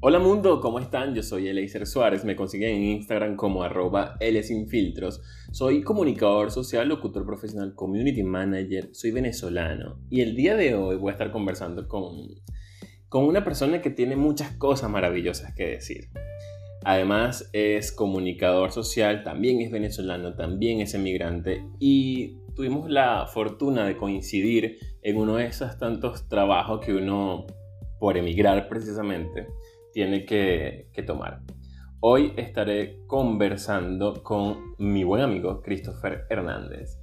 Hola 0.00 0.20
mundo, 0.20 0.60
¿cómo 0.60 0.78
están? 0.78 1.12
Yo 1.12 1.24
soy 1.24 1.48
Eleiser 1.48 1.84
Suárez, 1.84 2.24
me 2.24 2.36
consiguen 2.36 2.76
en 2.76 2.84
Instagram 2.84 3.34
como 3.34 3.64
arroba 3.64 4.16
Filtros. 4.68 5.20
Soy 5.50 5.82
comunicador 5.82 6.52
social, 6.52 6.86
locutor 6.88 7.26
profesional, 7.26 7.74
community 7.74 8.22
manager, 8.22 8.90
soy 8.92 9.10
venezolano 9.10 9.98
y 10.08 10.20
el 10.20 10.36
día 10.36 10.54
de 10.54 10.76
hoy 10.76 10.94
voy 10.94 11.08
a 11.08 11.12
estar 11.14 11.32
conversando 11.32 11.88
con, 11.88 12.28
con 13.08 13.24
una 13.24 13.42
persona 13.42 13.82
que 13.82 13.90
tiene 13.90 14.14
muchas 14.14 14.52
cosas 14.52 14.88
maravillosas 14.88 15.52
que 15.56 15.66
decir. 15.66 16.10
Además 16.84 17.50
es 17.52 17.90
comunicador 17.90 18.70
social, 18.70 19.24
también 19.24 19.60
es 19.62 19.72
venezolano, 19.72 20.36
también 20.36 20.80
es 20.80 20.94
emigrante 20.94 21.64
y 21.80 22.36
tuvimos 22.54 22.88
la 22.88 23.26
fortuna 23.26 23.84
de 23.84 23.96
coincidir 23.96 24.78
en 25.02 25.16
uno 25.16 25.34
de 25.34 25.46
esos 25.46 25.76
tantos 25.76 26.28
trabajos 26.28 26.86
que 26.86 26.94
uno, 26.94 27.46
por 27.98 28.16
emigrar 28.16 28.68
precisamente, 28.68 29.48
tiene 29.98 30.24
que, 30.24 31.02
tomar. 31.04 31.42
Hoy 31.98 32.32
estaré 32.36 33.04
conversando 33.08 34.22
con 34.22 34.76
mi 34.78 35.02
buen 35.02 35.22
amigo 35.22 35.60
Christopher 35.60 36.24
Hernández. 36.30 36.96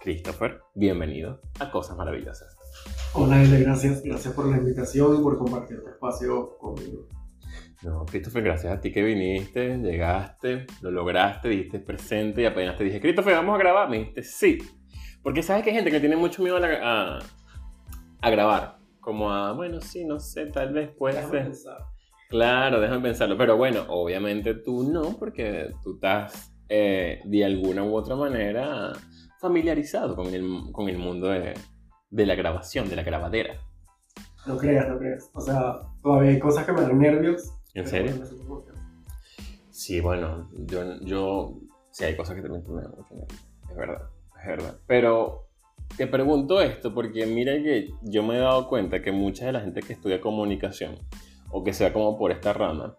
Christopher, 0.00 0.60
bienvenido 0.76 1.40
a 1.58 1.68
Cosas 1.72 1.96
Maravillosas. 1.96 2.56
Hola, 3.14 3.42
Ele, 3.42 3.58
gracias. 3.58 4.04
Gracias 4.04 4.32
por 4.34 4.46
la 4.46 4.56
invitación 4.56 5.18
y 5.18 5.20
por 5.20 5.36
compartir 5.36 5.82
tu 5.82 5.88
espacio 5.88 6.56
conmigo. 6.58 7.08
No, 7.82 8.04
Christopher, 8.04 8.42
gracias 8.42 8.76
a 8.76 8.80
ti 8.80 8.92
que 8.92 9.02
viniste, 9.02 9.78
llegaste, 9.78 10.66
lo 10.82 10.90
lograste, 10.90 11.48
diste 11.48 11.78
presente 11.78 12.42
y 12.42 12.44
apenas 12.44 12.76
te 12.76 12.84
dije, 12.84 13.00
Christopher, 13.00 13.36
vamos 13.36 13.54
a 13.54 13.58
grabar. 13.58 13.88
Me 13.88 14.00
dijiste, 14.00 14.22
sí. 14.22 14.58
Porque 15.22 15.42
sabes 15.42 15.62
que 15.62 15.70
hay 15.70 15.76
gente 15.76 15.90
que 15.90 16.00
tiene 16.00 16.16
mucho 16.16 16.42
miedo 16.42 16.58
a, 16.58 17.18
a, 18.20 18.30
grabar. 18.30 18.78
Como 19.00 19.32
a, 19.32 19.52
bueno, 19.52 19.80
sí, 19.80 20.04
no 20.04 20.20
sé, 20.20 20.46
tal 20.46 20.74
vez 20.74 20.90
puede 20.90 21.22
ser. 21.28 21.52
Claro, 22.28 22.80
déjame 22.80 23.00
pensarlo. 23.00 23.38
Pero 23.38 23.56
bueno, 23.56 23.86
obviamente 23.88 24.54
tú 24.54 24.84
no, 24.84 25.16
porque 25.18 25.70
tú 25.82 25.94
estás 25.94 26.52
eh, 26.68 27.22
de 27.24 27.44
alguna 27.46 27.82
u 27.82 27.94
otra 27.94 28.14
manera 28.14 28.92
familiarizado 29.40 30.14
con 30.16 30.34
el, 30.34 30.70
con 30.70 30.90
el 30.90 30.98
mundo 30.98 31.28
de, 31.28 31.54
de 32.10 32.26
la 32.26 32.34
grabación, 32.34 32.90
de 32.90 32.96
la 32.96 33.04
grabadera. 33.04 33.54
No 34.46 34.58
creas, 34.58 34.86
no 34.86 34.98
creas. 34.98 35.30
O 35.32 35.40
sea, 35.40 35.80
todavía 36.02 36.32
hay 36.32 36.38
cosas 36.38 36.66
que 36.66 36.72
me 36.72 36.82
dan 36.82 36.98
nervios 36.98 37.54
¿En 37.74 37.86
serio? 37.86 38.14
Sí, 39.70 40.00
bueno, 40.00 40.50
yo, 40.66 41.00
yo 41.00 41.60
sí 41.90 42.04
hay 42.04 42.16
cosas 42.16 42.36
que 42.36 42.42
también 42.42 42.64
me 42.68 42.82
dan 42.82 42.90
mucho 42.90 43.26
es 43.70 43.76
verdad, 43.76 44.02
es 44.40 44.46
verdad. 44.46 44.78
Pero 44.86 45.48
te 45.96 46.06
pregunto 46.06 46.60
esto 46.60 46.92
porque 46.92 47.26
mira 47.26 47.52
que 47.54 47.90
yo 48.02 48.22
me 48.22 48.36
he 48.36 48.38
dado 48.38 48.68
cuenta 48.68 49.02
que 49.02 49.12
mucha 49.12 49.46
de 49.46 49.52
la 49.52 49.60
gente 49.60 49.80
que 49.80 49.92
estudia 49.92 50.20
comunicación 50.20 50.98
o 51.50 51.64
que 51.64 51.72
sea 51.72 51.92
como 51.92 52.18
por 52.18 52.32
esta 52.32 52.52
rama 52.52 52.96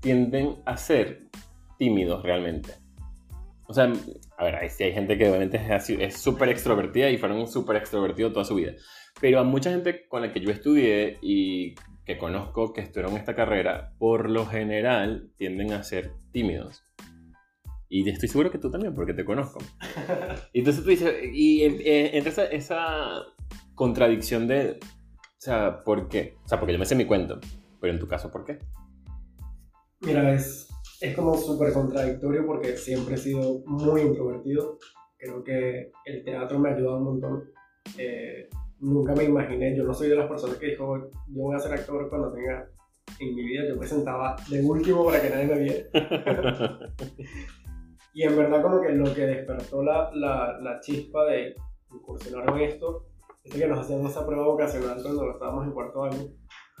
tienden 0.00 0.56
a 0.64 0.76
ser 0.76 1.28
tímidos 1.78 2.22
realmente. 2.22 2.72
O 3.66 3.72
sea, 3.72 3.92
a 4.36 4.44
ver, 4.44 4.68
si 4.70 4.84
hay 4.84 4.92
gente 4.92 5.16
que 5.16 5.28
obviamente 5.28 5.60
es 6.00 6.16
súper 6.16 6.48
extrovertida 6.48 7.08
y 7.08 7.18
fueron 7.18 7.46
súper 7.46 7.76
extrovertidos 7.76 8.32
toda 8.32 8.44
su 8.44 8.56
vida. 8.56 8.72
Pero 9.20 9.38
a 9.38 9.44
mucha 9.44 9.70
gente 9.70 10.08
con 10.08 10.22
la 10.22 10.32
que 10.32 10.40
yo 10.40 10.50
estudié 10.50 11.18
y 11.22 11.74
que 12.10 12.18
conozco 12.18 12.72
que 12.72 12.80
estudiaron 12.80 13.16
esta 13.16 13.36
carrera, 13.36 13.94
por 13.98 14.28
lo 14.30 14.44
general 14.44 15.30
tienden 15.36 15.72
a 15.72 15.84
ser 15.84 16.12
tímidos. 16.32 16.82
Y 17.88 18.08
estoy 18.08 18.28
seguro 18.28 18.50
que 18.50 18.58
tú 18.58 18.68
también, 18.68 18.96
porque 18.96 19.14
te 19.14 19.24
conozco. 19.24 19.60
Y 20.52 20.58
entonces 20.58 20.82
tú 20.82 20.90
dices, 20.90 21.14
y 21.32 21.62
entre 21.62 22.18
esa, 22.18 22.44
esa, 22.46 23.22
contradicción 23.76 24.48
de, 24.48 24.80
o 24.80 25.38
sea, 25.38 25.84
¿por 25.84 26.08
qué? 26.08 26.36
O 26.44 26.48
sea, 26.48 26.58
porque 26.58 26.72
yo 26.72 26.80
me 26.80 26.84
sé 26.84 26.96
mi 26.96 27.04
cuento, 27.04 27.38
pero 27.80 27.92
en 27.92 28.00
tu 28.00 28.08
caso, 28.08 28.28
¿por 28.30 28.44
qué? 28.44 28.58
Mira, 30.00 30.34
es, 30.34 30.68
es 31.00 31.14
como 31.14 31.36
súper 31.36 31.72
contradictorio 31.72 32.44
porque 32.44 32.76
siempre 32.76 33.14
he 33.14 33.18
sido 33.18 33.62
muy 33.66 34.00
introvertido. 34.00 34.78
Creo 35.16 35.44
que 35.44 35.92
el 36.06 36.24
teatro 36.24 36.58
me 36.58 36.70
ha 36.70 36.74
ayudado 36.74 36.98
un 36.98 37.04
montón. 37.04 37.44
Eh, 37.96 38.48
nunca 38.80 39.14
me 39.14 39.24
imaginé, 39.24 39.76
yo 39.76 39.84
no 39.84 39.94
soy 39.94 40.08
de 40.08 40.16
las 40.16 40.28
personas 40.28 40.56
que 40.56 40.66
dijo, 40.68 40.98
yo 40.98 41.42
voy 41.42 41.54
a 41.54 41.58
ser 41.58 41.72
actor 41.72 42.08
cuando 42.08 42.32
tenga 42.32 42.68
en 43.18 43.34
mi 43.34 43.42
vida, 43.42 43.64
yo 43.68 43.76
me 43.76 43.86
sentaba 43.86 44.36
de 44.48 44.62
último 44.62 45.04
para 45.04 45.20
que 45.20 45.30
nadie 45.30 45.46
me 45.46 45.58
viera. 45.58 45.86
y 48.14 48.22
en 48.22 48.36
verdad 48.36 48.62
como 48.62 48.80
que 48.80 48.92
lo 48.92 49.12
que 49.14 49.26
despertó 49.26 49.82
la, 49.82 50.10
la, 50.14 50.58
la 50.60 50.80
chispa 50.80 51.26
de 51.26 51.54
incursionar 51.92 52.48
en 52.56 52.62
esto 52.62 53.06
es 53.44 53.54
que 53.54 53.66
nos 53.66 53.80
hacían 53.80 54.06
esa 54.06 54.24
prueba 54.26 54.44
vocacional 54.44 55.02
cuando 55.02 55.30
estábamos 55.30 55.66
en 55.66 55.72
cuarto 55.72 56.04
año, 56.04 56.28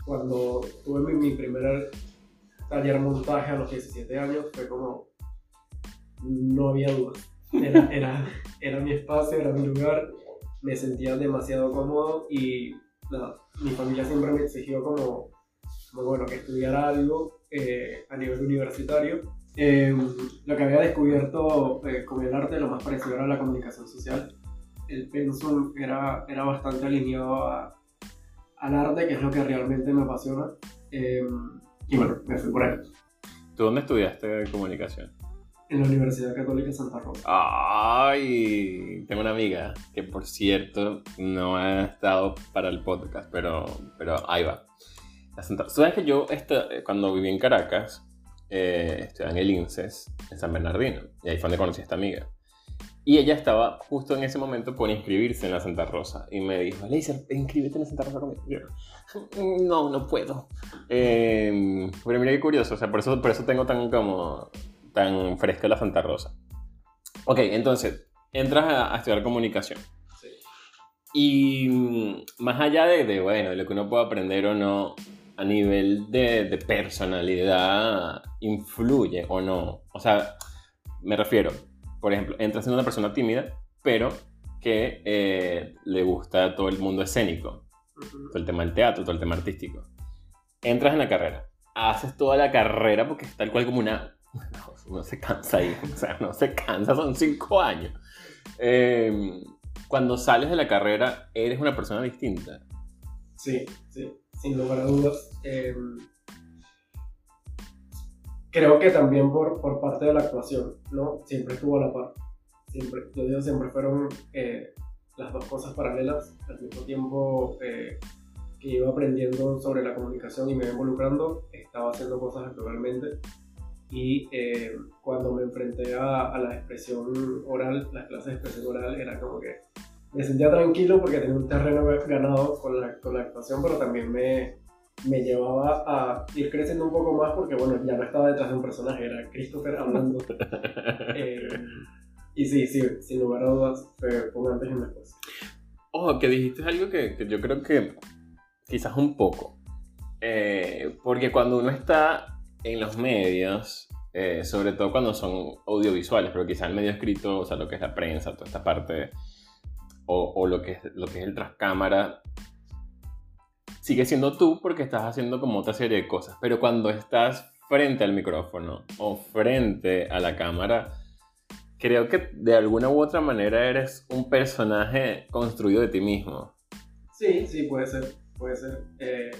cuando 0.04 0.60
tuve 0.84 1.12
mi, 1.12 1.30
mi 1.30 1.36
primer 1.36 1.90
taller 2.68 3.00
montaje 3.00 3.50
a 3.50 3.56
los 3.56 3.70
17 3.70 4.18
años, 4.18 4.46
fue 4.52 4.68
como, 4.68 5.08
no 6.22 6.68
había 6.68 6.92
duda. 6.92 7.12
Era, 7.52 7.92
era, 7.92 8.28
era 8.60 8.80
mi 8.80 8.92
espacio, 8.92 9.40
era 9.40 9.52
mi 9.52 9.66
lugar 9.66 10.08
me 10.62 10.76
sentía 10.76 11.16
demasiado 11.16 11.72
cómodo 11.72 12.26
y 12.30 12.74
mi 13.62 13.70
familia 13.70 14.04
siempre 14.04 14.32
me 14.32 14.42
exigió 14.42 14.82
como, 14.82 15.30
bueno, 15.92 16.26
que 16.26 16.36
estudiara 16.36 16.88
algo 16.88 17.40
eh, 17.50 18.04
a 18.08 18.16
nivel 18.16 18.44
universitario. 18.44 19.22
Em, 19.56 19.98
lo 20.46 20.56
que 20.56 20.62
había 20.62 20.80
descubierto 20.80 21.84
eh, 21.86 22.04
con 22.04 22.24
el 22.24 22.32
arte, 22.32 22.60
lo 22.60 22.68
más 22.68 22.82
parecido 22.82 23.16
era 23.16 23.26
la 23.26 23.38
comunicación 23.38 23.88
social. 23.88 24.32
El 24.88 25.08
pensum 25.08 25.72
era, 25.76 26.24
era 26.28 26.44
bastante 26.44 26.86
alineado 26.86 27.44
al 28.56 28.74
arte, 28.74 29.08
que 29.08 29.14
es 29.14 29.22
lo 29.22 29.30
que 29.30 29.42
realmente 29.42 29.92
me 29.92 30.02
apasiona. 30.02 30.46
Em, 30.90 31.60
y 31.88 31.96
bueno, 31.96 32.18
me 32.26 32.38
fui 32.38 32.52
por 32.52 32.62
ahí. 32.62 32.78
¿Tú 33.56 33.64
dónde 33.64 33.80
estudiaste 33.80 34.44
comunicación? 34.50 35.19
En 35.70 35.82
la 35.82 35.86
Universidad 35.86 36.34
Católica 36.34 36.72
Santa 36.72 36.98
Rosa. 36.98 37.22
Ay, 37.24 39.04
tengo 39.06 39.20
una 39.20 39.30
amiga 39.30 39.72
que 39.94 40.02
por 40.02 40.26
cierto 40.26 41.02
no 41.16 41.56
ha 41.56 41.84
estado 41.84 42.34
para 42.52 42.68
el 42.68 42.82
podcast, 42.82 43.30
pero, 43.30 43.64
pero 43.96 44.28
ahí 44.28 44.42
va. 44.42 44.66
¿Sabes 45.68 45.94
que 45.94 46.04
yo 46.04 46.26
este, 46.28 46.82
cuando 46.84 47.14
viví 47.14 47.28
en 47.28 47.38
Caracas, 47.38 48.04
eh, 48.48 49.04
estudiaba 49.06 49.30
en 49.30 49.38
el 49.38 49.50
INSES, 49.50 50.12
en 50.32 50.38
San 50.40 50.52
Bernardino, 50.52 51.02
y 51.22 51.28
ahí 51.28 51.36
fue 51.36 51.42
donde 51.42 51.58
conocí 51.58 51.80
a 51.80 51.84
esta 51.84 51.94
amiga. 51.94 52.28
Y 53.04 53.18
ella 53.18 53.34
estaba 53.34 53.78
justo 53.88 54.16
en 54.16 54.24
ese 54.24 54.38
momento 54.38 54.74
por 54.74 54.90
inscribirse 54.90 55.46
en 55.46 55.52
la 55.52 55.60
Santa 55.60 55.84
Rosa. 55.86 56.26
Y 56.32 56.40
me 56.40 56.58
dijo, 56.58 56.84
Leiser, 56.88 57.24
inscríbete 57.30 57.76
en 57.76 57.80
la 57.82 57.86
Santa 57.86 58.02
Rosa 58.02 58.18
conmigo. 58.18 58.42
no, 59.62 59.88
no 59.88 60.06
puedo. 60.08 60.48
Eh, 60.88 61.88
pero 62.04 62.18
mira 62.18 62.32
qué 62.32 62.40
curioso, 62.40 62.74
o 62.74 62.76
sea, 62.76 62.90
por 62.90 62.98
eso, 62.98 63.22
por 63.22 63.30
eso 63.30 63.44
tengo 63.44 63.64
tan 63.66 63.88
como 63.88 64.50
tan 64.92 65.38
fresca 65.38 65.68
la 65.68 65.76
Santa 65.76 66.02
Rosa. 66.02 66.34
Ok, 67.24 67.38
entonces, 67.38 68.08
entras 68.32 68.64
a, 68.92 68.96
estudiar 68.96 69.22
comunicación. 69.22 69.78
Sí. 70.20 70.28
Y 71.14 71.68
mm, 71.68 72.24
más 72.38 72.60
allá 72.60 72.86
de, 72.86 73.04
de, 73.04 73.20
bueno, 73.20 73.50
de 73.50 73.56
lo 73.56 73.66
que 73.66 73.72
uno 73.72 73.88
puede 73.88 74.04
aprender 74.04 74.46
o 74.46 74.54
no, 74.54 74.94
a 75.36 75.44
nivel 75.44 76.10
de, 76.10 76.44
de, 76.44 76.58
personalidad, 76.58 78.22
influye 78.40 79.24
o 79.28 79.40
no. 79.40 79.82
O 79.92 80.00
sea, 80.00 80.36
me 81.02 81.16
refiero, 81.16 81.50
por 82.00 82.12
ejemplo, 82.12 82.36
entras 82.38 82.66
en 82.66 82.74
una 82.74 82.82
persona 82.82 83.12
tímida, 83.12 83.58
pero 83.82 84.10
que 84.60 85.02
eh, 85.04 85.74
le 85.84 86.02
gusta 86.02 86.54
todo 86.54 86.68
el 86.68 86.78
mundo 86.78 87.02
escénico, 87.02 87.64
todo 87.94 88.38
el 88.38 88.44
tema 88.44 88.64
del 88.64 88.74
teatro, 88.74 89.02
todo 89.02 89.14
el 89.14 89.20
tema 89.20 89.34
artístico. 89.34 89.82
Entras 90.62 90.92
en 90.92 90.98
la 90.98 91.08
carrera, 91.08 91.46
haces 91.74 92.16
toda 92.16 92.36
la 92.36 92.52
carrera 92.52 93.08
porque 93.08 93.24
es 93.24 93.36
tal 93.36 93.50
cual 93.50 93.64
como 93.64 93.78
una 93.78 94.16
no, 94.88 95.02
se 95.02 95.20
cansa 95.20 95.58
ahí, 95.58 95.76
o 95.92 95.96
sea, 95.96 96.18
no 96.20 96.32
se 96.32 96.54
cansa, 96.54 96.94
son 96.94 97.14
cinco 97.14 97.60
años. 97.60 97.92
Em, 98.58 99.42
cuando 99.88 100.16
sales 100.16 100.50
de 100.50 100.56
la 100.56 100.68
carrera, 100.68 101.30
eres 101.34 101.60
una 101.60 101.74
persona 101.74 102.02
distinta. 102.02 102.60
Sí, 103.36 103.64
sí, 103.88 104.12
sin 104.40 104.56
lugar 104.58 104.80
a 104.80 104.84
dudas. 104.84 105.38
Em, 105.42 105.98
creo 108.50 108.78
que 108.78 108.90
también 108.90 109.32
por, 109.32 109.60
por, 109.60 109.80
parte 109.80 110.06
de 110.06 110.14
la 110.14 110.20
actuación, 110.20 110.76
¿no? 110.90 111.22
Siempre 111.24 111.54
estuvo 111.54 111.78
a 111.78 111.86
la 111.86 111.92
par. 111.92 112.14
Siempre, 112.68 113.02
yo 113.14 113.24
digo, 113.24 113.40
siempre 113.40 113.70
fueron 113.70 114.08
eh, 114.32 114.74
las 115.16 115.32
dos 115.32 115.44
cosas 115.46 115.74
paralelas. 115.74 116.36
Al 116.48 116.60
mismo 116.60 116.82
tiempo 116.82 117.58
eh, 117.62 117.98
que 118.60 118.68
iba 118.68 118.90
aprendiendo 118.90 119.58
sobre 119.58 119.82
la 119.82 119.94
comunicación 119.94 120.50
y 120.50 120.54
me 120.54 120.64
iba 120.64 120.72
involucrando, 120.72 121.48
estaba 121.52 121.90
haciendo 121.90 122.20
cosas 122.20 122.48
actualmente 122.48 123.18
y 123.90 124.28
eh, 124.30 124.76
cuando 125.02 125.32
me 125.32 125.42
enfrenté 125.42 125.94
a, 125.94 126.38
la 126.38 126.54
expresión 126.54 127.12
oral, 127.46 127.88
las 127.92 128.06
clases 128.06 128.26
de 128.26 128.32
expresión 128.34 128.76
oral, 128.76 129.00
era 129.00 129.18
como 129.18 129.40
que 129.40 129.56
me 130.12 130.22
sentía 130.22 130.50
tranquilo 130.50 131.00
porque 131.00 131.18
tenía 131.18 131.36
un 131.36 131.48
terreno 131.48 131.84
ganado 132.06 132.60
con 132.60 132.80
la, 132.80 132.98
con 133.00 133.14
la 133.14 133.22
actuación, 133.22 133.62
pero 133.62 133.78
también 133.78 134.10
me, 134.10 134.58
me 135.08 135.22
llevaba 135.22 135.84
a 135.86 136.26
ir 136.34 136.50
creciendo 136.50 136.84
un 136.84 136.92
poco 136.92 137.14
más 137.14 137.32
porque, 137.34 137.54
bueno, 137.56 137.80
ya 137.84 137.96
no 137.96 138.04
estaba 138.04 138.28
detrás 138.28 138.50
de 138.50 138.56
un 138.56 138.62
personaje, 138.62 139.06
era 139.06 139.30
Christopher 139.30 139.76
hablando. 139.76 140.18
Eh, 141.12 141.48
y 142.34 142.44
sí, 142.46 142.66
sí, 142.66 142.80
sin 143.00 143.20
lugar 143.20 143.42
a 143.42 143.50
dudas, 143.50 143.92
fue 143.98 144.30
un 144.34 144.52
antes 144.52 144.70
y 144.70 144.72
un 144.72 144.82
después. 144.82 145.14
Ojo, 145.90 146.18
que 146.20 146.28
dijiste 146.28 146.62
algo 146.62 146.88
que, 146.88 147.16
que 147.16 147.26
yo 147.26 147.40
creo 147.40 147.62
que 147.62 147.94
quizás 148.66 148.96
un 148.96 149.16
poco. 149.16 149.58
Eh, 150.20 150.96
porque 151.02 151.32
cuando 151.32 151.58
uno 151.58 151.70
está 151.70 152.39
en 152.62 152.80
los 152.80 152.96
medios, 152.96 153.88
eh, 154.12 154.44
sobre 154.44 154.72
todo 154.72 154.92
cuando 154.92 155.14
son 155.14 155.56
audiovisuales, 155.66 156.30
pero 156.32 156.46
quizás 156.46 156.68
el 156.68 156.74
medio 156.74 156.90
escrito, 156.90 157.40
o 157.40 157.44
sea, 157.44 157.56
lo 157.56 157.68
que 157.68 157.76
es 157.76 157.80
la 157.80 157.94
prensa, 157.94 158.32
toda 158.34 158.46
esta 158.46 158.64
parte, 158.64 159.10
o, 160.06 160.32
o 160.34 160.46
lo, 160.46 160.62
que 160.62 160.72
es, 160.72 160.80
lo 160.94 161.06
que 161.06 161.20
es 161.20 161.24
el 161.24 161.34
tras 161.34 161.54
cámara, 161.56 162.22
sigue 163.80 164.04
siendo 164.04 164.36
tú 164.36 164.60
porque 164.60 164.82
estás 164.82 165.02
haciendo 165.02 165.40
como 165.40 165.60
otra 165.60 165.72
serie 165.72 166.02
de 166.02 166.08
cosas. 166.08 166.36
Pero 166.40 166.60
cuando 166.60 166.90
estás 166.90 167.52
frente 167.68 168.04
al 168.04 168.12
micrófono 168.12 168.84
o 168.98 169.16
frente 169.16 170.08
a 170.10 170.18
la 170.18 170.36
cámara, 170.36 170.92
creo 171.78 172.08
que 172.08 172.30
de 172.34 172.54
alguna 172.54 172.88
u 172.88 173.00
otra 173.00 173.20
manera 173.20 173.68
eres 173.68 174.06
un 174.10 174.28
personaje 174.28 175.26
construido 175.30 175.80
de 175.80 175.88
ti 175.88 176.00
mismo. 176.00 176.54
Sí, 177.12 177.46
sí, 177.46 177.64
puede 177.64 177.86
ser, 177.86 178.14
puede 178.38 178.56
ser. 178.56 178.84
Eh, 178.98 179.30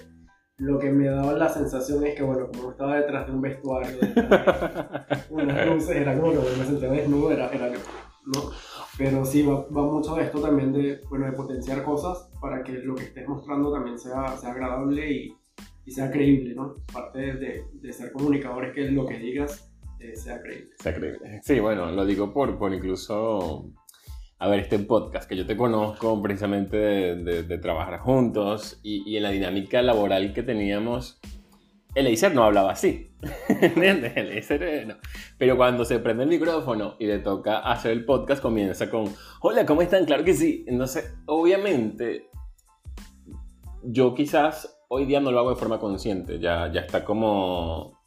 lo 0.61 0.79
que 0.79 0.91
me 0.91 1.09
daba 1.09 1.33
la 1.33 1.49
sensación 1.49 2.07
es 2.07 2.15
que, 2.15 2.23
bueno, 2.23 2.47
como 2.55 2.73
estaba 2.73 2.97
detrás 2.97 3.27
de 3.27 3.33
un 3.33 3.41
vestuario, 3.41 3.97
de 3.99 4.13
unas 5.31 5.67
luces, 5.67 5.97
era 5.97 6.15
como 6.15 6.33
que 6.33 6.39
me 6.59 6.67
sentía 6.67 6.91
desnudo, 6.91 7.33
era, 7.33 7.49
era 7.49 7.69
¿no? 7.71 8.51
Pero 8.99 9.25
sí, 9.25 9.43
va, 9.43 9.67
va, 9.69 9.83
mucho 9.83 10.15
de 10.17 10.25
esto 10.25 10.39
también 10.39 10.71
de, 10.75 11.01
bueno, 11.09 11.25
de 11.25 11.33
potenciar 11.33 11.83
cosas 11.83 12.31
para 12.43 12.63
que 12.63 12.73
lo 12.73 12.95
que 12.95 13.05
estés 13.05 13.27
mostrando 13.27 13.73
también 13.73 13.99
sea, 13.99 14.37
sea 14.37 14.51
agradable 14.51 15.11
y, 15.11 15.35
y 15.87 15.91
sea 15.91 16.11
creíble, 16.11 16.55
¿no? 16.55 16.75
Parte 16.93 17.33
de, 17.35 17.65
de, 17.73 17.93
ser 17.95 18.13
comunicadores, 18.13 18.75
que 18.75 18.91
lo 18.91 19.07
que 19.07 19.19
digas 19.19 19.73
eh, 19.99 20.15
sea 20.15 20.43
creíble. 20.43 20.73
Sea 20.79 20.95
creíble. 20.95 21.41
Sí, 21.43 21.59
bueno, 21.59 21.91
lo 21.91 22.05
digo 22.05 22.35
por, 22.35 22.59
por 22.59 22.75
incluso, 22.75 23.65
ver, 24.49 24.61
este 24.61 24.79
podcast 24.79 25.29
que 25.29 25.37
yo 25.37 25.47
te 25.47 25.57
conozco 25.57 26.21
precisamente 26.23 26.77
de, 26.77 27.17
de, 27.17 27.43
de 27.43 27.59
trabajar 27.59 27.99
juntos 28.01 28.81
y, 28.83 29.09
y 29.11 29.17
en 29.17 29.23
la 29.23 29.31
dinámica 29.31 29.83
laboral 29.83 30.33
que 30.33 30.43
teníamos 30.43 31.21
Eliezer 31.95 32.35
no 32.35 32.45
hablaba 32.45 32.73
así, 32.73 33.11
¿entiendes? 33.49 34.17
Eliezer 34.17 34.63
eh, 34.63 34.87
no. 34.87 34.95
Pero 35.39 35.57
cuando 35.57 35.85
se 35.85 35.99
prende 35.99 36.23
el 36.23 36.29
micrófono 36.29 36.95
y 36.99 37.07
le 37.07 37.19
toca 37.19 37.59
hacer 37.59 37.93
el 37.93 38.05
podcast, 38.05 38.41
comienza 38.41 38.89
con, 38.89 39.05
hola, 39.41 39.67
¿cómo 39.67 39.83
están? 39.83 40.05
Claro 40.05 40.25
que 40.25 40.35
sí. 40.35 40.65
Entonces, 40.69 41.17
obviamente, 41.27 42.31
yo 43.83 44.15
quizás 44.15 44.79
hoy 44.89 45.05
día 45.05 45.21
no 45.21 45.33
lo 45.33 45.41
hago 45.41 45.51
de 45.51 45.57
forma 45.57 45.79
consciente, 45.79 46.39
ya, 46.39 46.71
ya 46.73 46.83
está 46.83 47.05
como 47.05 48.01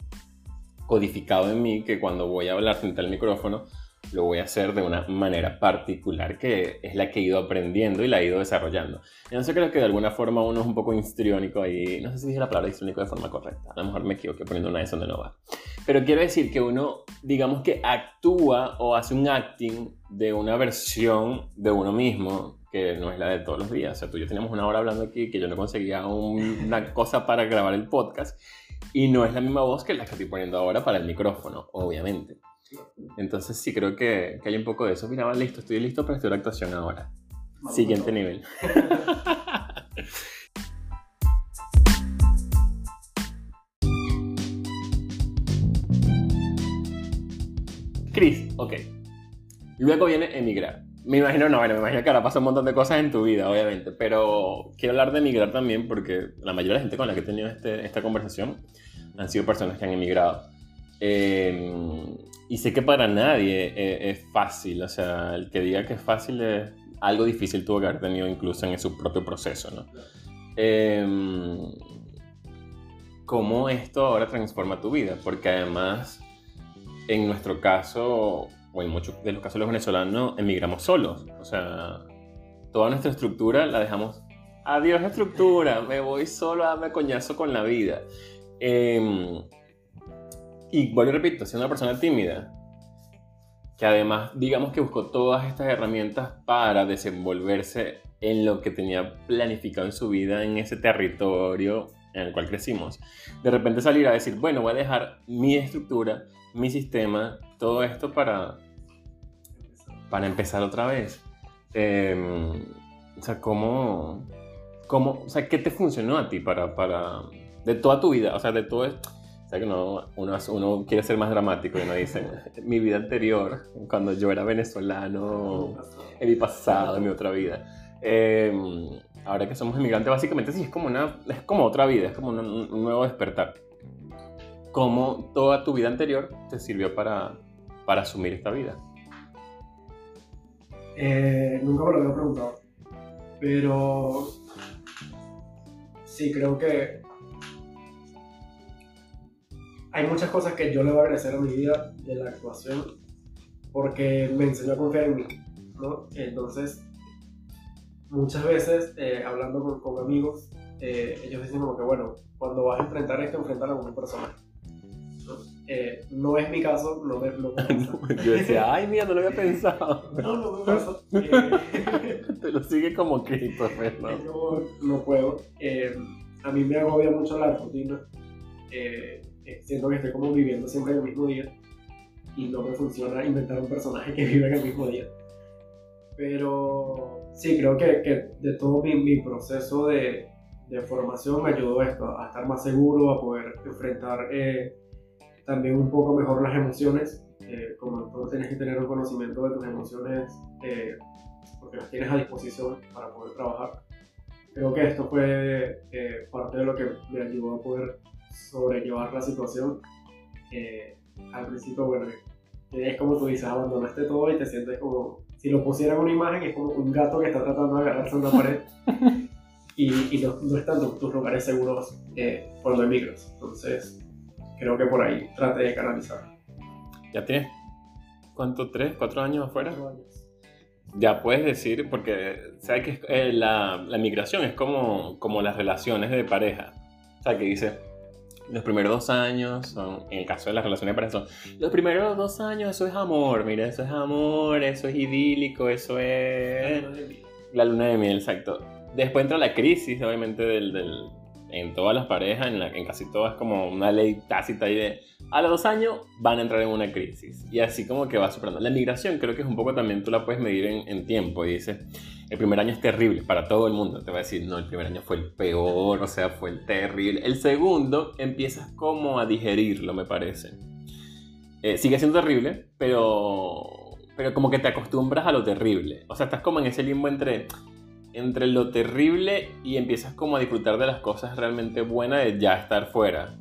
codificado 0.86 1.50
en 1.50 1.62
mí 1.62 1.83
que 1.83 2.00
cuando 2.00 2.27
voy 2.27 2.47
a 2.47 2.53
hablar 2.53 2.75
frente 2.75 3.01
al 3.01 3.09
micrófono, 3.09 3.65
lo 4.11 4.23
voy 4.23 4.39
a 4.39 4.44
hacer 4.44 4.73
de 4.73 4.81
una 4.81 5.07
manera 5.07 5.59
particular 5.59 6.38
que 6.38 6.79
es 6.83 6.95
la 6.95 7.09
que 7.09 7.19
he 7.19 7.23
ido 7.23 7.39
aprendiendo 7.39 8.03
y 8.03 8.07
la 8.07 8.21
he 8.21 8.25
ido 8.25 8.39
desarrollando. 8.39 9.01
Entonces 9.25 9.55
creo 9.55 9.71
que 9.71 9.79
de 9.79 9.85
alguna 9.85 10.11
forma 10.11 10.44
uno 10.44 10.61
es 10.61 10.65
un 10.65 10.75
poco 10.75 10.94
histriónico 10.94 11.61
ahí, 11.61 12.01
no 12.01 12.11
sé 12.11 12.19
si 12.19 12.27
dije 12.27 12.39
la 12.39 12.50
palabra 12.50 12.69
histriónico 12.69 13.01
de 13.01 13.07
forma 13.07 13.29
correcta, 13.29 13.71
a 13.75 13.79
lo 13.79 13.85
mejor 13.85 14.03
me 14.03 14.15
equivoqué 14.15 14.45
poniendo 14.45 14.69
una 14.69 14.79
de 14.79 14.85
donde 14.85 15.07
no 15.07 15.17
va. 15.17 15.35
Pero 15.85 16.03
quiero 16.03 16.21
decir 16.21 16.51
que 16.51 16.61
uno, 16.61 17.03
digamos 17.21 17.61
que 17.61 17.81
actúa 17.83 18.77
o 18.79 18.95
hace 18.95 19.13
un 19.13 19.27
acting 19.27 19.89
de 20.09 20.33
una 20.33 20.55
versión 20.55 21.50
de 21.55 21.71
uno 21.71 21.91
mismo 21.91 22.63
que 22.71 22.95
no 22.97 23.11
es 23.11 23.19
la 23.19 23.29
de 23.29 23.39
todos 23.39 23.59
los 23.59 23.71
días. 23.71 23.97
O 23.97 24.00
sea, 24.00 24.09
tú 24.09 24.17
y 24.17 24.21
yo 24.21 24.27
teníamos 24.27 24.51
una 24.51 24.65
hora 24.65 24.79
hablando 24.79 25.03
aquí 25.03 25.29
que 25.29 25.39
yo 25.39 25.47
no 25.47 25.55
conseguía 25.55 26.07
una 26.07 26.94
cosa 26.94 27.25
para 27.25 27.45
grabar 27.45 27.73
el 27.73 27.88
podcast 27.88 28.39
y 28.94 29.09
no 29.09 29.25
es 29.25 29.33
la 29.33 29.41
misma 29.41 29.61
voz 29.61 29.83
que 29.83 29.94
la 29.94 30.05
que 30.05 30.11
estoy 30.11 30.25
poniendo 30.25 30.57
ahora 30.57 30.83
para 30.83 30.97
el 30.97 31.05
micrófono, 31.05 31.69
obviamente. 31.71 32.39
Entonces 33.18 33.58
sí 33.58 33.74
creo 33.74 33.96
que, 33.96 34.40
que, 34.42 34.50
hay 34.50 34.56
un 34.56 34.64
poco 34.64 34.86
de 34.86 34.94
eso. 34.94 35.08
Mira, 35.08 35.25
va, 35.25 35.34
listo, 35.34 35.60
estoy 35.60 35.80
listo 35.80 36.06
para 36.06 36.18
estudiar 36.18 36.38
actuación 36.38 36.74
ahora. 36.74 37.12
Vamos 37.62 37.75
Siguiente 37.75 38.12
nivel. 38.12 38.42
Chris, 48.14 48.54
ok. 48.58 48.74
Luego 49.80 50.06
viene 50.06 50.38
emigrar. 50.38 50.84
Me 51.04 51.18
imagino, 51.18 51.50
no, 51.50 51.58
bueno, 51.58 51.74
me 51.74 51.80
imagino 51.81 52.04
que 52.04 52.10
ahora 52.10 52.24
pasa 52.24 52.40
un 52.40 52.46
montón 52.46 52.64
de 52.64 52.74
cosas 52.74 53.00
en 53.00 53.12
tu 53.12 53.24
vida, 53.24 53.50
obviamente, 53.50 53.92
pero 53.92 54.72
quiero 54.78 54.92
hablar 54.92 55.12
de 55.12 55.20
emigrar 55.20 55.52
también 55.52 55.88
porque 55.88 56.30
la 56.42 56.54
mayoría 56.54 56.74
de 56.74 56.80
la 56.80 56.81
gente 56.81 56.96
con 56.98 57.08
la 57.08 57.14
que 57.14 57.20
he 57.20 57.24
tenido 57.24 57.50
este, 57.50 57.86
esta 57.86 58.02
conversación 58.02 58.62
han 59.18 59.30
sido 59.30 59.46
personas 59.46 59.78
que 59.78 59.86
han 59.86 59.92
emigrado. 59.92 60.44
Eh, 61.00 61.74
y 62.50 62.57
sé 62.57 62.74
que 62.74 62.81
para 62.81 63.07
nadie 63.07 63.74
es, 63.75 64.18
es, 64.18 64.25
fácil, 64.31 64.84
o 64.84 64.90
sea, 64.90 65.36
el 65.36 65.50
que 65.50 65.62
diga 65.62 65.86
que 65.86 65.94
es 65.94 66.01
fácil 66.01 66.42
es 66.42 66.72
algo 67.04 67.25
difícil 67.25 67.66
tuvo 67.66 67.81
que 67.81 67.88
haber 67.88 68.00
tenido 68.00 68.28
incluso 68.28 68.66
en 68.66 68.80
su 68.80 68.98
propio 68.98 69.25
proceso, 69.25 69.69
¿no? 69.72 69.86
Eh, 70.56 71.06
¿Cómo 73.25 73.68
esto 73.68 74.06
ahora 74.06 74.28
transforma 74.28 74.80
tu 74.80 74.92
vida? 74.92 75.18
Porque 75.22 75.50
además, 75.50 76.22
en 77.07 77.28
nuestro 77.28 77.60
caso, 77.60 78.48
o 78.74 78.81
en 78.81 78.89
muchos 78.89 79.22
de 79.24 79.34
los 79.34 79.42
casos 79.42 79.56
de 79.56 79.60
los 79.60 79.68
venezolanos, 79.68 80.36
emigramos 80.38 80.84
solos, 80.84 81.25
o 81.39 81.46
sea, 81.46 82.00
toda 82.72 82.89
nuestra 82.89 83.12
estructura 83.12 83.66
la 83.66 83.80
dejamos, 83.80 84.22
adiós 84.63 85.01
estructura, 85.01 85.81
me 85.81 86.00
voy 86.00 86.25
solo 86.25 86.63
a 86.63 86.68
darme 86.68 86.92
coñazo 86.92 87.36
con 87.36 87.51
la 87.51 87.63
vida. 87.63 88.01
Eh, 88.62 89.44
y 90.74 90.92
vuelvo 90.92 91.12
y 91.12 91.14
repito, 91.14 91.46
siendo 91.46 91.68
una 91.68 91.70
persona 91.70 92.00
tímida, 92.00 92.52
que 93.78 93.86
además 93.86 94.31
digamos 94.34 94.72
que 94.72 94.81
buscó 94.81 95.12
todas 95.12 95.46
estas 95.46 95.68
herramientas 95.68 96.31
para 96.46 96.88
desenvolverse 96.88 98.00
en 98.22 98.44
lo 98.44 98.60
que 98.62 98.72
tenía 98.72 99.20
planificado 99.28 99.86
en 99.86 99.94
su 99.94 100.10
vida, 100.10 100.44
en 100.44 100.58
ese 100.58 100.75
territorio 100.75 101.92
en 102.16 102.24
el 102.24 102.34
cual 102.34 102.48
crecimos. 102.48 103.00
De 103.44 103.52
repente 103.52 103.81
salir 103.81 104.08
a 104.08 104.14
decir, 104.14 104.34
bueno, 104.38 104.64
voy 104.64 104.72
a 104.72 104.75
dejar 104.75 105.20
mi 105.28 105.56
estructura, 105.58 106.24
mi 106.56 106.72
sistema, 106.72 107.38
todo 107.60 107.84
esto 107.84 108.12
para, 108.12 108.58
para 110.10 110.25
empezar 110.25 110.64
otra 110.64 110.88
vez. 110.88 111.24
Eh, 111.75 112.16
o 113.16 113.22
sea, 113.22 113.40
¿cómo, 113.40 114.28
cómo, 114.88 115.22
o 115.24 115.30
sea, 115.30 115.48
¿qué 115.48 115.60
te 115.60 115.70
funcionó 115.70 116.18
a 116.18 116.30
ti 116.30 116.40
para, 116.40 116.74
para, 116.74 117.22
de 117.64 117.75
toda 117.75 118.00
tu 118.00 118.10
vida? 118.10 118.36
O 118.36 118.40
sea, 118.40 118.52
de 118.52 118.64
todo 118.64 118.86
esto 118.86 119.12
que 119.59 119.65
uno, 119.65 120.07
uno, 120.15 120.38
uno, 120.50 120.85
quiere 120.88 121.03
ser 121.03 121.17
más 121.17 121.29
dramático 121.29 121.77
y 121.77 121.81
uno 121.81 121.93
dice, 121.93 122.25
mi 122.63 122.79
vida 122.79 122.98
anterior, 122.98 123.63
cuando 123.88 124.13
yo 124.13 124.31
era 124.31 124.43
venezolano, 124.43 125.77
en 126.19 126.29
mi 126.29 126.36
pasado, 126.36 126.98
en 126.98 127.03
mi 127.03 127.10
otra 127.10 127.31
vida. 127.31 127.98
Eh, 128.01 128.51
ahora 129.25 129.48
que 129.48 129.55
somos 129.55 129.77
inmigrantes, 129.77 130.10
básicamente 130.10 130.51
sí, 130.51 130.63
es 130.63 130.69
como, 130.69 130.88
una, 130.88 131.19
es 131.27 131.41
como 131.43 131.63
otra 131.65 131.86
vida, 131.86 132.07
es 132.07 132.13
como 132.13 132.29
un, 132.29 132.39
un 132.39 132.83
nuevo 132.83 133.03
despertar. 133.03 133.53
¿Cómo 134.72 135.31
toda 135.36 135.63
tu 135.63 135.74
vida 135.74 135.88
anterior 135.88 136.29
te 136.50 136.57
sirvió 136.57 136.95
para, 136.95 137.33
para 137.86 138.01
asumir 138.01 138.33
esta 138.33 138.50
vida? 138.50 138.75
Eh, 140.95 141.62
nunca 141.63 141.86
me 141.86 141.91
lo 141.91 141.98
había 142.00 142.13
preguntado, 142.13 142.55
pero 143.39 144.29
sí 146.05 146.31
creo 146.31 146.57
que 146.57 147.02
hay 149.93 150.07
muchas 150.07 150.29
cosas 150.31 150.53
que 150.53 150.73
yo 150.73 150.83
le 150.83 150.91
voy 150.91 151.00
a 151.00 151.03
agradecer 151.03 151.35
a 151.35 151.39
mi 151.39 151.53
vida 151.53 151.93
de 152.03 152.15
la 152.15 152.31
actuación 152.31 152.83
porque 153.71 154.29
me 154.35 154.45
enseñó 154.45 154.73
a 154.73 154.77
confiar 154.77 155.05
en 155.05 155.15
mí, 155.15 155.25
¿no? 155.75 156.07
Entonces, 156.15 156.83
muchas 158.09 158.43
veces, 158.43 158.93
eh, 158.97 159.23
hablando 159.25 159.62
con, 159.62 159.79
con 159.81 160.03
amigos, 160.03 160.51
eh, 160.79 161.19
ellos 161.23 161.43
dicen 161.43 161.59
como 161.59 161.77
que, 161.77 161.83
bueno, 161.83 162.15
cuando 162.38 162.65
vas 162.65 162.79
a 162.79 162.83
enfrentar 162.83 163.21
esto, 163.21 163.38
enfrentar 163.38 163.69
a 163.69 163.75
un 163.75 163.95
personaje. 163.95 164.33
¿no? 165.25 165.33
Eh, 165.67 166.05
no 166.12 166.38
es 166.38 166.50
mi 166.50 166.62
caso, 166.62 167.03
no 167.05 167.19
me 167.19 167.31
lo 167.31 167.55
Yo 168.23 168.31
decía, 168.33 168.73
ay, 168.73 168.88
mira, 168.88 169.05
no 169.05 169.13
lo 169.13 169.25
había 169.25 169.35
pensado. 169.35 170.12
no, 170.21 170.38
no 170.38 170.51
me 170.59 170.65
pasa. 170.65 170.97
Te 172.41 172.51
lo 172.51 172.63
sigue 172.63 172.93
como 172.93 173.23
Cristo, 173.23 173.69
¿no? 174.01 174.12
No, 174.17 174.62
no 174.81 175.03
puedo. 175.03 175.38
a 176.43 176.51
mí 176.51 176.63
me 176.63 176.77
agobia 176.77 177.12
mucho 177.12 177.39
la 177.39 177.57
rutina 177.57 178.01
siento 179.63 179.89
que 179.89 179.95
estoy 179.95 180.12
como 180.12 180.33
viviendo 180.33 180.67
siempre 180.67 180.93
el 180.93 181.03
mismo 181.03 181.27
día 181.27 181.53
y 182.35 182.50
no 182.50 182.63
me 182.63 182.73
funciona 182.73 183.23
inventar 183.23 183.59
un 183.59 183.69
personaje 183.69 184.13
que 184.13 184.25
vive 184.25 184.47
en 184.47 184.53
el 184.53 184.63
mismo 184.63 184.88
día. 184.88 185.05
Pero 186.17 187.29
sí, 187.33 187.57
creo 187.57 187.77
que, 187.77 188.01
que 188.01 188.29
de 188.39 188.57
todo 188.57 188.81
mi, 188.83 188.95
mi 188.95 189.21
proceso 189.21 189.88
de, 189.88 190.27
de, 190.69 190.81
formación 190.83 191.43
me 191.43 191.51
ayudó 191.51 191.81
esto, 191.81 192.17
a 192.17 192.27
estar 192.27 192.47
más 192.47 192.63
seguro, 192.63 193.12
a 193.12 193.21
poder 193.21 193.55
enfrentar 193.65 194.27
eh, 194.31 194.75
también 195.45 195.75
un 195.75 195.89
poco 195.89 196.15
mejor 196.15 196.41
las 196.41 196.55
emociones. 196.55 197.25
Eh, 197.41 197.75
como 197.79 198.09
tú 198.12 198.27
tienes 198.29 198.47
que 198.47 198.55
tener 198.55 198.77
un 198.79 198.88
conocimiento 198.88 199.47
de 199.47 199.55
tus 199.55 199.65
emociones 199.65 200.33
eh, 200.63 200.97
porque 201.59 201.77
las 201.77 201.89
tienes 201.89 202.09
a 202.09 202.17
disposición 202.17 202.77
para 202.93 203.13
poder 203.13 203.33
trabajar. 203.35 203.81
creo 204.53 204.73
que 204.73 204.88
esto 204.88 205.07
fue 205.09 205.81
eh, 205.91 206.27
parte 206.31 206.57
de 206.57 206.65
lo 206.65 206.75
que 206.75 206.85
me 207.12 207.21
ayudó 207.21 207.55
a 207.55 207.62
poder 207.62 208.00
sobrellevar 208.34 209.13
la 209.13 209.22
situación. 209.22 209.82
Eh, 210.52 210.98
al 211.34 211.48
principio, 211.48 211.86
bueno, 211.86 212.08
es 212.72 212.98
como 212.98 213.18
tú 213.18 213.28
dices, 213.28 213.46
abandonaste 213.46 214.04
todo 214.04 214.32
y 214.32 214.38
te 214.38 214.46
sientes 214.46 214.80
como, 214.80 215.20
si 215.38 215.50
lo 215.50 215.63
pusieran 215.63 216.00
una 216.00 216.12
imagen, 216.12 216.44
es 216.44 216.56
como 216.56 216.70
un 216.70 216.92
gato 216.92 217.20
que 217.20 217.28
está 217.28 217.44
tratando 217.44 217.75
de 217.75 217.82
agarrarse 217.82 218.16
a 218.16 218.20
una 218.20 218.32
pared 218.32 218.60
y, 219.75 220.16
y 220.16 220.22
no, 220.22 220.36
no, 220.42 220.58
están 220.58 220.80
tus, 220.80 221.13
lugares 221.13 221.46
seguros 221.46 222.00
eh, 222.16 222.52
cuando 222.62 222.84
emigras. 222.84 223.32
Entonces, 223.34 224.04
creo 224.60 224.78
que 224.78 224.86
por 224.86 225.04
ahí 225.04 225.30
trate 225.36 225.63
de 225.63 225.75
canalizar. 225.75 226.38
¿Ya 227.13 227.24
tienes 227.24 227.48
cuánto? 228.34 228.72
¿Tres, 228.72 228.96
cuatro 228.98 229.22
años 229.22 229.48
afuera? 229.48 229.70
Cuatro 229.72 229.90
años 229.90 230.24
ya 230.96 231.22
puedes 231.22 231.44
decir, 231.44 231.90
porque 231.90 232.54
sabes 232.60 232.84
que 232.84 233.02
eh, 233.08 233.34
la, 233.34 233.78
la, 233.78 233.98
migración 233.98 234.44
es 234.44 234.54
como, 234.54 235.18
como 235.20 235.42
las 235.42 235.58
relaciones 235.58 236.12
de 236.12 236.24
pareja. 236.24 236.74
O 237.20 237.24
sea, 237.24 237.38
que 237.38 237.46
dice, 237.46 237.80
los 238.51 238.63
primeros 238.63 238.91
dos 238.91 239.09
años 239.09 239.67
son, 239.67 240.03
en 240.09 240.19
el 240.19 240.25
caso 240.25 240.50
de 240.50 240.53
las 240.53 240.63
relaciones 240.63 240.95
de 240.95 240.95
pareja, 240.95 241.12
son, 241.12 241.59
los 241.59 241.71
primeros 241.71 242.17
dos 242.17 242.39
años 242.39 242.71
eso 242.71 242.88
es 242.88 242.93
amor, 242.93 243.45
mira, 243.45 243.67
eso 243.67 243.83
es 243.83 243.89
amor, 243.89 244.63
eso 244.63 244.88
es 244.88 244.95
idílico, 244.95 245.69
eso 245.69 246.00
es... 246.00 246.83
La 247.53 247.65
luna 247.65 247.85
de 247.88 247.97
miel, 247.97 248.17
exacto. 248.17 248.59
Después 248.95 249.23
entra 249.23 249.38
la 249.38 249.53
crisis, 249.53 250.01
obviamente, 250.01 250.43
del, 250.43 250.73
del 250.73 251.09
en 251.53 251.74
todas 251.75 251.95
las 251.95 252.07
parejas, 252.07 252.48
en, 252.48 252.86
casi 252.86 253.12
todas, 253.12 253.36
como 253.36 253.67
una 253.69 253.91
ley 253.91 254.19
tácita 254.27 254.69
y 254.69 254.75
de 254.75 255.01
a 255.31 255.41
los 255.41 255.51
dos 255.51 255.65
años 255.65 256.00
van 256.19 256.39
a 256.39 256.41
entrar 256.41 256.62
en 256.62 256.69
una 256.69 256.91
crisis. 256.91 257.45
Y 257.51 257.60
así 257.60 257.88
como 257.88 258.07
que 258.07 258.17
va 258.17 258.31
superando. 258.31 258.60
La 258.60 258.69
migración 258.69 259.19
creo 259.19 259.36
que 259.36 259.41
es 259.41 259.48
un 259.48 259.55
poco 259.55 259.74
también 259.74 260.03
tú 260.03 260.12
la 260.12 260.25
puedes 260.25 260.41
medir 260.41 260.65
en, 260.65 260.88
en 260.88 261.05
tiempo. 261.05 261.45
Y 261.45 261.53
dices, 261.53 261.79
el 262.29 262.38
primer 262.38 262.60
año 262.60 262.72
es 262.72 262.81
terrible 262.81 263.22
para 263.22 263.48
todo 263.48 263.67
el 263.67 263.74
mundo. 263.74 264.03
Te 264.03 264.12
va 264.12 264.17
a 264.17 264.22
decir, 264.22 264.45
no, 264.45 264.57
el 264.57 264.65
primer 264.65 264.88
año 264.88 265.01
fue 265.01 265.17
el 265.17 265.31
peor, 265.33 266.01
o 266.01 266.07
sea, 266.07 266.29
fue 266.29 266.50
el 266.50 266.65
terrible. 266.65 267.22
El 267.24 267.36
segundo 267.36 268.13
empiezas 268.17 268.72
como 268.75 269.19
a 269.19 269.25
digerirlo, 269.25 269.93
me 269.93 270.05
parece. 270.05 270.51
Eh, 271.62 271.77
sigue 271.77 272.00
siendo 272.00 272.19
terrible, 272.19 272.67
pero, 272.77 273.95
pero 274.17 274.33
como 274.33 274.50
que 274.50 274.60
te 274.60 274.67
acostumbras 274.67 275.25
a 275.25 275.31
lo 275.31 275.43
terrible. 275.43 276.05
O 276.10 276.15
sea, 276.15 276.25
estás 276.25 276.41
como 276.41 276.60
en 276.60 276.65
ese 276.65 276.83
limbo 276.83 277.07
entre 277.07 277.48
entre 278.13 278.48
lo 278.48 278.70
terrible 278.70 279.50
y 279.63 279.77
empiezas 279.77 280.13
como 280.13 280.38
a 280.38 280.39
disfrutar 280.39 280.77
de 280.77 280.88
las 280.88 281.00
cosas 281.00 281.36
realmente 281.36 281.82
buenas 281.82 282.24
de 282.24 282.39
ya 282.39 282.55
estar 282.55 282.88
fuera. 282.88 283.36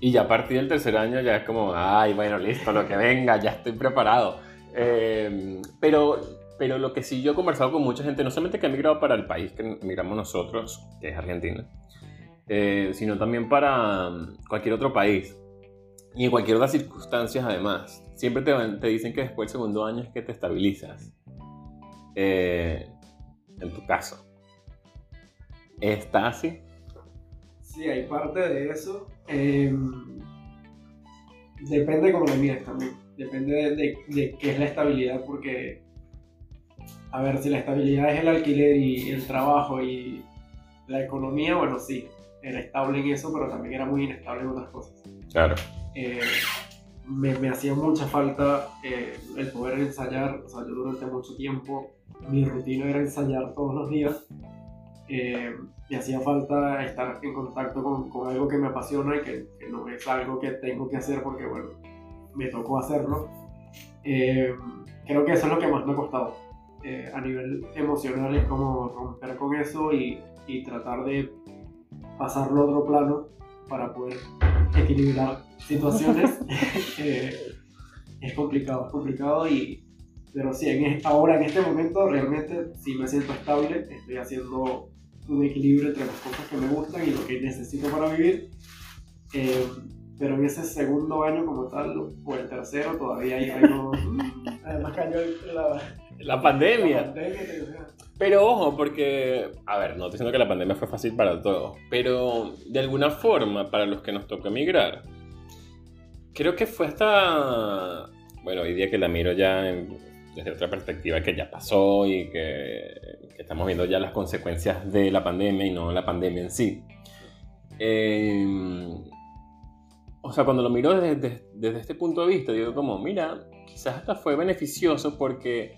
Y 0.00 0.12
ya 0.12 0.22
a 0.22 0.28
partir 0.28 0.58
del 0.58 0.68
tercer 0.68 0.96
año 0.96 1.20
ya 1.20 1.36
es 1.36 1.44
como, 1.44 1.72
ay, 1.74 2.12
bueno, 2.14 2.38
listo, 2.38 2.72
lo 2.72 2.86
que 2.86 2.96
venga, 2.96 3.40
ya 3.40 3.50
estoy 3.50 3.72
preparado. 3.72 4.38
Eh, 4.74 5.60
pero, 5.80 6.20
pero 6.58 6.78
lo 6.78 6.92
que 6.92 7.02
sí 7.02 7.22
yo 7.22 7.32
he 7.32 7.34
conversado 7.34 7.72
con 7.72 7.82
mucha 7.82 8.04
gente, 8.04 8.22
no 8.22 8.30
solamente 8.30 8.58
que 8.58 8.66
ha 8.66 8.70
migrado 8.70 9.00
para 9.00 9.14
el 9.14 9.26
país 9.26 9.52
que 9.52 9.62
emigramos 9.62 10.16
nosotros, 10.16 10.80
que 11.00 11.08
es 11.08 11.16
Argentina, 11.16 11.66
eh, 12.48 12.90
sino 12.92 13.16
también 13.16 13.48
para 13.48 14.10
mm, 14.10 14.36
cualquier 14.48 14.74
otro 14.74 14.92
país. 14.92 15.36
Y 16.14 16.24
en 16.24 16.30
cualquier 16.30 16.56
otra 16.56 16.68
circunstancias 16.68 17.44
además. 17.44 18.02
Siempre 18.14 18.42
te, 18.42 18.54
te 18.78 18.86
dicen 18.86 19.12
que 19.12 19.22
después 19.22 19.48
del 19.48 19.60
segundo 19.60 19.84
año 19.84 20.02
es 20.02 20.08
que 20.10 20.22
te 20.22 20.32
estabilizas. 20.32 21.12
Eh, 22.14 22.88
en 23.60 23.72
tu 23.72 23.84
caso. 23.86 24.26
¿Está 25.80 26.28
así? 26.28 26.60
Sí, 27.60 27.84
hay 27.88 28.06
parte 28.06 28.40
de 28.40 28.70
eso. 28.70 29.08
Em, 29.28 30.18
depende 31.68 32.06
de 32.06 32.12
cómo 32.12 32.26
lo 32.26 32.34
mires 32.36 32.64
también. 32.64 32.92
Depende 33.16 33.54
de, 33.54 33.98
de, 34.08 34.36
qué 34.38 34.50
es 34.50 34.58
la 34.58 34.66
estabilidad, 34.66 35.24
porque, 35.24 35.82
a 37.12 37.22
ver, 37.22 37.38
si 37.38 37.50
la 37.50 37.58
estabilidad 37.58 38.12
es 38.12 38.20
el 38.20 38.28
alquiler 38.28 38.76
y 38.76 39.10
el 39.10 39.26
trabajo 39.26 39.82
y 39.82 40.24
la 40.86 41.02
economía, 41.02 41.56
bueno, 41.56 41.78
sí, 41.78 42.08
era 42.42 42.60
estable 42.60 43.00
en 43.00 43.08
eso, 43.08 43.32
pero 43.32 43.48
también 43.48 43.74
era 43.74 43.86
muy 43.86 44.04
inestable 44.04 44.42
en 44.42 44.48
otras 44.48 44.68
cosas. 44.70 45.02
Claro. 45.30 45.54
Eh, 45.94 46.20
me, 47.06 47.38
me, 47.38 47.48
hacía 47.48 47.74
mucha 47.74 48.06
falta 48.06 48.68
eh, 48.84 49.16
el 49.36 49.50
poder 49.50 49.78
ensayar, 49.80 50.42
o 50.44 50.48
sea, 50.48 50.60
yo 50.60 50.74
durante 50.74 51.06
mucho 51.06 51.36
tiempo 51.36 51.95
mi 52.28 52.44
rutina 52.44 52.86
era 52.86 53.00
ensayar 53.00 53.54
todos 53.54 53.74
los 53.74 53.90
días. 53.90 54.26
Eh, 55.08 55.54
me 55.88 55.96
hacía 55.96 56.20
falta 56.20 56.84
estar 56.84 57.20
en 57.22 57.32
contacto 57.32 57.82
con, 57.82 58.10
con 58.10 58.28
algo 58.28 58.48
que 58.48 58.58
me 58.58 58.68
apasiona 58.68 59.16
y 59.16 59.20
que, 59.20 59.46
que, 59.58 59.68
no 59.70 59.88
es 59.88 60.06
algo 60.08 60.40
que 60.40 60.50
tengo 60.52 60.88
que 60.88 60.96
hacer 60.96 61.22
porque, 61.22 61.46
bueno, 61.46 61.70
me 62.34 62.48
tocó 62.48 62.78
hacerlo. 62.78 63.28
Eh, 64.02 64.54
creo 65.06 65.24
que 65.24 65.32
eso 65.32 65.46
es 65.46 65.52
lo 65.52 65.58
que 65.58 65.68
más 65.68 65.86
me 65.86 65.92
ha 65.92 65.96
costado. 65.96 66.34
Eh, 66.82 67.10
a 67.12 67.20
nivel 67.20 67.66
emocional 67.74 68.34
es 68.34 68.44
como 68.46 68.88
romper 68.88 69.36
con 69.36 69.54
eso 69.56 69.92
y, 69.92 70.20
y 70.46 70.62
tratar 70.64 71.04
de 71.04 71.32
pasarlo 72.18 72.62
a 72.62 72.64
otro 72.64 72.86
plano 72.86 73.26
para 73.68 73.92
poder 73.92 74.18
equilibrar 74.76 75.38
situaciones. 75.58 76.40
es 78.20 78.34
complicado, 78.34 78.86
es 78.86 78.92
complicado 78.92 79.48
y, 79.48 79.85
pero 80.32 80.52
sí, 80.52 80.68
en, 80.68 81.00
ahora 81.04 81.36
en 81.36 81.44
este 81.44 81.60
momento 81.60 82.08
realmente 82.08 82.72
sí 82.82 82.94
me 82.94 83.08
siento 83.08 83.32
estable, 83.32 83.86
estoy 83.90 84.16
haciendo 84.16 84.90
un 85.28 85.44
equilibrio 85.44 85.88
entre 85.88 86.06
las 86.06 86.16
cosas 86.16 86.46
que 86.48 86.56
me 86.56 86.68
gustan 86.68 87.02
y 87.06 87.10
lo 87.10 87.26
que 87.26 87.40
necesito 87.40 87.88
para 87.88 88.14
vivir. 88.14 88.50
Eh, 89.34 89.66
pero 90.18 90.36
en 90.36 90.44
ese 90.46 90.64
segundo 90.64 91.22
año 91.24 91.44
como 91.44 91.68
tal, 91.68 91.94
o 92.24 92.34
el 92.34 92.48
tercero, 92.48 92.96
todavía 92.96 93.36
hay 93.36 93.50
algo... 93.50 93.92
Además 94.64 94.92
cayó 94.96 95.18
la, 95.52 95.82
la 96.18 96.40
pandemia. 96.40 97.02
La 97.02 97.06
pandemia 97.06 97.86
pero 98.18 98.46
ojo, 98.46 98.76
porque, 98.76 99.50
a 99.66 99.78
ver, 99.78 99.90
no 99.90 100.06
estoy 100.06 100.12
diciendo 100.12 100.32
que 100.32 100.38
la 100.38 100.48
pandemia 100.48 100.74
fue 100.74 100.88
fácil 100.88 101.14
para 101.14 101.42
todos, 101.42 101.76
pero 101.90 102.54
de 102.66 102.80
alguna 102.80 103.10
forma, 103.10 103.70
para 103.70 103.84
los 103.84 104.00
que 104.00 104.12
nos 104.12 104.26
tocó 104.26 104.48
emigrar, 104.48 105.02
creo 106.32 106.56
que 106.56 106.66
fue 106.66 106.86
hasta, 106.86 108.06
bueno, 108.42 108.62
hoy 108.62 108.72
día 108.72 108.90
que 108.90 108.96
la 108.96 109.08
miro 109.08 109.32
ya 109.32 109.68
en, 109.68 109.98
desde 110.36 110.52
otra 110.52 110.68
perspectiva 110.68 111.22
que 111.22 111.34
ya 111.34 111.50
pasó 111.50 112.06
y 112.06 112.28
que, 112.30 113.32
estamos 113.38 113.66
viendo 113.66 113.84
ya 113.86 113.98
las 113.98 114.12
consecuencias 114.12 114.90
de 114.92 115.10
la 115.10 115.24
pandemia 115.24 115.66
y 115.66 115.70
no 115.70 115.92
la 115.92 116.04
pandemia 116.04 116.42
en 116.42 116.50
sí. 116.50 116.84
Em, 117.78 119.04
o 120.20 120.32
sea, 120.32 120.44
cuando 120.44 120.62
lo 120.62 120.70
miro 120.70 120.98
desde, 121.00 121.48
desde, 121.54 121.80
este 121.80 121.94
punto 121.94 122.26
de 122.26 122.28
vista, 122.28 122.52
digo 122.52 122.74
como, 122.74 122.98
mira, 122.98 123.48
quizás 123.66 123.96
hasta 123.96 124.14
fue 124.14 124.36
beneficioso 124.36 125.16
porque 125.16 125.76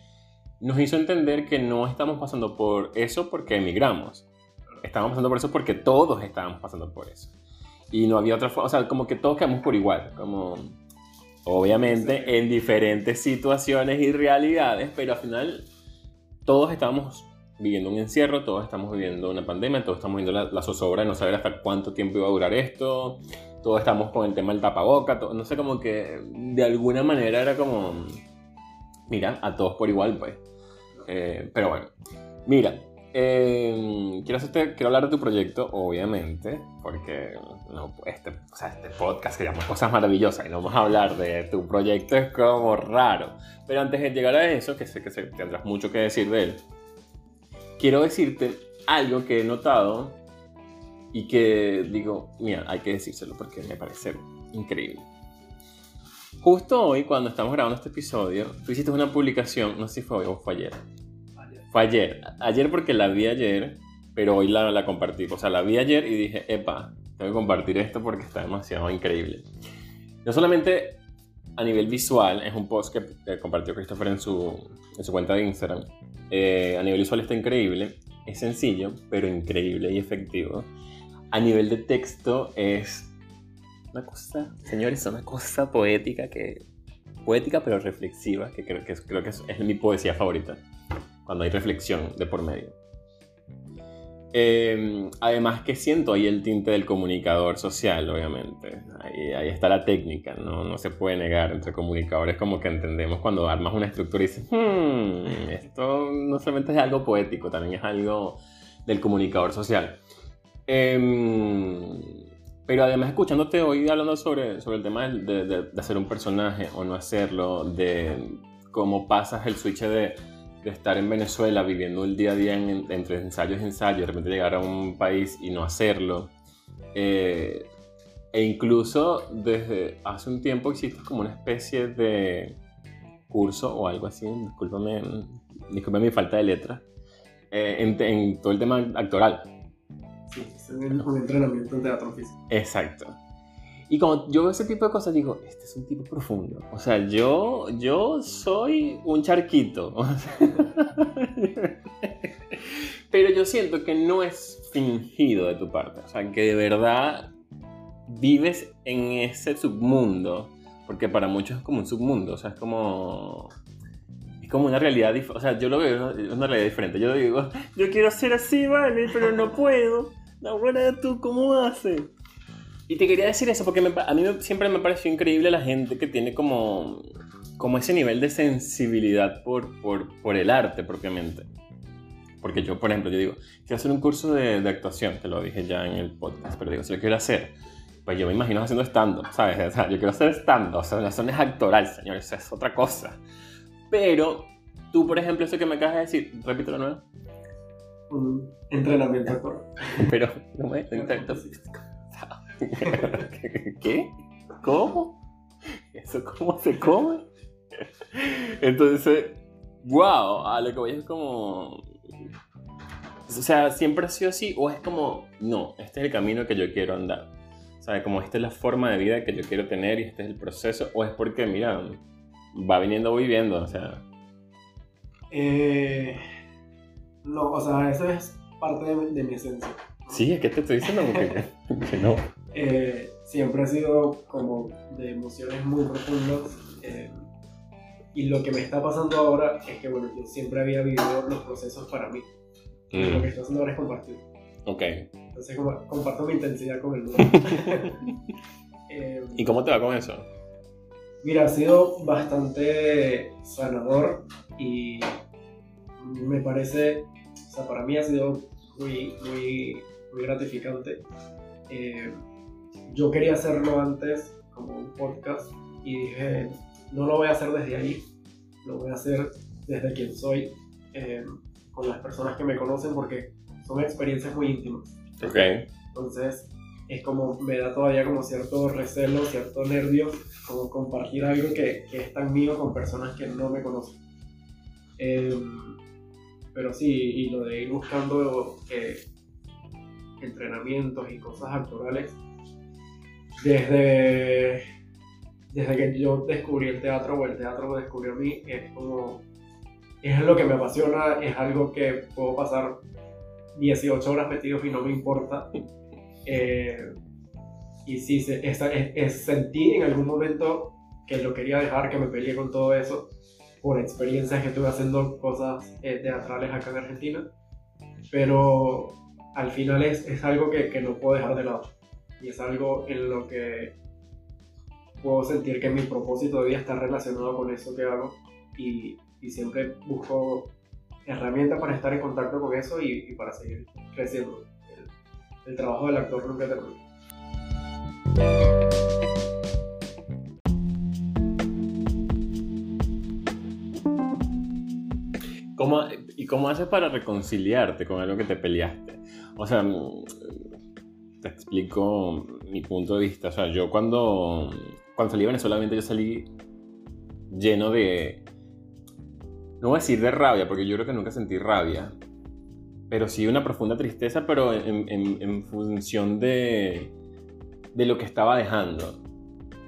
nos 0.61 0.79
hizo 0.79 0.97
entender 0.97 1.47
que 1.47 1.59
no 1.59 1.87
estamos 1.87 2.19
pasando 2.19 2.57
por 2.57 2.91
eso 2.95 3.31
porque 3.31 3.57
emigramos. 3.57 4.29
Estamos 4.83 5.11
pasando 5.11 5.29
por 5.29 5.39
eso 5.39 5.51
porque 5.51 5.75
todos 5.75 6.23
estábamos 6.23 6.61
pasando 6.61 6.93
por 6.93 7.09
eso. 7.09 7.31
Y 7.91 8.07
no 8.07 8.19
había 8.19 8.35
otra 8.35 8.51
forma, 8.51 8.67
o 8.67 8.69
sea, 8.69 8.89
como 8.89 9.07
que 9.07 9.17
todos 9.17 9.37
quedamos 9.37 9.61
por 9.63 9.75
igual, 9.75 10.13
como 10.17 10.57
obviamente 11.45 12.39
en 12.39 12.49
diferentes 12.49 13.21
situaciones 13.21 14.01
y 14.01 14.13
realidades, 14.13 14.91
pero 14.95 15.13
al 15.13 15.19
final 15.19 15.65
todos 16.45 16.73
estamos 16.73 17.25
viviendo 17.59 17.91
un 17.91 17.99
encierro, 17.99 18.45
todos 18.45 18.65
estamos 18.65 18.93
viviendo 18.93 19.31
una 19.31 19.45
pandemia, 19.45 19.85
todos 19.85 19.99
estamos 19.99 20.23
viendo 20.23 20.33
la, 20.33 20.63
zozobra 20.63 21.03
de 21.03 21.09
no 21.09 21.15
saber 21.15 21.35
hasta 21.35 21.61
cuánto 21.61 21.93
tiempo 21.93 22.19
iba 22.19 22.27
a 22.27 22.31
durar 22.31 22.55
esto, 22.55 23.19
todos 23.63 23.81
estamos 23.81 24.11
con 24.11 24.27
el 24.27 24.35
tema 24.35 24.53
del 24.53 24.61
tapaboca, 24.61 25.19
no 25.33 25.45
sé, 25.45 25.57
como 25.57 25.81
que 25.81 26.21
de 26.33 26.65
alguna 26.65 27.03
manera 27.03 27.43
era 27.43 27.57
como, 27.57 28.07
mira, 29.09 29.39
a 29.43 29.57
todos 29.57 29.75
por 29.75 29.89
igual, 29.89 30.17
pues. 30.19 30.35
Eh, 31.07 31.51
pero 31.53 31.71
bueno, 31.71 31.87
mira, 32.47 32.79
eh, 33.15 34.23
quiero, 34.25 34.37
hacerte, 34.37 34.75
quiero 34.75 34.89
hablar 34.89 35.05
de 35.05 35.11
tu 35.11 35.21
proyecto, 35.21 35.69
obviamente, 35.73 36.61
porque 36.83 37.33
no, 37.71 37.95
este, 38.05 38.31
o 38.31 38.57
sea, 38.57 38.69
este 38.69 38.91
podcast 38.91 39.39
que 39.39 39.45
llama 39.45 39.67
Cosas 39.67 39.91
Maravillosas 39.91 40.47
y 40.47 40.49
no 40.49 40.57
vamos 40.57 40.75
a 40.75 40.81
hablar 40.81 41.17
de 41.17 41.45
tu 41.45 41.67
proyecto 41.67 42.17
es 42.17 42.33
como 42.33 42.77
raro. 42.77 43.39
Pero 43.67 43.81
antes 43.81 44.01
de 44.01 44.11
llegar 44.11 44.35
a 44.35 44.51
eso, 44.51 44.77
que 44.77 44.87
sé 44.87 45.03
que 45.03 45.11
tendrás 45.11 45.65
mucho 45.65 45.91
que 45.91 45.99
decir 45.99 46.31
de 46.31 46.43
él, 46.43 46.57
quiero 47.79 48.03
decirte 48.03 48.59
algo 48.87 49.25
que 49.25 49.41
he 49.41 49.45
notado 49.45 50.13
y 51.13 51.27
que 51.27 51.87
digo, 51.91 52.37
mira, 52.41 52.65
hay 52.67 52.81
que 52.81 52.93
decírselo 52.93 53.37
porque 53.37 53.63
me 53.63 53.77
parece 53.77 54.15
increíble. 54.53 55.01
Justo 56.41 56.83
hoy, 56.83 57.05
cuando 57.05 57.31
estamos 57.31 57.53
grabando 57.53 57.77
este 57.77 57.89
episodio, 57.89 58.47
tú 58.65 58.73
hiciste 58.73 58.91
una 58.91 59.13
publicación, 59.13 59.79
no 59.79 59.89
sé 59.89 59.95
si 59.95 60.03
fue 60.03 60.19
hoy 60.19 60.27
o 60.27 60.37
fue 60.37 60.55
ayer, 60.55 60.73
fue 61.79 61.87
ayer. 61.87 62.21
Ayer 62.41 62.71
porque 62.71 62.93
la 62.93 63.09
vi 63.09 63.27
ayer, 63.27 63.79
pero 64.15 64.37
hoy 64.37 64.49
la, 64.49 64.71
la 64.71 64.85
compartí. 64.85 65.27
O 65.31 65.39
sea, 65.39 65.49
la 65.49 65.63
vi 65.63 65.79
ayer 65.79 66.05
y 66.07 66.15
dije, 66.15 66.53
epa, 66.53 66.93
tengo 67.17 67.31
que 67.31 67.35
compartir 67.35 67.79
esto 67.79 68.03
porque 68.03 68.25
está 68.25 68.43
demasiado 68.43 68.91
increíble. 68.91 69.43
No 70.25 70.33
solamente 70.33 70.97
a 71.57 71.65
nivel 71.65 71.87
visual, 71.87 72.43
es 72.43 72.55
un 72.55 72.69
post 72.69 72.95
que, 72.95 73.39
compartió 73.39 73.75
Christopher 73.75 74.09
en 74.09 74.19
su, 74.19 74.69
en 74.97 75.05
su 75.05 75.13
cuenta 75.13 75.35
de 75.35 75.45
Instagram. 75.45 75.85
Eh, 76.31 76.77
a 76.79 76.83
nivel 76.83 77.01
visual 77.01 77.21
está 77.21 77.35
increíble, 77.35 77.97
es 78.27 78.41
sencillo, 78.41 78.93
pero 79.09 79.29
increíble 79.29 79.93
y 79.93 79.99
efectivo. 79.99 80.65
A 81.31 81.41
nivel 81.41 81.69
de 81.69 81.77
texto 81.77 82.53
es 82.57 83.09
una 83.93 84.05
cosa, 84.05 84.55
señores, 84.65 85.07
una 85.07 85.25
cosa 85.25 85.71
poética 85.71 86.29
que 86.29 86.67
poética 87.25 87.63
pero 87.63 87.79
reflexiva, 87.79 88.51
que 88.51 88.65
creo 88.65 88.85
que 88.85 88.95
creo 88.95 89.23
que 89.23 89.31
es 89.31 89.61
mi 89.61 89.75
poesía 89.75 90.15
favorita 90.15 90.57
cuando 91.29 91.45
hay 91.45 91.51
reflexión 91.51 92.17
de 92.17 92.25
por 92.25 92.41
medio. 92.41 92.73
Eh, 94.33 95.11
además 95.21 95.61
que 95.61 95.77
siento 95.77 96.15
ahí 96.15 96.27
el 96.27 96.43
tinte 96.43 96.71
del 96.71 96.87
comunicador 96.87 97.59
social, 97.59 98.09
obviamente. 98.09 98.81
Ahí, 98.99 99.35
ahí, 99.35 99.49
está 99.51 99.69
la 99.69 99.85
técnica, 99.85 100.33
¿no? 100.33 100.65
No 100.65 100.79
se 100.79 100.89
puede 100.89 101.19
negar. 101.19 101.53
Entre 101.53 101.71
comunicadores 101.75 102.39
como 102.39 102.59
que 102.59 102.69
entendemos 102.69 103.21
cuando 103.21 103.47
armas 103.47 103.75
una 103.75 103.85
estructura 103.85 104.25
y 104.25 104.27
dices, 104.27 104.47
hmm, 104.51 105.51
esto 105.51 106.11
no 106.11 106.39
solamente 106.39 106.73
es 106.73 106.79
algo 106.79 107.05
poético, 107.05 107.51
también 107.51 107.75
es 107.75 107.85
algo 107.85 108.39
del 108.87 108.99
comunicador 108.99 109.53
social. 109.53 109.99
Eh, 110.67 110.99
pero 112.65 112.85
además 112.85 113.11
escuchándote 113.11 113.61
hoy 113.61 113.87
hablando 113.87 114.17
sobre, 114.17 114.63
sobre 114.63 114.79
el 114.79 114.83
tema 114.83 115.07
de, 115.11 115.45
de, 115.45 115.63
de 115.65 115.79
hacer 115.81 115.99
un 115.99 116.09
personaje 116.09 116.71
o 116.75 116.85
no 116.85 116.95
hacerlo, 116.95 117.65
de 117.65 118.17
cómo 118.71 119.07
pasas 119.07 119.47
el 119.47 119.57
switch 119.57 119.81
de 119.81 120.15
de 120.69 120.75
estar 120.75 120.97
en 120.97 121.09
Venezuela 121.09 121.63
viviendo 121.63 122.05
el 122.05 122.17
día 122.17 122.33
a 122.33 122.35
día 122.35 122.55
en, 122.55 122.91
entre 122.91 123.21
ensayos 123.21 123.61
y 123.61 123.65
ensayos, 123.65 124.01
de 124.01 124.07
repente 124.07 124.31
llegar 124.31 124.55
a 124.55 124.61
un 124.61 124.97
país 124.97 125.39
y 125.41 125.51
no 125.51 125.63
hacerlo. 125.63 126.29
Eh, 126.95 127.67
e 128.33 128.43
incluso 128.43 129.29
desde 129.33 130.01
hace 130.05 130.31
un 130.31 130.41
tiempo 130.41 130.71
existe 130.71 131.03
como 131.03 131.21
una 131.21 131.31
especie 131.31 131.89
de 131.89 132.57
curso 133.29 133.75
o 133.75 133.89
algo 133.89 134.07
así, 134.07 134.27
discúlpame, 134.27 135.03
discúlpame 135.71 136.07
mi 136.07 136.11
falta 136.11 136.37
de 136.37 136.43
letra, 136.43 136.83
eh, 137.51 137.77
en, 137.79 138.01
en, 138.01 138.41
todo 138.41 138.53
el 138.53 138.59
tema 138.59 138.79
actoral. 138.95 139.43
Sí, 140.33 140.47
es 140.47 140.71
un 140.71 141.17
entrenamiento 141.17 141.77
en 141.77 141.83
teatro 141.83 142.13
físico. 142.13 142.47
Exacto. 142.51 143.07
Y 143.91 143.99
como 143.99 144.29
yo 144.31 144.43
veo 144.43 144.51
ese 144.51 144.67
tipo 144.67 144.85
de 144.85 144.91
cosas, 144.91 145.15
digo, 145.15 145.41
este 145.47 145.65
es 145.65 145.77
un 145.77 145.87
tipo 145.87 146.05
profundo. 146.05 146.61
O 146.73 146.79
sea, 146.79 146.99
yo, 147.07 147.71
yo 147.79 148.21
soy 148.23 149.01
un 149.05 149.23
charquito. 149.23 149.95
Pero 153.11 153.31
yo 153.31 153.47
siento 153.47 153.85
que 153.85 153.95
no 153.95 154.23
es 154.23 154.69
fingido 154.73 155.47
de 155.47 155.55
tu 155.55 155.71
parte. 155.71 156.01
O 156.01 156.09
sea, 156.09 156.31
que 156.31 156.43
de 156.43 156.55
verdad 156.55 157.31
vives 158.09 158.71
en 158.85 159.13
ese 159.13 159.57
submundo. 159.57 160.51
Porque 160.87 161.09
para 161.09 161.27
muchos 161.27 161.59
es 161.59 161.63
como 161.63 161.79
un 161.79 161.87
submundo. 161.87 162.35
O 162.35 162.37
sea, 162.37 162.51
es 162.51 162.57
como... 162.57 163.49
Es 164.43 164.51
como 164.51 164.67
una 164.67 164.79
realidad 164.79 165.15
diferente. 165.15 165.39
O 165.39 165.41
sea, 165.41 165.59
yo 165.59 165.71
lo 165.71 165.79
veo, 165.79 166.11
es 166.11 166.31
una 166.31 166.47
realidad 166.47 166.69
diferente. 166.69 167.01
Yo 167.01 167.15
digo, 167.15 167.49
yo 167.75 167.91
quiero 167.91 168.11
ser 168.11 168.35
así, 168.35 168.67
vale, 168.67 169.09
pero 169.15 169.33
no 169.33 169.53
puedo. 169.53 170.11
Buena 170.61 171.01
tú, 171.01 171.21
¿cómo 171.21 171.55
haces? 171.55 172.03
Y 172.89 172.97
te 172.97 173.07
quería 173.07 173.27
decir 173.27 173.49
eso 173.51 173.67
porque 173.67 173.83
me, 173.83 173.91
a 173.95 174.15
mí 174.15 174.25
siempre 174.41 174.71
me 174.71 174.79
pareció 174.79 175.13
increíble 175.13 175.51
la 175.51 175.61
gente 175.61 175.99
que 175.99 176.07
tiene 176.07 176.33
como, 176.33 177.03
como 177.59 177.77
ese 177.77 177.93
nivel 177.93 178.19
de 178.19 178.31
sensibilidad 178.31 179.43
por, 179.43 179.81
por, 179.83 180.09
por, 180.23 180.37
el 180.37 180.49
arte 180.49 180.83
propiamente. 180.83 181.45
Porque 182.41 182.63
yo, 182.63 182.81
por 182.81 182.91
ejemplo, 182.91 183.11
yo 183.11 183.19
digo, 183.19 183.35
quiero 183.67 183.77
hacer 183.77 183.91
un 183.91 184.01
curso 184.01 184.33
de, 184.33 184.63
de, 184.63 184.69
actuación, 184.71 185.19
te 185.21 185.29
lo 185.29 185.43
dije 185.43 185.67
ya 185.67 185.87
en 185.87 185.95
el 185.95 186.13
podcast, 186.13 186.59
pero 186.59 186.71
digo, 186.71 186.83
si 186.83 186.95
lo 186.95 187.01
quiero 187.01 187.17
hacer, 187.17 187.53
pues 188.07 188.19
yo 188.19 188.27
me 188.27 188.33
imagino 188.33 188.63
haciendo 188.63 188.83
stand-up, 188.83 189.27
¿sabes? 189.33 189.59
O 189.69 189.71
sea, 189.71 189.85
yo 189.91 189.99
quiero 189.99 190.11
hacer 190.11 190.33
stand-up, 190.33 190.79
o 190.79 190.83
sea, 190.83 191.07
eso 191.07 191.23
no 191.23 191.31
es 191.31 191.39
actoral, 191.39 191.87
señores, 191.87 192.25
eso 192.25 192.37
es 192.37 192.51
otra 192.51 192.75
cosa. 192.75 193.19
Pero 193.91 194.47
tú, 194.93 195.07
por 195.07 195.19
ejemplo, 195.19 195.45
eso 195.45 195.59
que 195.59 195.67
me 195.67 195.75
acabas 195.75 195.97
de 195.97 196.01
decir, 196.01 196.33
repítelo 196.43 196.79
nuevo. 196.79 197.03
Un 198.11 198.51
entrenamiento 198.71 199.33
actoral. 199.33 199.61
Pero, 200.11 200.33
¿cómo 200.57 200.75
es? 200.75 200.91
Entrenamiento 200.91 201.35
¿Qué? 203.81 204.11
¿Cómo? 204.63 205.19
¿Eso 205.93 206.25
cómo 206.25 206.59
se 206.59 206.79
come? 206.79 207.25
Entonces, 208.61 209.27
wow, 209.85 210.47
a 210.47 210.61
lo 210.61 210.73
que 210.73 210.79
voy 210.79 210.91
es 210.93 211.05
como... 211.05 211.85
O 213.29 213.31
sea, 213.31 213.71
siempre 213.71 214.07
ha 214.07 214.09
sido 214.09 214.31
así, 214.31 214.55
o 214.57 214.71
es 214.71 214.81
como, 214.81 215.27
no, 215.41 215.75
este 215.79 216.01
es 216.01 216.07
el 216.07 216.13
camino 216.13 216.47
que 216.47 216.57
yo 216.57 216.73
quiero 216.73 216.95
andar. 216.95 217.29
¿Sabes? 217.81 218.03
Como 218.03 218.23
esta 218.23 218.39
es 218.39 218.43
la 218.43 218.51
forma 218.51 218.91
de 218.91 218.99
vida 218.99 219.25
que 219.25 219.35
yo 219.35 219.43
quiero 219.43 219.69
tener 219.69 220.01
y 220.01 220.05
este 220.05 220.23
es 220.23 220.29
el 220.31 220.35
proceso, 220.35 220.91
o 220.95 221.05
es 221.05 221.11
porque, 221.11 221.47
mira, 221.47 221.83
va 222.69 222.79
viniendo, 222.79 223.11
voy 223.11 223.27
viendo, 223.27 223.63
o 223.63 223.67
sea. 223.67 224.03
Eh, 225.31 226.17
no, 227.25 227.51
o 227.53 227.61
sea, 227.61 227.91
eso 227.91 228.09
es 228.11 228.39
parte 228.61 228.95
de, 228.95 229.13
de 229.13 229.23
mi 229.23 229.35
esencia. 229.35 229.69
Sí, 230.09 230.33
es 230.33 230.41
que 230.41 230.49
te 230.49 230.61
estoy 230.61 230.77
diciendo 230.77 231.03
que, 231.13 231.85
que 231.91 231.97
no. 231.99 232.17
Eh, 232.61 233.11
siempre 233.23 233.63
ha 233.63 233.67
sido 233.67 234.25
como 234.27 234.69
de 234.97 235.13
emociones 235.13 235.65
muy 235.65 235.85
profundas. 235.85 236.57
Eh, 236.83 237.09
y 238.15 238.25
lo 238.25 238.43
que 238.43 238.51
me 238.51 238.61
está 238.61 238.83
pasando 238.83 239.17
ahora 239.17 239.61
es 239.69 239.79
que, 239.79 239.89
bueno, 239.89 240.11
yo 240.17 240.27
siempre 240.27 240.61
había 240.61 240.83
vivido 240.83 241.23
los 241.29 241.45
procesos 241.45 241.89
para 241.89 242.09
mí. 242.09 242.21
Mm. 242.93 243.15
Lo 243.15 243.23
que 243.23 243.29
estoy 243.29 243.43
haciendo 243.43 243.61
ahora 243.61 243.73
es 243.73 243.79
compartir. 243.79 244.17
Ok. 244.65 244.83
Entonces, 245.13 245.57
como, 245.57 245.87
comparto 245.87 246.25
mi 246.25 246.33
intensidad 246.33 246.81
con 246.81 246.95
el 246.95 247.05
mundo. 247.05 247.19
eh, 248.91 249.23
¿Y 249.37 249.45
cómo 249.45 249.63
te 249.63 249.71
va 249.71 249.79
con 249.79 249.97
eso? 249.97 250.15
Mira, 251.23 251.45
ha 251.45 251.49
sido 251.49 252.05
bastante 252.05 253.31
sanador 253.45 254.25
y 254.59 254.99
me 256.05 256.41
parece, 256.41 257.03
o 257.03 257.53
sea, 257.53 257.69
para 257.69 257.85
mí 257.85 257.97
ha 257.99 258.03
sido 258.03 258.41
muy, 258.79 259.15
muy, 259.25 259.77
muy 260.13 260.23
gratificante. 260.23 261.03
Eh, 261.71 262.13
yo 262.95 263.11
quería 263.11 263.35
hacerlo 263.35 263.81
antes 263.81 264.35
como 264.55 264.77
un 264.77 264.93
podcast 264.95 265.51
y 265.85 265.97
dije, 265.97 266.49
no 266.93 267.07
lo 267.07 267.19
voy 267.19 267.29
a 267.29 267.33
hacer 267.33 267.53
desde 267.53 267.77
ahí, 267.77 268.05
lo 268.67 268.79
voy 268.79 268.91
a 268.91 268.95
hacer 268.95 269.31
desde 269.67 269.93
quien 269.93 270.15
soy, 270.15 270.51
eh, 270.95 271.25
con 271.73 271.89
las 271.89 271.99
personas 271.99 272.37
que 272.37 272.45
me 272.45 272.57
conocen, 272.57 272.95
porque 272.95 273.33
son 273.67 273.81
experiencias 273.81 274.35
muy 274.35 274.49
íntimas. 274.49 274.97
Ok. 275.23 275.37
Entonces, 275.89 276.49
es 276.89 277.03
como, 277.03 277.39
me 277.41 277.59
da 277.59 277.75
todavía 277.75 278.05
como 278.05 278.23
cierto 278.23 278.69
recelo, 278.69 279.25
cierto 279.27 279.65
nervio, 279.65 280.11
como 280.47 280.71
compartir 280.71 281.25
algo 281.25 281.49
que, 281.55 281.85
que 281.91 281.99
es 281.99 282.13
tan 282.15 282.33
mío 282.33 282.59
con 282.59 282.73
personas 282.73 283.17
que 283.17 283.27
no 283.27 283.51
me 283.51 283.63
conocen. 283.63 284.01
Eh, 284.99 285.39
pero 286.55 286.73
sí, 286.73 286.91
y 286.91 287.31
lo 287.31 287.45
de 287.45 287.63
ir 287.63 287.71
buscando 287.71 288.57
eh, 288.71 288.99
entrenamientos 290.21 291.11
y 291.11 291.19
cosas 291.19 291.51
actorales, 291.53 292.13
desde, 293.45 294.63
desde 295.53 295.77
que 295.77 295.99
yo 295.99 296.25
descubrí 296.27 296.69
el 296.69 296.81
teatro 296.81 297.19
o 297.19 297.27
el 297.27 297.37
teatro 297.37 297.69
me 297.69 297.81
descubrió 297.83 298.13
a 298.13 298.17
mí, 298.17 298.43
es 298.47 298.71
como, 298.73 299.23
es 300.03 300.21
lo 300.21 300.37
que 300.37 300.45
me 300.45 300.55
apasiona, 300.55 301.19
es 301.23 301.37
algo 301.37 301.73
que 301.73 302.05
puedo 302.15 302.37
pasar 302.37 302.79
18 303.59 304.11
horas 304.11 304.29
metidos 304.29 304.65
y 304.65 304.71
no 304.71 304.83
me 304.83 304.93
importa. 304.93 305.51
Eh, 306.27 306.93
y 307.87 307.97
sí, 307.97 308.19
es, 308.29 308.61
es, 308.63 309.25
sentí 309.25 309.75
en 309.75 309.83
algún 309.85 310.07
momento 310.07 310.75
que 311.07 311.19
lo 311.19 311.33
quería 311.33 311.59
dejar, 311.59 311.89
que 311.89 311.99
me 311.99 312.09
peleé 312.09 312.37
con 312.37 312.51
todo 312.51 312.75
eso, 312.75 313.09
por 313.63 313.81
experiencias 313.81 314.43
que 314.43 314.49
estuve 314.49 314.69
haciendo 314.69 315.19
cosas 315.19 315.79
eh, 315.83 315.97
teatrales 316.03 316.53
acá 316.53 316.71
en 316.71 316.77
Argentina. 316.77 317.31
Pero 318.11 318.93
al 319.35 319.51
final 319.51 319.83
es, 319.83 320.07
es 320.07 320.23
algo 320.23 320.51
que, 320.51 320.69
que, 320.69 320.81
no 320.81 320.99
puedo 320.99 321.17
dejar 321.17 321.35
de 321.35 321.45
lado. 321.45 321.63
Y 322.21 322.29
es 322.29 322.41
algo 322.41 322.87
en 322.89 323.11
lo 323.11 323.27
que 323.27 323.75
puedo 325.03 325.23
sentir 325.25 325.61
que 325.61 325.71
mi 325.71 325.83
propósito 325.83 326.43
de 326.43 326.49
vida 326.49 326.59
está 326.59 326.75
relacionado 326.75 327.37
con 327.37 327.53
eso 327.53 327.75
que 327.77 327.83
hago. 327.83 328.15
Y, 328.57 328.99
y 329.21 329.31
siempre 329.31 329.75
busco 329.87 330.51
herramientas 331.07 331.61
para 331.61 331.75
estar 331.75 331.93
en 331.93 332.01
contacto 332.01 332.41
con 332.41 332.55
eso 332.57 332.81
y, 332.81 333.07
y 333.11 333.15
para 333.15 333.33
seguir 333.33 333.67
creciendo. 333.95 334.45
El, 334.77 335.51
el, 335.51 335.57
trabajo 335.57 335.87
del 335.87 335.97
actor 335.97 336.27
nunca 336.27 336.49
termina. 336.49 336.89
¿Cómo, 345.57 345.83
¿Y 346.17 346.27
cómo 346.27 346.49
haces 346.49 346.69
para 346.69 346.89
reconciliarte 346.89 347.85
con 347.85 348.01
algo 348.01 348.17
que 348.17 348.25
te 348.25 348.37
peleaste? 348.37 349.01
O 349.37 349.47
sea, 349.47 349.65
te 351.29 351.35
explico 351.35 352.27
mi 352.51 352.61
punto 352.61 352.97
de 352.97 353.07
vista. 353.07 353.29
O 353.29 353.33
sea, 353.33 353.51
yo 353.53 353.71
cuando, 353.71 354.51
cuando 354.97 355.11
salí 355.11 355.23
de 355.23 355.27
Venezuela, 355.29 355.65
yo 355.65 355.83
salí 355.83 356.25
lleno 357.37 357.71
de... 357.71 358.25
No 359.61 359.69
voy 359.69 359.77
a 359.77 359.81
decir 359.81 360.01
de 360.01 360.11
rabia, 360.11 360.47
porque 360.47 360.67
yo 360.67 360.77
creo 360.77 360.87
que 360.87 360.93
nunca 360.93 361.11
sentí 361.11 361.39
rabia. 361.39 361.93
Pero 362.89 363.09
sí 363.09 363.27
una 363.27 363.45
profunda 363.45 363.77
tristeza, 363.77 364.27
pero 364.27 364.53
en, 364.53 364.89
en, 364.89 365.21
en 365.21 365.45
función 365.45 366.21
de, 366.21 366.91
de 367.75 367.87
lo 367.87 367.99
que 367.99 368.05
estaba 368.05 368.37
dejando. 368.37 369.01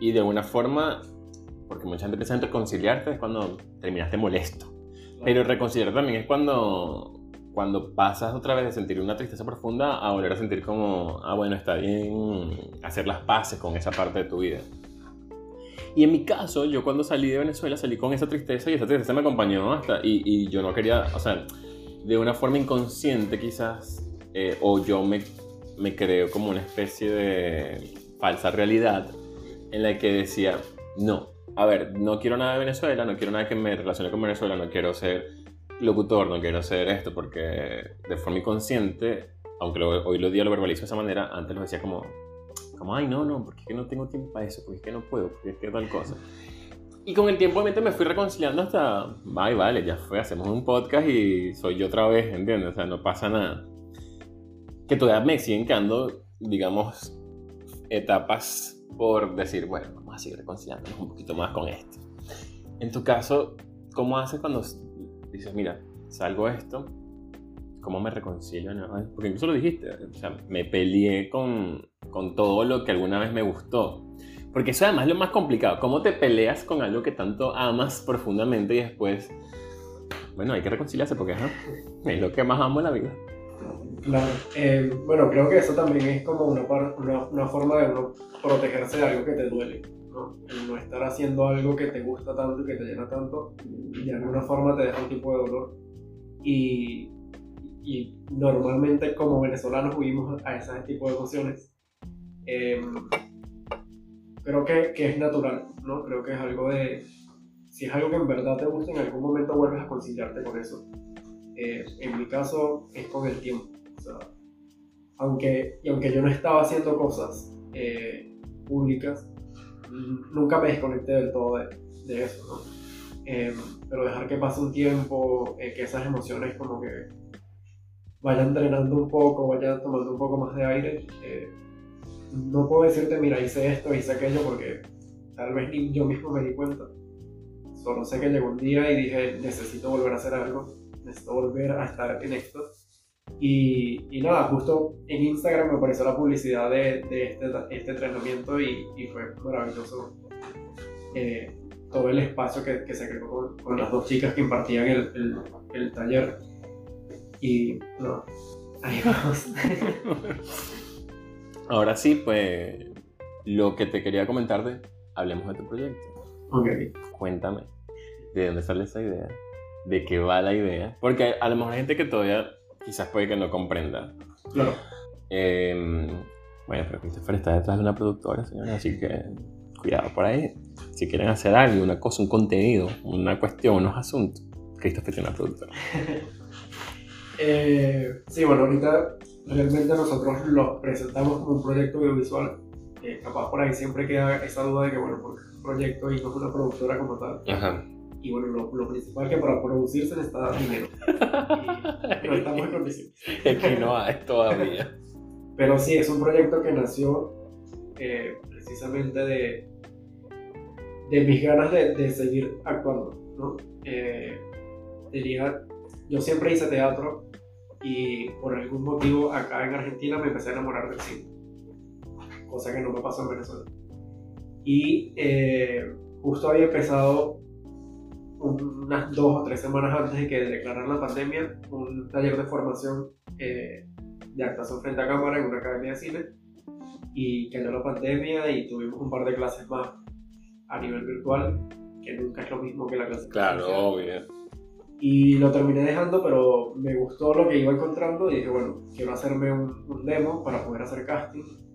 Y 0.01 0.13
de 0.13 0.21
alguna 0.21 0.43
forma, 0.43 1.03
porque 1.69 1.87
mucha 1.87 2.03
gente 2.03 2.17
piensa 2.17 2.35
en 2.35 2.43
reconciliarte 2.43 3.13
es 3.13 3.19
cuando 3.19 3.59
terminaste 3.81 4.17
molesto. 4.17 4.73
Pero 5.23 5.45
reconciliar 5.45 5.93
también 5.93 6.21
es 6.21 6.27
cuando, 6.27 7.20
cuando 7.55 7.95
pasas 7.95 8.35
otra 8.35 8.55
vez 8.55 8.67
de 8.67 8.73
sentir 8.73 9.01
una 9.01 9.17
tristeza 9.17 9.45
profunda 9.45 9.99
a 9.99 10.13
volver 10.13 10.33
a 10.33 10.37
sentir 10.37 10.63
como, 10.63 11.21
ah, 11.25 11.35
bueno, 11.35 11.57
está 11.57 11.75
bien 11.75 12.71
hacer 12.83 13.07
las 13.07 13.21
paces 13.21 13.59
con 13.59 13.77
esa 13.77 13.91
parte 13.91 14.21
de 14.21 14.25
tu 14.25 14.39
vida. 14.39 14.61
Y 15.97 16.05
en 16.05 16.13
mi 16.13 16.25
caso, 16.25 16.65
yo 16.65 16.85
cuando 16.85 17.03
salí 17.03 17.31
de 17.31 17.39
Venezuela 17.39 17.77
salí 17.77 17.97
con 17.97 18.13
esa 18.13 18.29
tristeza 18.29 18.71
y 18.71 18.75
esa 18.75 18.87
tristeza 18.87 19.13
me 19.13 19.21
acompañó 19.21 19.73
hasta, 19.73 19.99
y, 20.05 20.23
y 20.25 20.49
yo 20.49 20.63
no 20.63 20.73
quería, 20.73 21.07
o 21.15 21.19
sea, 21.19 21.45
de 22.05 22.17
una 22.17 22.35
forma 22.35 22.59
inconsciente 22.59 23.39
quizás, 23.39 24.07
eh, 24.33 24.57
o 24.61 24.85
yo 24.85 25.03
me, 25.03 25.23
me 25.79 25.97
creo 25.97 26.31
como 26.31 26.51
una 26.51 26.61
especie 26.61 27.11
de 27.11 27.95
falsa 28.21 28.51
realidad 28.53 29.11
en 29.73 29.83
la 29.83 29.99
que 29.99 30.13
decía, 30.13 30.59
no, 30.97 31.31
a 31.57 31.67
ver, 31.67 31.99
no 31.99 32.21
quiero 32.21 32.37
nada 32.37 32.53
de 32.55 32.61
Venezuela, 32.61 33.05
no 33.05 33.17
quiero 33.17 33.33
nada 33.33 33.49
que 33.49 33.57
me 33.57 33.75
relacione 33.75 34.11
con 34.11 34.23
Venezuela, 34.23 34.57
no 34.57 34.71
quiero 34.71 34.95
ser 34.95 35.40
locutor, 35.81 36.29
no 36.29 36.41
quiero 36.41 36.59
hacer 36.59 36.89
esto, 36.89 37.15
porque 37.15 37.41
de 38.09 38.17
forma 38.17 38.39
inconsciente, 38.39 39.31
aunque 39.61 39.83
hoy 39.83 40.19
lo 40.19 40.31
día 40.31 40.45
lo 40.45 40.51
verbalizo 40.51 40.81
de 40.81 40.87
esa 40.87 40.97
manera, 40.97 41.29
antes 41.33 41.55
lo 41.55 41.63
decía 41.63 41.81
como, 41.81 42.03
como, 42.79 42.95
ay, 42.95 43.07
no, 43.07 43.25
no, 43.25 43.45
porque 43.45 43.61
es 43.61 43.67
que 43.67 43.75
no 43.75 43.87
tengo 43.87 44.09
tiempo 44.09 44.33
para 44.33 44.47
eso, 44.47 44.63
porque 44.65 44.77
es 44.77 44.83
que 44.83 44.93
no 44.93 45.03
puedo, 45.03 45.29
porque 45.29 45.51
es 45.51 45.57
que 45.57 45.71
tal 45.71 45.89
cosa. 45.89 46.17
Y 47.05 47.15
con 47.15 47.29
el 47.29 47.39
tiempo 47.39 47.59
obviamente 47.61 47.81
me 47.81 47.93
fui 47.93 48.05
reconciliando 48.05 48.63
hasta, 48.63 49.17
vale, 49.25 49.55
vale, 49.55 49.85
ya 49.85 49.97
fue, 49.97 50.21
hacemos 50.21 50.49
un 50.49 50.65
podcast 50.65 51.09
y 51.09 51.55
soy 51.55 51.77
yo 51.77 51.87
otra 51.87 52.07
vez, 52.09 52.33
¿entiendes? 52.33 52.71
O 52.71 52.75
sea, 52.75 52.87
no 52.87 53.03
pasa 53.03 53.29
nada. 53.29 53.67
Que 54.87 54.97
todavía 54.97 55.25
me 55.25 55.39
siguen 55.39 55.67
quedando, 55.67 56.25
digamos, 56.39 57.17
etapas 57.89 58.81
por 58.97 59.35
decir, 59.35 59.67
bueno, 59.67 59.89
vamos 59.95 60.15
a 60.15 60.19
seguir 60.19 60.39
reconciliándonos 60.39 61.01
un 61.01 61.09
poquito 61.09 61.35
más 61.35 61.53
con 61.53 61.69
esto. 61.69 61.99
En 62.81 62.93
tu 62.93 63.03
caso, 63.03 63.57
¿cómo 63.95 64.19
haces 64.19 64.41
cuando 64.41 64.63
dices, 65.33 65.55
mira, 65.55 65.81
salgo 66.09 66.49
esto, 66.49 66.87
¿cómo 67.81 68.01
me 68.01 68.11
reconcilio? 68.11 68.73
Porque 69.15 69.29
incluso 69.29 69.47
lo 69.47 69.55
dijiste, 69.55 69.91
o 69.91 70.15
sea, 70.15 70.37
me 70.49 70.65
peleé 70.65 71.29
con, 71.29 71.87
con 72.11 72.35
todo 72.35 72.65
lo 72.65 72.85
que 72.85 72.93
alguna 72.93 73.19
vez 73.19 73.33
me 73.33 73.43
gustó. 73.43 74.05
Porque 74.53 74.73
eso 74.73 74.85
además 74.85 75.05
es 75.05 75.13
lo 75.13 75.19
más 75.19 75.31
complicado. 75.31 75.79
¿Cómo 75.81 76.03
te 76.03 76.13
peleas 76.13 76.65
con 76.65 76.83
algo 76.83 77.03
que 77.03 77.13
tanto 77.13 77.55
amas 77.55 78.03
profundamente 78.05 78.75
y 78.75 78.79
después, 78.79 79.31
bueno, 80.35 80.55
hay 80.55 80.63
que 80.63 80.71
reconciliarse 80.71 81.15
porque 81.15 81.37
es 82.05 82.21
lo 82.21 82.33
que 82.33 82.43
más 82.43 82.61
amo 82.61 82.81
en 82.81 82.85
la 82.85 82.91
vida? 82.91 83.13
Claro. 84.03 84.27
Eh, 84.57 84.91
bueno, 85.07 85.31
creo 85.31 85.49
que 85.49 85.59
eso 85.59 85.75
también 85.75 86.09
es 86.09 86.23
como 86.25 86.47
una, 86.47 86.63
una, 87.31 87.47
forma 87.47 87.79
de 87.79 87.93
uno 87.93 88.15
protegerse 88.43 88.97
de 88.97 89.05
algo 89.05 89.25
que 89.25 89.33
te 89.33 89.49
duele. 89.49 89.83
¿No? 90.11 90.37
El 90.49 90.69
no 90.69 90.77
estar 90.77 91.03
haciendo 91.03 91.47
algo 91.47 91.77
que 91.77 91.87
te 91.87 92.03
gusta 92.03 92.35
tanto 92.37 92.63
y 92.63 92.67
que 92.67 92.77
te 92.77 92.85
llena 92.85 93.09
tanto, 93.09 93.55
de 93.65 94.13
alguna 94.13 94.43
forma 94.43 94.77
te 94.77 94.83
deja 94.83 95.03
un 95.03 95.09
tipo 95.09 95.33
de 95.33 95.39
dolor. 95.39 95.77
Y, 96.43 97.11
y 97.83 98.19
normalmente 98.31 99.15
como 99.15 99.41
venezolanos 99.41 99.97
huimos 99.97 100.43
a 100.45 100.57
ese 100.57 100.81
tipo 100.87 101.09
de 101.09 101.17
emociones. 101.17 101.75
Em, 102.47 102.95
creo 104.43 104.65
que, 104.65 104.93
que, 104.95 105.11
es 105.11 105.19
natural, 105.19 105.69
¿no? 105.85 106.05
Creo 106.05 106.23
que 106.23 106.33
es 106.33 106.39
algo 106.39 106.71
de... 106.71 107.05
Si 107.69 107.87
es 107.87 107.95
algo 107.95 108.11
que 108.11 108.17
en 108.17 108.27
verdad 108.27 108.57
te 108.57 108.67
gusta, 108.67 108.91
en 108.93 108.99
algún 108.99 109.23
momento 109.23 109.57
vuelves 109.57 109.83
a 109.83 109.87
conciliarte 109.87 110.43
con 110.43 110.59
eso. 110.59 110.85
Eh, 111.57 111.85
en 112.01 112.19
mi 112.19 112.27
caso 112.27 112.89
es 112.95 113.07
con 113.09 113.29
el 113.29 113.39
tiempo. 113.41 113.67
O 113.97 114.01
sea, 114.01 114.19
aunque, 115.19 115.79
y 115.83 115.91
aunque 115.91 116.13
yo 116.13 116.23
no 116.23 116.29
estaba 116.29 116.63
haciendo 116.63 116.97
cosas 116.97 117.55
eh, 117.75 118.41
públicas, 118.67 119.30
nunca 119.91 120.61
me 120.61 120.69
desconecté 120.69 121.13
del 121.13 121.33
todo 121.33 121.59
de, 122.07 122.25
eso, 122.25 122.45
¿no? 122.47 122.81
Em, 123.25 123.55
pero 123.89 124.05
dejar 124.05 124.27
que 124.27 124.37
pase 124.37 124.61
un 124.61 124.73
tiempo, 124.73 125.57
eh, 125.59 125.73
que 125.75 125.83
esas 125.83 126.07
emociones 126.07 126.57
como 126.57 126.81
que 126.81 127.09
vayan 128.23 128.55
drenando 128.55 128.97
un 128.97 129.09
poco, 129.09 129.49
vayan 129.49 129.83
tomando 129.83 130.13
un 130.13 130.19
poco 130.19 130.37
más 130.37 130.57
de 130.57 130.65
aire. 130.65 131.07
no 132.33 132.69
puedo 132.69 132.85
decirte, 132.85 133.19
mira, 133.19 133.41
hice 133.41 133.73
esto, 133.73 133.95
hice 133.95 134.13
aquello, 134.13 134.43
porque 134.43 134.83
tal 135.37 135.55
vez 135.55 135.71
ni 135.71 135.93
yo 135.93 136.05
mismo 136.05 136.31
me 136.31 136.43
di 136.43 136.55
cuenta. 136.55 136.85
Solo 137.83 138.05
sé 138.05 138.21
que 138.21 138.29
llegó 138.29 138.51
un 138.51 138.57
día 138.59 138.91
y 138.91 139.05
dije, 139.05 139.39
necesito 139.41 139.91
volver 139.91 140.13
a 140.13 140.17
hacer 140.17 140.35
algo, 140.35 140.67
necesito 141.05 141.35
volver 141.35 141.73
a 141.73 141.87
estar 141.87 142.23
en 142.23 142.33
esto. 142.33 142.61
Y, 143.41 144.07
y 144.11 144.21
nada, 144.21 144.45
justo 144.49 144.97
en 145.09 145.23
Instagram 145.23 145.71
me 145.71 145.79
apareció 145.79 146.05
la 146.05 146.15
publicidad 146.15 146.69
de, 146.69 147.03
de 147.09 147.25
este, 147.25 147.47
este, 147.71 147.91
entrenamiento 147.93 148.61
y, 148.61 148.87
y, 148.99 149.07
fue 149.07 149.35
maravilloso 149.43 150.13
eh, 151.15 151.51
todo 151.91 152.11
el 152.11 152.19
espacio 152.19 152.63
que, 152.63 152.85
que 152.85 152.93
se 152.93 153.09
creó 153.09 153.31
con, 153.31 153.59
con, 153.59 153.79
las 153.79 153.91
dos 153.91 154.07
chicas 154.07 154.35
que 154.35 154.43
impartían 154.43 154.87
el, 154.89 155.11
el, 155.15 155.39
el 155.73 155.93
taller. 155.93 156.37
Y 157.41 157.79
no, 157.99 158.27
ahí 158.83 159.01
vamos. 159.03 159.47
Ahora 161.71 161.97
sí, 161.97 162.21
pues 162.23 162.91
lo 163.47 163.75
que 163.75 163.87
te 163.87 164.03
quería 164.03 164.27
comentar 164.27 164.65
de, 164.65 164.83
hablemos 165.15 165.47
de 165.49 165.55
tu 165.55 165.67
proyecto. 165.67 165.99
Ok. 166.51 166.69
Cuéntame, 167.13 167.63
¿de 168.35 168.47
dónde 168.47 168.61
sale 168.61 168.85
esa 168.85 169.01
idea? 169.01 169.29
¿De 169.87 170.05
qué 170.05 170.19
va 170.19 170.43
la 170.43 170.53
idea? 170.53 170.99
Porque 171.01 171.37
a 171.41 171.49
lo 171.49 171.57
mejor 171.57 171.73
hay 171.73 171.79
gente 171.79 171.97
que 171.97 172.05
todavía 172.05 172.51
quizás 172.91 173.07
puede 173.09 173.29
que 173.29 173.37
no 173.37 173.49
comprenda. 173.51 174.13
Claro. 174.53 174.75
Eh, 175.31 176.09
bueno, 176.67 176.85
pero 176.89 177.01
Christopher 177.01 177.37
está 177.37 177.55
detrás 177.55 177.77
de 177.77 177.83
una 177.83 177.95
productora, 177.95 178.45
señores, 178.45 178.75
así 178.75 178.99
que 178.99 179.27
cuidado 179.81 180.11
por 180.13 180.25
ahí. 180.25 180.55
Si 180.93 181.09
quieren 181.09 181.29
hacer 181.29 181.55
algo, 181.55 181.85
una 181.85 182.01
cosa, 182.01 182.23
un 182.23 182.29
contenido, 182.29 182.89
una 183.05 183.39
cuestión, 183.39 183.77
unos 183.77 183.97
asuntos, 183.97 184.45
Christopher 184.79 185.15
tiene 185.15 185.29
una 185.29 185.37
productora. 185.37 185.73
eh, 187.39 188.23
sí, 188.27 188.45
bueno, 188.45 188.63
ahorita 188.63 189.17
realmente 189.47 189.89
nosotros 189.89 190.49
lo 190.49 190.81
presentamos 190.81 191.39
como 191.39 191.57
un 191.57 191.63
proyecto 191.63 191.99
audiovisual. 191.99 192.59
Eh, 193.05 193.21
capaz 193.23 193.51
por 193.51 193.61
ahí 193.61 193.73
siempre 193.73 194.09
queda 194.09 194.45
esa 194.45 194.65
duda 194.65 194.87
de 194.87 194.91
que, 194.91 194.99
bueno, 194.99 195.19
porque 195.23 195.43
es 195.49 195.57
un 195.57 195.63
proyecto 195.63 196.11
y 196.11 196.21
no 196.21 196.31
es 196.31 196.37
una 196.37 196.53
productora 196.53 196.99
como 196.99 197.19
tal. 197.19 197.43
Ajá. 197.49 197.85
Y 198.23 198.31
bueno, 198.31 198.49
lo, 198.49 198.75
lo 198.75 198.89
principal 198.89 199.27
es 199.27 199.35
que 199.35 199.41
para 199.41 199.63
producirse 199.63 200.15
necesita 200.15 200.53
dinero. 200.59 200.87
Y 202.23 202.29
no 202.29 202.35
estamos 202.35 202.61
en 202.61 202.71
condiciones. 202.71 203.15
Es 203.45 203.59
que 203.59 203.77
no 203.77 203.97
hay 203.97 204.17
todavía. 204.27 204.99
Pero 205.57 205.79
sí, 205.79 205.97
es 205.97 206.09
un 206.09 206.21
proyecto 206.21 206.63
que 206.63 206.73
nació 206.73 207.35
eh, 207.99 208.35
precisamente 208.49 209.19
de, 209.19 209.69
de 211.11 211.21
mis 211.25 211.43
ganas 211.43 211.73
de, 211.73 211.95
de 211.95 212.11
seguir 212.11 212.59
actuando. 212.65 213.15
¿no? 213.39 213.57
Eh, 213.85 214.39
tenía, 215.11 215.63
yo 216.09 216.21
siempre 216.21 216.53
hice 216.53 216.67
teatro 216.67 217.25
y 217.83 218.29
por 218.43 218.55
algún 218.55 218.83
motivo 218.83 219.33
acá 219.33 219.67
en 219.67 219.75
Argentina 219.75 220.19
me 220.19 220.29
empecé 220.29 220.51
a 220.51 220.53
enamorar 220.53 220.91
del 220.91 221.01
cine, 221.01 221.29
cosa 222.49 222.75
que 222.75 222.81
no 222.81 222.93
me 222.93 223.01
pasó 223.01 223.23
en 223.23 223.29
Venezuela. 223.31 223.65
Y 224.65 225.15
eh, 225.17 225.93
justo 226.23 226.51
había 226.51 226.65
empezado 226.65 227.41
unas 228.41 229.11
dos 229.15 229.41
o 229.41 229.45
tres 229.45 229.61
semanas 229.61 229.99
antes 229.99 230.19
de 230.19 230.29
que 230.29 230.41
declarar 230.41 230.89
la 230.89 231.01
pandemia, 231.01 231.61
un 231.71 232.09
taller 232.09 232.37
de 232.37 232.45
formación 232.45 233.09
eh, 233.39 233.87
de 234.35 234.45
actuación 234.45 234.81
frente 234.81 235.03
a 235.03 235.09
cámara 235.09 235.39
en 235.39 235.47
una 235.47 235.59
academia 235.59 235.91
de 235.91 235.97
cine 235.97 236.25
y 237.15 237.51
cayó 237.51 237.71
la 237.71 237.83
pandemia 237.83 238.51
y 238.51 238.69
tuvimos 238.69 239.01
un 239.01 239.11
par 239.11 239.25
de 239.25 239.35
clases 239.35 239.69
más 239.69 239.91
a 240.69 240.81
nivel 240.81 241.05
virtual, 241.05 241.61
que 242.03 242.15
nunca 242.15 242.43
es 242.43 242.51
lo 242.51 242.63
mismo 242.63 242.87
que 242.87 242.97
la 242.97 243.07
clase 243.07 243.29
Claro, 243.29 243.67
obvio. 243.67 244.27
Y 245.01 245.39
lo 245.39 245.51
terminé 245.51 245.85
dejando, 245.85 246.23
pero 246.23 246.75
me 246.77 246.95
gustó 246.95 247.35
lo 247.35 247.49
que 247.49 247.59
iba 247.59 247.73
encontrando 247.73 248.31
y 248.31 248.37
dije, 248.37 248.51
bueno, 248.51 248.83
quiero 248.95 249.13
hacerme 249.13 249.51
un, 249.53 249.85
un 249.89 250.05
demo 250.05 250.45
para 250.45 250.65
poder 250.65 250.83
hacer 250.83 251.07
casting 251.07 251.70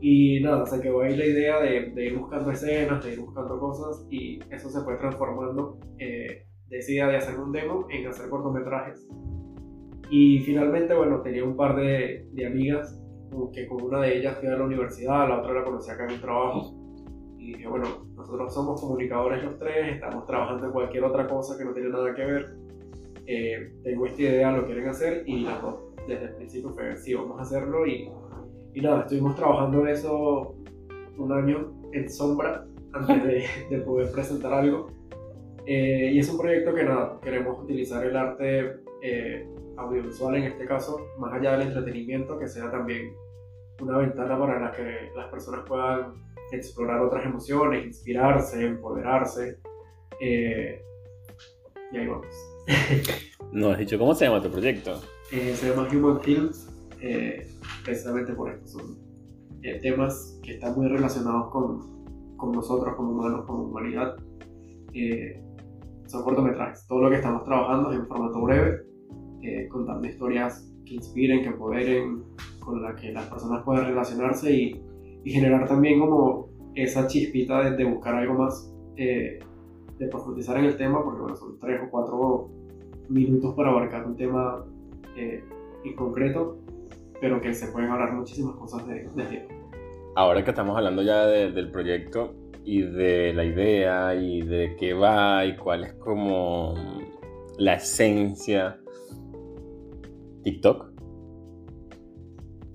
y 0.00 0.40
nada, 0.40 0.64
se 0.66 0.80
quedó 0.80 1.02
ahí 1.02 1.16
la 1.16 1.26
idea 1.26 1.60
de, 1.60 1.90
de, 1.90 2.06
ir 2.06 2.18
buscando 2.18 2.50
escenas, 2.50 3.04
de 3.04 3.12
ir 3.12 3.20
buscando 3.20 3.58
cosas 3.58 4.06
y 4.10 4.38
eso 4.50 4.70
se 4.70 4.80
fue 4.80 4.96
transformando 4.96 5.78
eh, 5.98 6.46
de 6.68 6.78
esa 6.78 6.92
idea 6.92 7.08
de 7.08 7.16
hacer 7.16 7.38
un 7.38 7.52
demo 7.52 7.86
en 7.90 8.06
hacer 8.06 8.30
cortometrajes. 8.30 9.06
Y 10.10 10.40
finalmente, 10.40 10.94
bueno, 10.94 11.20
tenía 11.20 11.44
un 11.44 11.56
par 11.56 11.76
de, 11.76 12.26
de 12.32 12.46
amigas 12.46 13.00
que 13.52 13.66
con 13.66 13.82
una 13.82 14.00
de 14.00 14.18
ellas 14.18 14.38
fui 14.38 14.48
a 14.48 14.56
la 14.56 14.64
universidad, 14.64 15.28
la 15.28 15.40
otra 15.40 15.54
la 15.54 15.64
conocí 15.64 15.90
acá 15.90 16.04
en 16.04 16.10
el 16.10 16.20
trabajo. 16.20 16.74
Y 17.38 17.54
dije, 17.54 17.68
bueno, 17.68 17.86
nosotros 18.16 18.52
somos 18.52 18.80
comunicadores 18.80 19.42
los 19.44 19.58
tres, 19.58 19.94
estamos 19.94 20.26
trabajando 20.26 20.66
en 20.66 20.72
cualquier 20.72 21.04
otra 21.04 21.26
cosa 21.26 21.56
que 21.56 21.64
no 21.64 21.72
tiene 21.72 21.90
nada 21.90 22.14
que 22.14 22.24
ver. 22.24 22.46
Eh, 23.26 23.72
tengo 23.82 24.06
esta 24.06 24.22
idea, 24.22 24.52
lo 24.52 24.66
quieren 24.66 24.88
hacer 24.88 25.22
y 25.26 25.40
las 25.40 25.62
dos 25.62 25.94
desde 26.08 26.24
el 26.24 26.34
principio 26.34 26.70
fue, 26.70 26.96
sí, 26.96 27.14
vamos 27.14 27.38
a 27.38 27.42
hacerlo 27.42 27.86
y 27.86 28.10
y 28.74 28.80
nada, 28.80 29.02
estuvimos 29.02 29.34
trabajando 29.36 29.86
eso 29.86 30.54
un 31.16 31.32
año 31.32 31.72
en 31.92 32.10
sombra 32.10 32.64
antes 32.92 33.24
de, 33.24 33.44
de 33.70 33.78
poder 33.82 34.10
presentar 34.12 34.52
algo. 34.52 34.88
Eh, 35.66 36.10
y 36.12 36.18
es 36.18 36.28
un 36.30 36.38
proyecto 36.38 36.74
que 36.74 36.84
nada, 36.84 37.18
queremos 37.22 37.62
utilizar 37.62 38.04
el 38.04 38.16
arte 38.16 38.80
eh, 39.02 39.46
audiovisual 39.76 40.36
en 40.36 40.44
este 40.44 40.66
caso, 40.66 40.98
más 41.18 41.32
allá 41.32 41.52
del 41.52 41.68
entretenimiento, 41.68 42.38
que 42.38 42.48
sea 42.48 42.70
también 42.70 43.12
una 43.80 43.98
ventana 43.98 44.38
para 44.38 44.60
la 44.60 44.72
que 44.72 45.10
las 45.14 45.28
personas 45.30 45.64
puedan 45.66 46.14
explorar 46.52 47.00
otras 47.00 47.24
emociones, 47.24 47.86
inspirarse, 47.86 48.66
empoderarse. 48.66 49.58
Eh, 50.20 50.82
y 51.92 51.96
ahí 51.96 52.06
vamos. 52.06 52.26
no 53.52 53.70
has 53.70 53.78
dicho 53.78 53.98
cómo 53.98 54.14
se 54.14 54.26
llama 54.26 54.42
tu 54.42 54.50
proyecto. 54.50 55.00
Eh, 55.32 55.54
se 55.54 55.70
llama 55.70 55.88
Human 55.92 56.20
Films 56.20 56.68
precisamente 57.84 58.32
por 58.34 58.50
esto. 58.50 58.66
Son 58.66 58.98
eh, 59.62 59.78
temas 59.80 60.38
que 60.42 60.54
están 60.54 60.74
muy 60.76 60.88
relacionados 60.88 61.50
con, 61.50 62.36
con, 62.36 62.52
nosotros 62.52 62.94
como 62.96 63.12
humanos, 63.12 63.44
como 63.46 63.64
humanidad. 63.64 64.16
Eh, 64.94 65.42
son 66.06 66.24
cortometrajes. 66.24 66.86
Todo 66.86 67.02
lo 67.02 67.10
que 67.10 67.16
estamos 67.16 67.44
trabajando 67.44 67.92
es 67.92 67.98
en 67.98 68.06
formato 68.06 68.40
breve, 68.42 68.82
eh, 69.42 69.68
contando 69.68 70.06
historias 70.06 70.72
que 70.84 70.94
inspiren, 70.94 71.42
que 71.42 71.48
empoderen, 71.48 72.24
con 72.58 72.82
la 72.82 72.94
que 72.96 73.12
las 73.12 73.26
personas 73.26 73.62
puedan 73.64 73.86
relacionarse 73.86 74.52
y, 74.52 74.82
y 75.24 75.30
generar 75.30 75.68
también 75.68 76.00
como 76.00 76.48
esa 76.74 77.06
chispita 77.06 77.62
de, 77.70 77.76
de 77.76 77.84
buscar 77.84 78.14
algo 78.14 78.34
más, 78.34 78.72
eh, 78.96 79.38
de 79.98 80.06
profundizar 80.08 80.58
en 80.58 80.64
el 80.66 80.76
tema, 80.76 81.02
porque 81.04 81.20
bueno, 81.20 81.36
son 81.36 81.58
tres 81.58 81.80
o 81.86 81.90
cuatro 81.90 82.50
minutos 83.08 83.54
para 83.54 83.70
abarcar 83.70 84.06
un 84.06 84.16
tema 84.16 84.64
eh, 85.16 85.42
en 85.84 85.96
concreto, 85.96 86.58
pero 87.20 87.40
que 87.40 87.52
se 87.54 87.68
pueden 87.68 87.90
hablar 87.90 88.12
muchísimas 88.12 88.56
cosas 88.56 88.86
de, 88.86 89.08
de 89.14 89.48
Ahora 90.16 90.42
que 90.42 90.50
estamos 90.50 90.76
hablando 90.76 91.02
ya 91.02 91.26
de, 91.26 91.52
del 91.52 91.70
proyecto 91.70 92.34
y 92.64 92.82
de 92.82 93.32
la 93.32 93.44
idea 93.44 94.14
y 94.14 94.42
de 94.42 94.76
qué 94.76 94.94
va 94.94 95.44
y 95.44 95.56
cuál 95.56 95.84
es 95.84 95.92
como 95.94 96.74
la 97.58 97.74
esencia, 97.74 98.80
TikTok. 100.42 100.90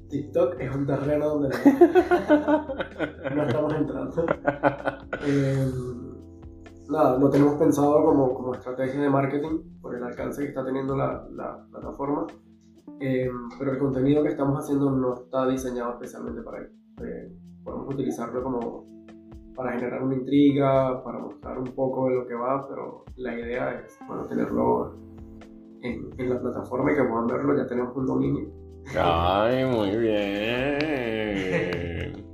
TikTok 0.09 0.59
es 0.59 0.75
un 0.75 0.85
terreno 0.85 1.29
donde 1.29 1.49
no, 3.35 3.43
estamos 3.47 3.73
entrando. 3.73 4.25
Eh, 5.25 5.71
nada, 6.89 7.17
lo 7.17 7.29
tenemos 7.29 7.55
pensado 7.55 8.05
como, 8.05 8.33
como 8.33 8.53
estrategia 8.53 9.01
de 9.01 9.09
marketing 9.09 9.81
por 9.81 9.95
el 9.95 10.03
alcance 10.03 10.43
que 10.43 10.49
está 10.49 10.63
teniendo 10.63 10.95
la, 10.95 11.27
la 11.31 11.65
plataforma, 11.71 12.27
eh, 12.99 13.29
pero 13.57 13.73
el 13.73 13.79
contenido 13.79 14.23
que 14.23 14.29
estamos 14.29 14.57
haciendo 14.63 14.91
no 14.91 15.15
está 15.15 15.47
diseñado 15.47 15.93
especialmente 15.93 16.41
para 16.41 16.59
ello. 16.59 16.69
Eh, 17.03 17.31
podemos 17.63 17.93
utilizarlo 17.93 18.43
como 18.43 18.85
para 19.55 19.73
generar 19.73 20.03
una 20.03 20.15
intriga, 20.15 21.03
para 21.03 21.19
mostrar 21.19 21.57
un 21.57 21.73
poco 21.73 22.09
de 22.09 22.15
lo 22.15 22.27
que 22.27 22.35
va, 22.35 22.67
pero 22.67 23.05
la 23.15 23.39
idea 23.39 23.71
es 23.73 23.97
bueno, 24.07 24.25
tenerlo 24.27 24.95
en, 25.81 26.09
en 26.17 26.29
la 26.29 26.39
plataforma 26.39 26.91
y 26.91 26.95
que 26.95 27.03
puedan 27.03 27.27
verlo, 27.27 27.57
ya 27.57 27.65
tenemos 27.67 27.95
un 27.95 28.05
dominio. 28.05 28.49
Ay, 28.97 29.65
muy 29.65 29.89
bien. 29.97 30.77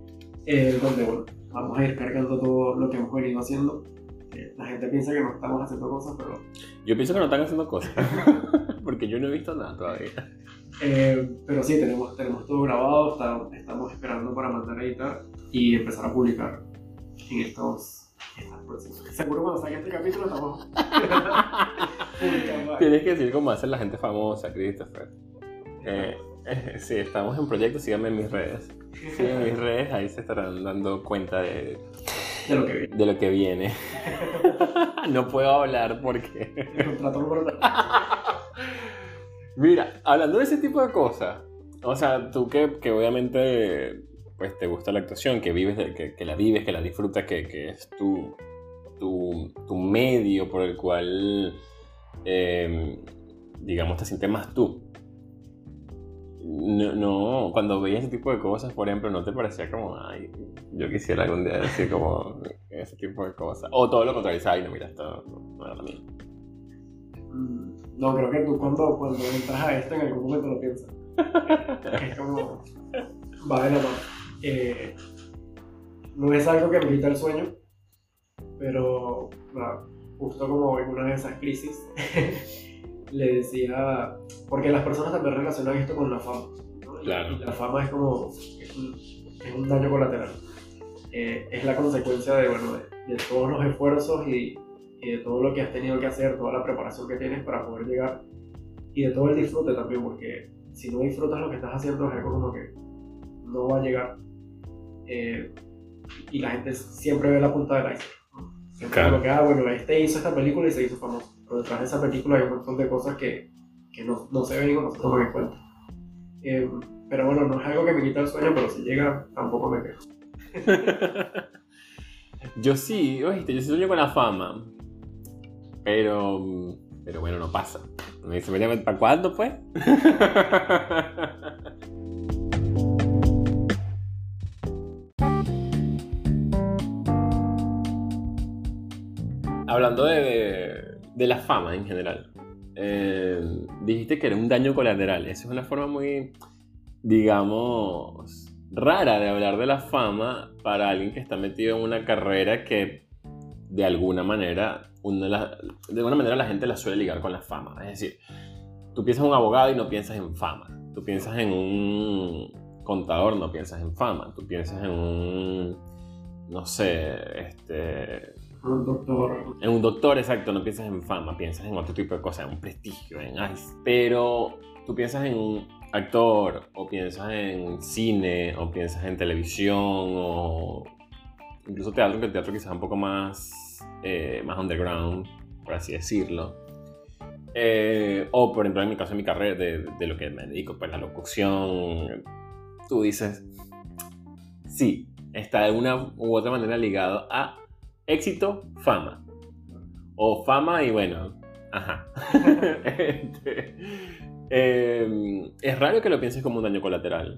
eh, 0.46 0.80
donde 0.82 1.04
bueno, 1.04 1.26
vamos 1.52 1.78
a 1.78 1.86
ir 1.86 1.98
cargando 1.98 2.40
todo 2.40 2.76
lo 2.76 2.90
que 2.90 2.98
hemos 2.98 3.14
venido 3.14 3.40
haciendo. 3.40 3.84
Eh, 4.36 4.54
la 4.58 4.66
gente 4.66 4.88
piensa 4.88 5.14
que 5.14 5.22
no 5.22 5.34
estamos 5.34 5.62
haciendo 5.62 5.90
cosas, 5.90 6.16
pero... 6.18 6.34
Yo 6.86 6.96
pienso 6.96 7.14
que 7.14 7.20
no 7.20 7.26
están 7.26 7.42
haciendo 7.42 7.68
cosas, 7.68 7.94
porque 8.84 9.08
yo 9.08 9.20
no 9.20 9.28
he 9.28 9.32
visto 9.32 9.56
nada 9.56 9.78
todavía. 9.78 10.10
Eh, 10.82 11.30
pero 11.46 11.63
sí, 11.63 11.80
tenemos, 11.80 12.17
tenemos 12.17 12.46
todo 12.48 12.62
grabado, 12.63 13.13
está, 13.13 13.58
estamos 13.58 13.94
esperando 13.94 14.34
para 14.34 14.50
mandar 14.50 14.80
a 14.80 14.84
editar 14.84 15.24
y 15.52 15.76
empezar 15.76 16.06
a 16.06 16.13
publicar 16.13 16.63
en 17.30 17.41
estos. 17.41 17.98
Seguro 19.12 19.44
cuando 19.44 19.62
salga 19.62 19.80
este 19.80 19.91
capítulo 19.91 20.26
estamos. 20.26 20.67
Tienes 22.80 23.04
que 23.04 23.10
decir 23.12 23.32
cómo 23.32 23.52
hace 23.52 23.67
la 23.67 23.78
gente 23.78 23.98
famosa, 23.98 24.52
Christopher. 24.54 25.10
Eh, 25.86 26.15
eh, 26.46 26.76
sí, 26.80 26.98
estamos 26.98 27.38
en 27.38 27.48
proyecto, 27.48 27.80
síganme 27.80 28.10
en 28.10 28.17
mis 28.17 28.32
redes. 28.32 28.70
Síganme 29.15 29.34
en 29.34 29.44
mis 29.44 29.60
redes, 29.60 29.94
ahí 29.94 30.10
se 30.10 30.22
estarán 30.22 30.63
dando 30.63 31.04
cuenta 31.04 31.41
de, 31.41 31.78
De 32.48 32.56
lo 32.56 32.65
que 32.65 32.74
viene. 32.74 32.96
de 32.96 33.06
lo 33.06 33.20
que 33.20 33.30
viene. 33.30 33.74
no 35.10 35.28
puedo 35.28 35.50
hablar 35.52 36.00
porque... 36.02 36.54
El 36.76 36.86
contrato 36.86 37.22
número. 37.22 37.46
Mira, 39.58 40.02
hablando 40.04 40.38
de 40.38 40.46
ese 40.46 40.58
tipo 40.58 40.82
de 40.86 40.92
cosas, 40.92 41.42
o 41.84 41.96
sea, 41.96 42.32
tú 42.32 42.48
que, 42.48 42.80
que 42.80 42.92
obviamente 42.92 44.02
pues 44.38 44.58
te 44.58 44.66
gusta 44.66 44.92
la 44.92 45.02
actuación, 45.02 45.40
que 45.40 45.54
vives, 45.54 45.78
que, 45.94 46.16
que 46.16 46.26
la 46.26 46.36
vives, 46.36 46.66
que 46.66 46.72
la 46.72 46.82
disfrutas, 46.82 47.26
que, 47.26 47.48
que 47.48 47.70
es 47.70 47.88
tu, 47.92 48.36
tu, 49.00 49.54
tu 49.68 49.76
medio 49.76 50.50
por 50.50 50.64
el 50.64 50.76
cual, 50.76 51.54
eh, 52.26 53.00
digamos, 53.60 53.98
te 53.98 54.06
sientes 54.06 54.28
más 54.28 54.52
tú. 54.52 54.82
No, 56.44 56.94
no, 56.94 57.52
cuando 57.54 57.80
veías 57.82 58.04
ese 58.04 58.18
tipo 58.18 58.32
de 58.32 58.40
cosas, 58.40 58.74
por 58.74 58.90
ejemplo, 58.90 59.12
¿no 59.12 59.24
te 59.24 59.32
parecía 59.32 59.70
como, 59.70 59.96
ay, 59.96 60.32
yo 60.74 60.90
quisiera 60.90 61.24
algún 61.24 61.44
día 61.44 61.60
decir 61.60 61.88
como 61.92 62.42
ese 62.72 62.96
tipo 62.96 63.24
de 63.24 63.36
cosas? 63.36 63.70
O 63.72 63.92
todo 63.92 64.06
lo 64.06 64.14
contrario, 64.16 64.42
ay, 64.46 64.64
no, 64.64 64.72
mira, 64.72 64.88
esto 64.88 65.24
no 65.28 65.66
era 65.66 65.76
lo 65.76 65.84
mío. 65.84 66.00
Mm, 67.32 67.98
No, 67.98 68.15
creo 68.15 68.32
que 68.32 68.39
tú 68.39 68.58
cuando, 68.58 68.98
cuando 68.98 69.17
entras 69.17 69.63
a 69.63 69.78
esto 69.78 69.96
en 69.96 70.02
algún 70.02 70.24
momento 70.24 70.48
lo 70.48 70.60
piensas. 70.60 70.89
es 72.02 72.17
como, 72.17 72.63
va 73.50 73.65
de 73.65 73.72
la 73.72 73.78
mano. 73.78 73.89
Eh, 74.41 74.96
no 76.15 76.34
es 76.34 76.48
algo 76.48 76.70
que 76.70 76.80
me 76.80 76.96
quita 76.96 77.08
el 77.08 77.15
sueño, 77.15 77.54
pero 78.60 79.30
justo 80.17 80.48
como 80.48 80.80
en 80.80 80.89
una 80.89 81.08
de 81.08 81.13
esas 81.15 81.34
crisis, 81.39 81.88
le 83.12 83.36
decía, 83.36 84.15
porque 84.50 84.70
las 84.70 84.84
personas 84.84 85.12
también 85.12 85.36
relacionan 85.36 85.78
esto 85.78 85.96
con 85.96 86.12
la 86.12 86.20
fama. 86.20 86.48
¿no? 86.86 86.94
Claro. 87.02 87.36
y 87.36 87.39
la 87.39 87.52
fama 87.52 87.84
es 87.84 87.89
como, 87.89 88.30
es 88.30 88.78
un, 88.78 88.96
es 88.96 89.56
un 89.56 89.67
daño 89.67 89.89
colateral. 89.89 90.30
Eh, 91.12 91.48
es 91.52 91.63
la 91.65 91.76
consecuencia 91.76 92.36
de, 92.36 92.48
bueno, 92.48 92.74
de, 92.74 93.13
de 93.13 93.17
todos 93.28 93.50
los 93.50 93.65
esfuerzos 93.65 94.28
y, 94.28 94.56
y 95.02 95.12
de 95.12 95.18
todo 95.20 95.42
lo 95.42 95.54
que 95.54 95.62
has 95.62 95.74
tenido 95.74 96.00
que 96.00 96.06
hacer, 96.08 96.38
toda 96.38 96.54
la 96.54 96.64
preparación 96.64 97.08
que 97.08 97.16
tienes 97.16 97.44
para 97.44 97.66
poder 97.66 97.88
llegar 97.88 98.22
y 98.94 99.04
de 99.04 99.12
todo 99.12 99.30
el 99.30 99.36
disfrute 99.38 99.74
también, 99.74 100.04
porque 100.04 100.52
si 100.74 100.92
no 100.92 101.00
disfrutas 101.00 101.40
lo 101.40 101.50
que 101.50 101.56
estás 101.56 101.74
haciendo 101.76 102.08
es 102.08 102.14
algo 102.16 102.32
como 102.32 102.54
que 102.54 102.72
no 103.46 103.68
va 103.68 103.80
a 103.80 103.82
llegar. 103.82 104.18
Eh, 105.08 105.54
y 106.32 106.40
la 106.40 106.52
gente 106.52 106.74
siempre 106.74 107.32
ve 107.32 107.42
la 107.42 107.54
punta 107.54 107.76
del 107.78 107.94
iceberg. 107.94 108.12
¿no? 108.38 108.54
Siempre 108.74 108.94
Claro. 108.94 109.12
como 109.12 109.24
que, 109.24 109.30
ah, 109.30 109.42
bueno, 109.42 109.70
este 109.70 110.00
hizo 110.00 110.18
esta 110.20 110.34
película 110.36 110.68
y 110.68 110.72
se 110.72 110.84
hizo 110.84 110.98
famoso. 110.98 111.34
Pero 111.46 111.62
detrás 111.62 111.80
de 111.80 111.86
esa 111.86 112.02
película 112.02 112.38
hay 112.38 112.44
un 112.44 112.50
montón 112.50 112.78
de 112.78 112.88
cosas 112.90 113.16
que, 113.18 113.52
que 113.92 114.06
no, 114.06 114.30
no 114.32 114.44
se 114.44 114.60
ven 114.60 114.78
o 114.78 114.82
no 114.82 114.92
se 114.92 115.00
toman 115.00 115.28
en 115.28 115.32
cuenta. 115.32 115.56
Eh, 116.44 116.70
pero 117.10 117.26
bueno, 117.26 117.48
no 117.48 117.60
es 117.60 117.68
algo 117.68 117.86
que 117.86 117.94
me 117.94 118.04
quita 118.04 118.22
el 118.22 118.28
sueño, 118.28 118.52
pero 118.56 118.70
si 118.70 118.84
llega, 118.84 119.28
tampoco 119.36 119.70
me 119.70 119.82
quejo. 119.84 120.00
Yo 122.62 122.76
sí, 122.76 123.24
oíste, 123.24 123.54
yo 123.54 123.62
sí 123.62 123.68
sueño 123.68 123.88
con 123.88 123.98
la 123.98 124.08
fama. 124.10 124.66
Pero. 125.84 126.78
Pero 127.04 127.20
bueno, 127.20 127.39
no 127.39 127.52
pasa. 127.52 127.80
Me 128.26 128.36
dice, 128.36 128.52
¿para 128.84 128.98
cuándo, 128.98 129.36
pues? 129.36 129.52
Hablando 139.67 140.06
de, 140.06 140.22
de, 140.22 140.84
de 141.15 141.28
la 141.28 141.38
fama 141.38 141.76
en 141.76 141.86
general. 141.86 142.32
eh, 142.76 143.39
dijiste 143.84 144.20
que 144.20 144.28
era 144.28 144.36
un 144.36 144.50
daño 144.50 144.74
colateral. 144.76 145.26
Esa 145.28 145.44
es 145.46 145.50
una 145.50 145.63
forma 145.63 145.88
muy, 145.88 146.34
digamos, 147.04 148.54
rara 148.72 149.20
de 149.20 149.30
hablar 149.30 149.58
de 149.58 149.65
la 149.65 149.80
fama 149.80 150.52
para 150.63 150.89
alguien 150.89 151.13
que 151.13 151.20
está 151.20 151.38
metido 151.38 151.78
en 151.78 151.84
una 151.84 152.06
carrera 152.06 152.63
que 152.65 153.08
de 153.70 153.86
alguna 153.86 154.24
manera, 154.24 154.90
de, 155.04 155.30
la- 155.30 155.58
de 155.90 155.98
alguna 156.00 156.16
manera 156.16 156.36
la 156.36 156.46
gente 156.46 156.66
la 156.68 156.76
suele 156.78 156.98
ligar 156.98 157.22
con 157.22 157.32
la 157.32 157.42
fama. 157.42 157.76
Es 157.82 158.00
decir, 158.00 158.20
tú 158.94 159.04
piensas 159.04 159.24
en 159.24 159.30
un 159.32 159.36
abogado 159.36 159.72
y 159.72 159.76
no 159.76 159.90
piensas 159.90 160.18
en 160.18 160.36
fama. 160.36 160.68
Tú 160.94 161.04
piensas 161.04 161.38
en 161.38 161.52
un 161.54 162.52
contador, 162.84 163.36
no 163.38 163.52
piensas 163.52 163.82
en 163.82 163.96
fama. 163.96 164.34
Tú 164.36 164.46
piensas 164.46 164.84
en 164.84 164.90
un, 164.92 165.78
no 166.50 166.66
sé, 166.66 167.14
este, 167.48 168.34
Un 168.64 168.86
doctor. 168.86 169.56
en 169.62 169.70
un 169.70 169.82
doctor, 169.82 170.18
exacto, 170.18 170.52
no 170.52 170.62
piensas 170.64 170.86
en 170.88 171.02
fama, 171.02 171.38
piensas 171.38 171.66
en 171.66 171.78
otro 171.78 171.94
tipo 171.94 172.16
de 172.16 172.22
cosas, 172.22 172.46
en 172.48 172.54
un 172.56 172.60
prestigio, 172.62 173.22
en 173.22 173.40
ay, 173.40 173.54
Pero 173.86 174.60
tú 174.86 174.94
piensas 174.94 175.24
en 175.26 175.38
un 175.38 175.68
actor, 175.94 176.64
o 176.74 176.88
piensas 176.88 177.32
en 177.32 177.82
cine, 177.82 178.56
o 178.58 178.70
piensas 178.72 179.04
en 179.06 179.16
televisión, 179.18 179.78
o 179.80 180.84
incluso 181.68 181.92
teatro, 181.94 182.20
que 182.20 182.26
el 182.28 182.32
teatro 182.34 182.52
quizás 182.52 182.72
un 182.74 182.80
poco 182.80 182.96
más, 182.98 183.71
eh, 184.04 184.41
más 184.46 184.58
underground, 184.58 185.28
por 185.63 185.74
así 185.74 185.94
decirlo. 185.94 186.56
Eh, 187.54 188.28
o 188.32 188.52
por 188.52 188.65
ejemplo, 188.65 188.82
en 188.84 188.89
mi 188.89 188.96
caso, 188.96 189.12
en 189.12 189.17
mi 189.17 189.24
carrera, 189.24 189.56
de, 189.56 189.86
de 190.00 190.08
lo 190.08 190.17
que 190.17 190.30
me 190.30 190.48
dedico, 190.48 190.78
pues 190.78 190.89
la 190.89 190.98
locución, 190.98 192.24
tú 192.88 193.02
dices, 193.02 193.44
sí, 194.67 195.08
está 195.34 195.65
de 195.65 195.72
una 195.72 196.13
u 196.17 196.36
otra 196.36 196.52
manera 196.52 196.78
ligado 196.78 197.28
a 197.32 197.58
éxito, 198.08 198.63
fama. 198.80 199.24
O 200.15 200.44
fama 200.44 200.84
y 200.84 200.91
bueno, 200.91 201.34
ajá. 201.72 202.08
Este, 202.98 203.76
eh, 204.50 205.52
es 205.62 205.80
raro 205.80 206.02
que 206.02 206.10
lo 206.10 206.20
pienses 206.20 206.44
como 206.44 206.58
un 206.58 206.63
daño 206.63 206.82
colateral. 206.82 207.38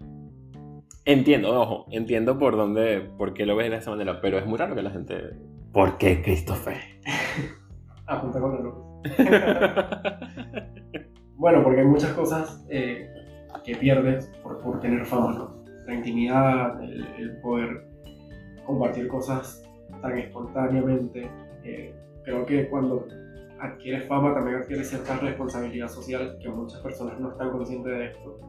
Entiendo, 1.06 1.60
ojo, 1.60 1.86
entiendo 1.92 2.40
por 2.40 2.56
dónde, 2.56 3.02
por 3.18 3.34
qué 3.34 3.46
lo 3.46 3.56
ves 3.56 3.70
de 3.70 3.78
esa 3.78 3.92
manera, 3.92 4.20
pero 4.22 4.38
es 4.38 4.46
muy 4.46 4.58
raro 4.58 4.76
que 4.76 4.82
la 4.82 4.92
gente... 4.92 5.32
¿Por 5.74 5.98
qué, 5.98 6.22
Christopher? 6.22 6.78
Apunta 8.08 8.40
con 8.40 8.54
la 8.56 8.62
luz. 8.62 8.76
Bueno, 11.36 11.62
porque 11.62 11.82
hay 11.82 11.88
muchas 11.88 12.14
cosas 12.14 12.66
eh, 12.70 13.06
que 13.66 13.76
pierdes 13.76 14.28
por, 14.42 14.60
por 14.60 14.80
tener 14.80 15.06
fama, 15.06 15.34
¿no? 15.34 15.64
La 15.86 15.96
intimidad, 15.96 16.82
el, 16.82 17.06
el 17.18 17.42
poder 17.42 17.86
compartir 18.66 19.10
cosas 19.10 19.62
tan 20.02 20.18
espontáneamente. 20.18 21.30
eh, 21.66 21.94
creo 22.24 22.46
que 22.46 22.70
cuando 22.70 23.06
adquieres 23.60 24.08
fama, 24.08 24.34
también 24.34 24.58
adquieres 24.58 24.90
cierta 24.90 25.18
responsabilidad 25.18 25.90
social, 25.90 26.38
que 26.42 26.48
muchas 26.50 26.80
personas 26.80 27.20
no 27.20 27.32
están 27.32 27.52
conscientes 27.52 27.92
de 27.92 28.06
esto. 28.06 28.40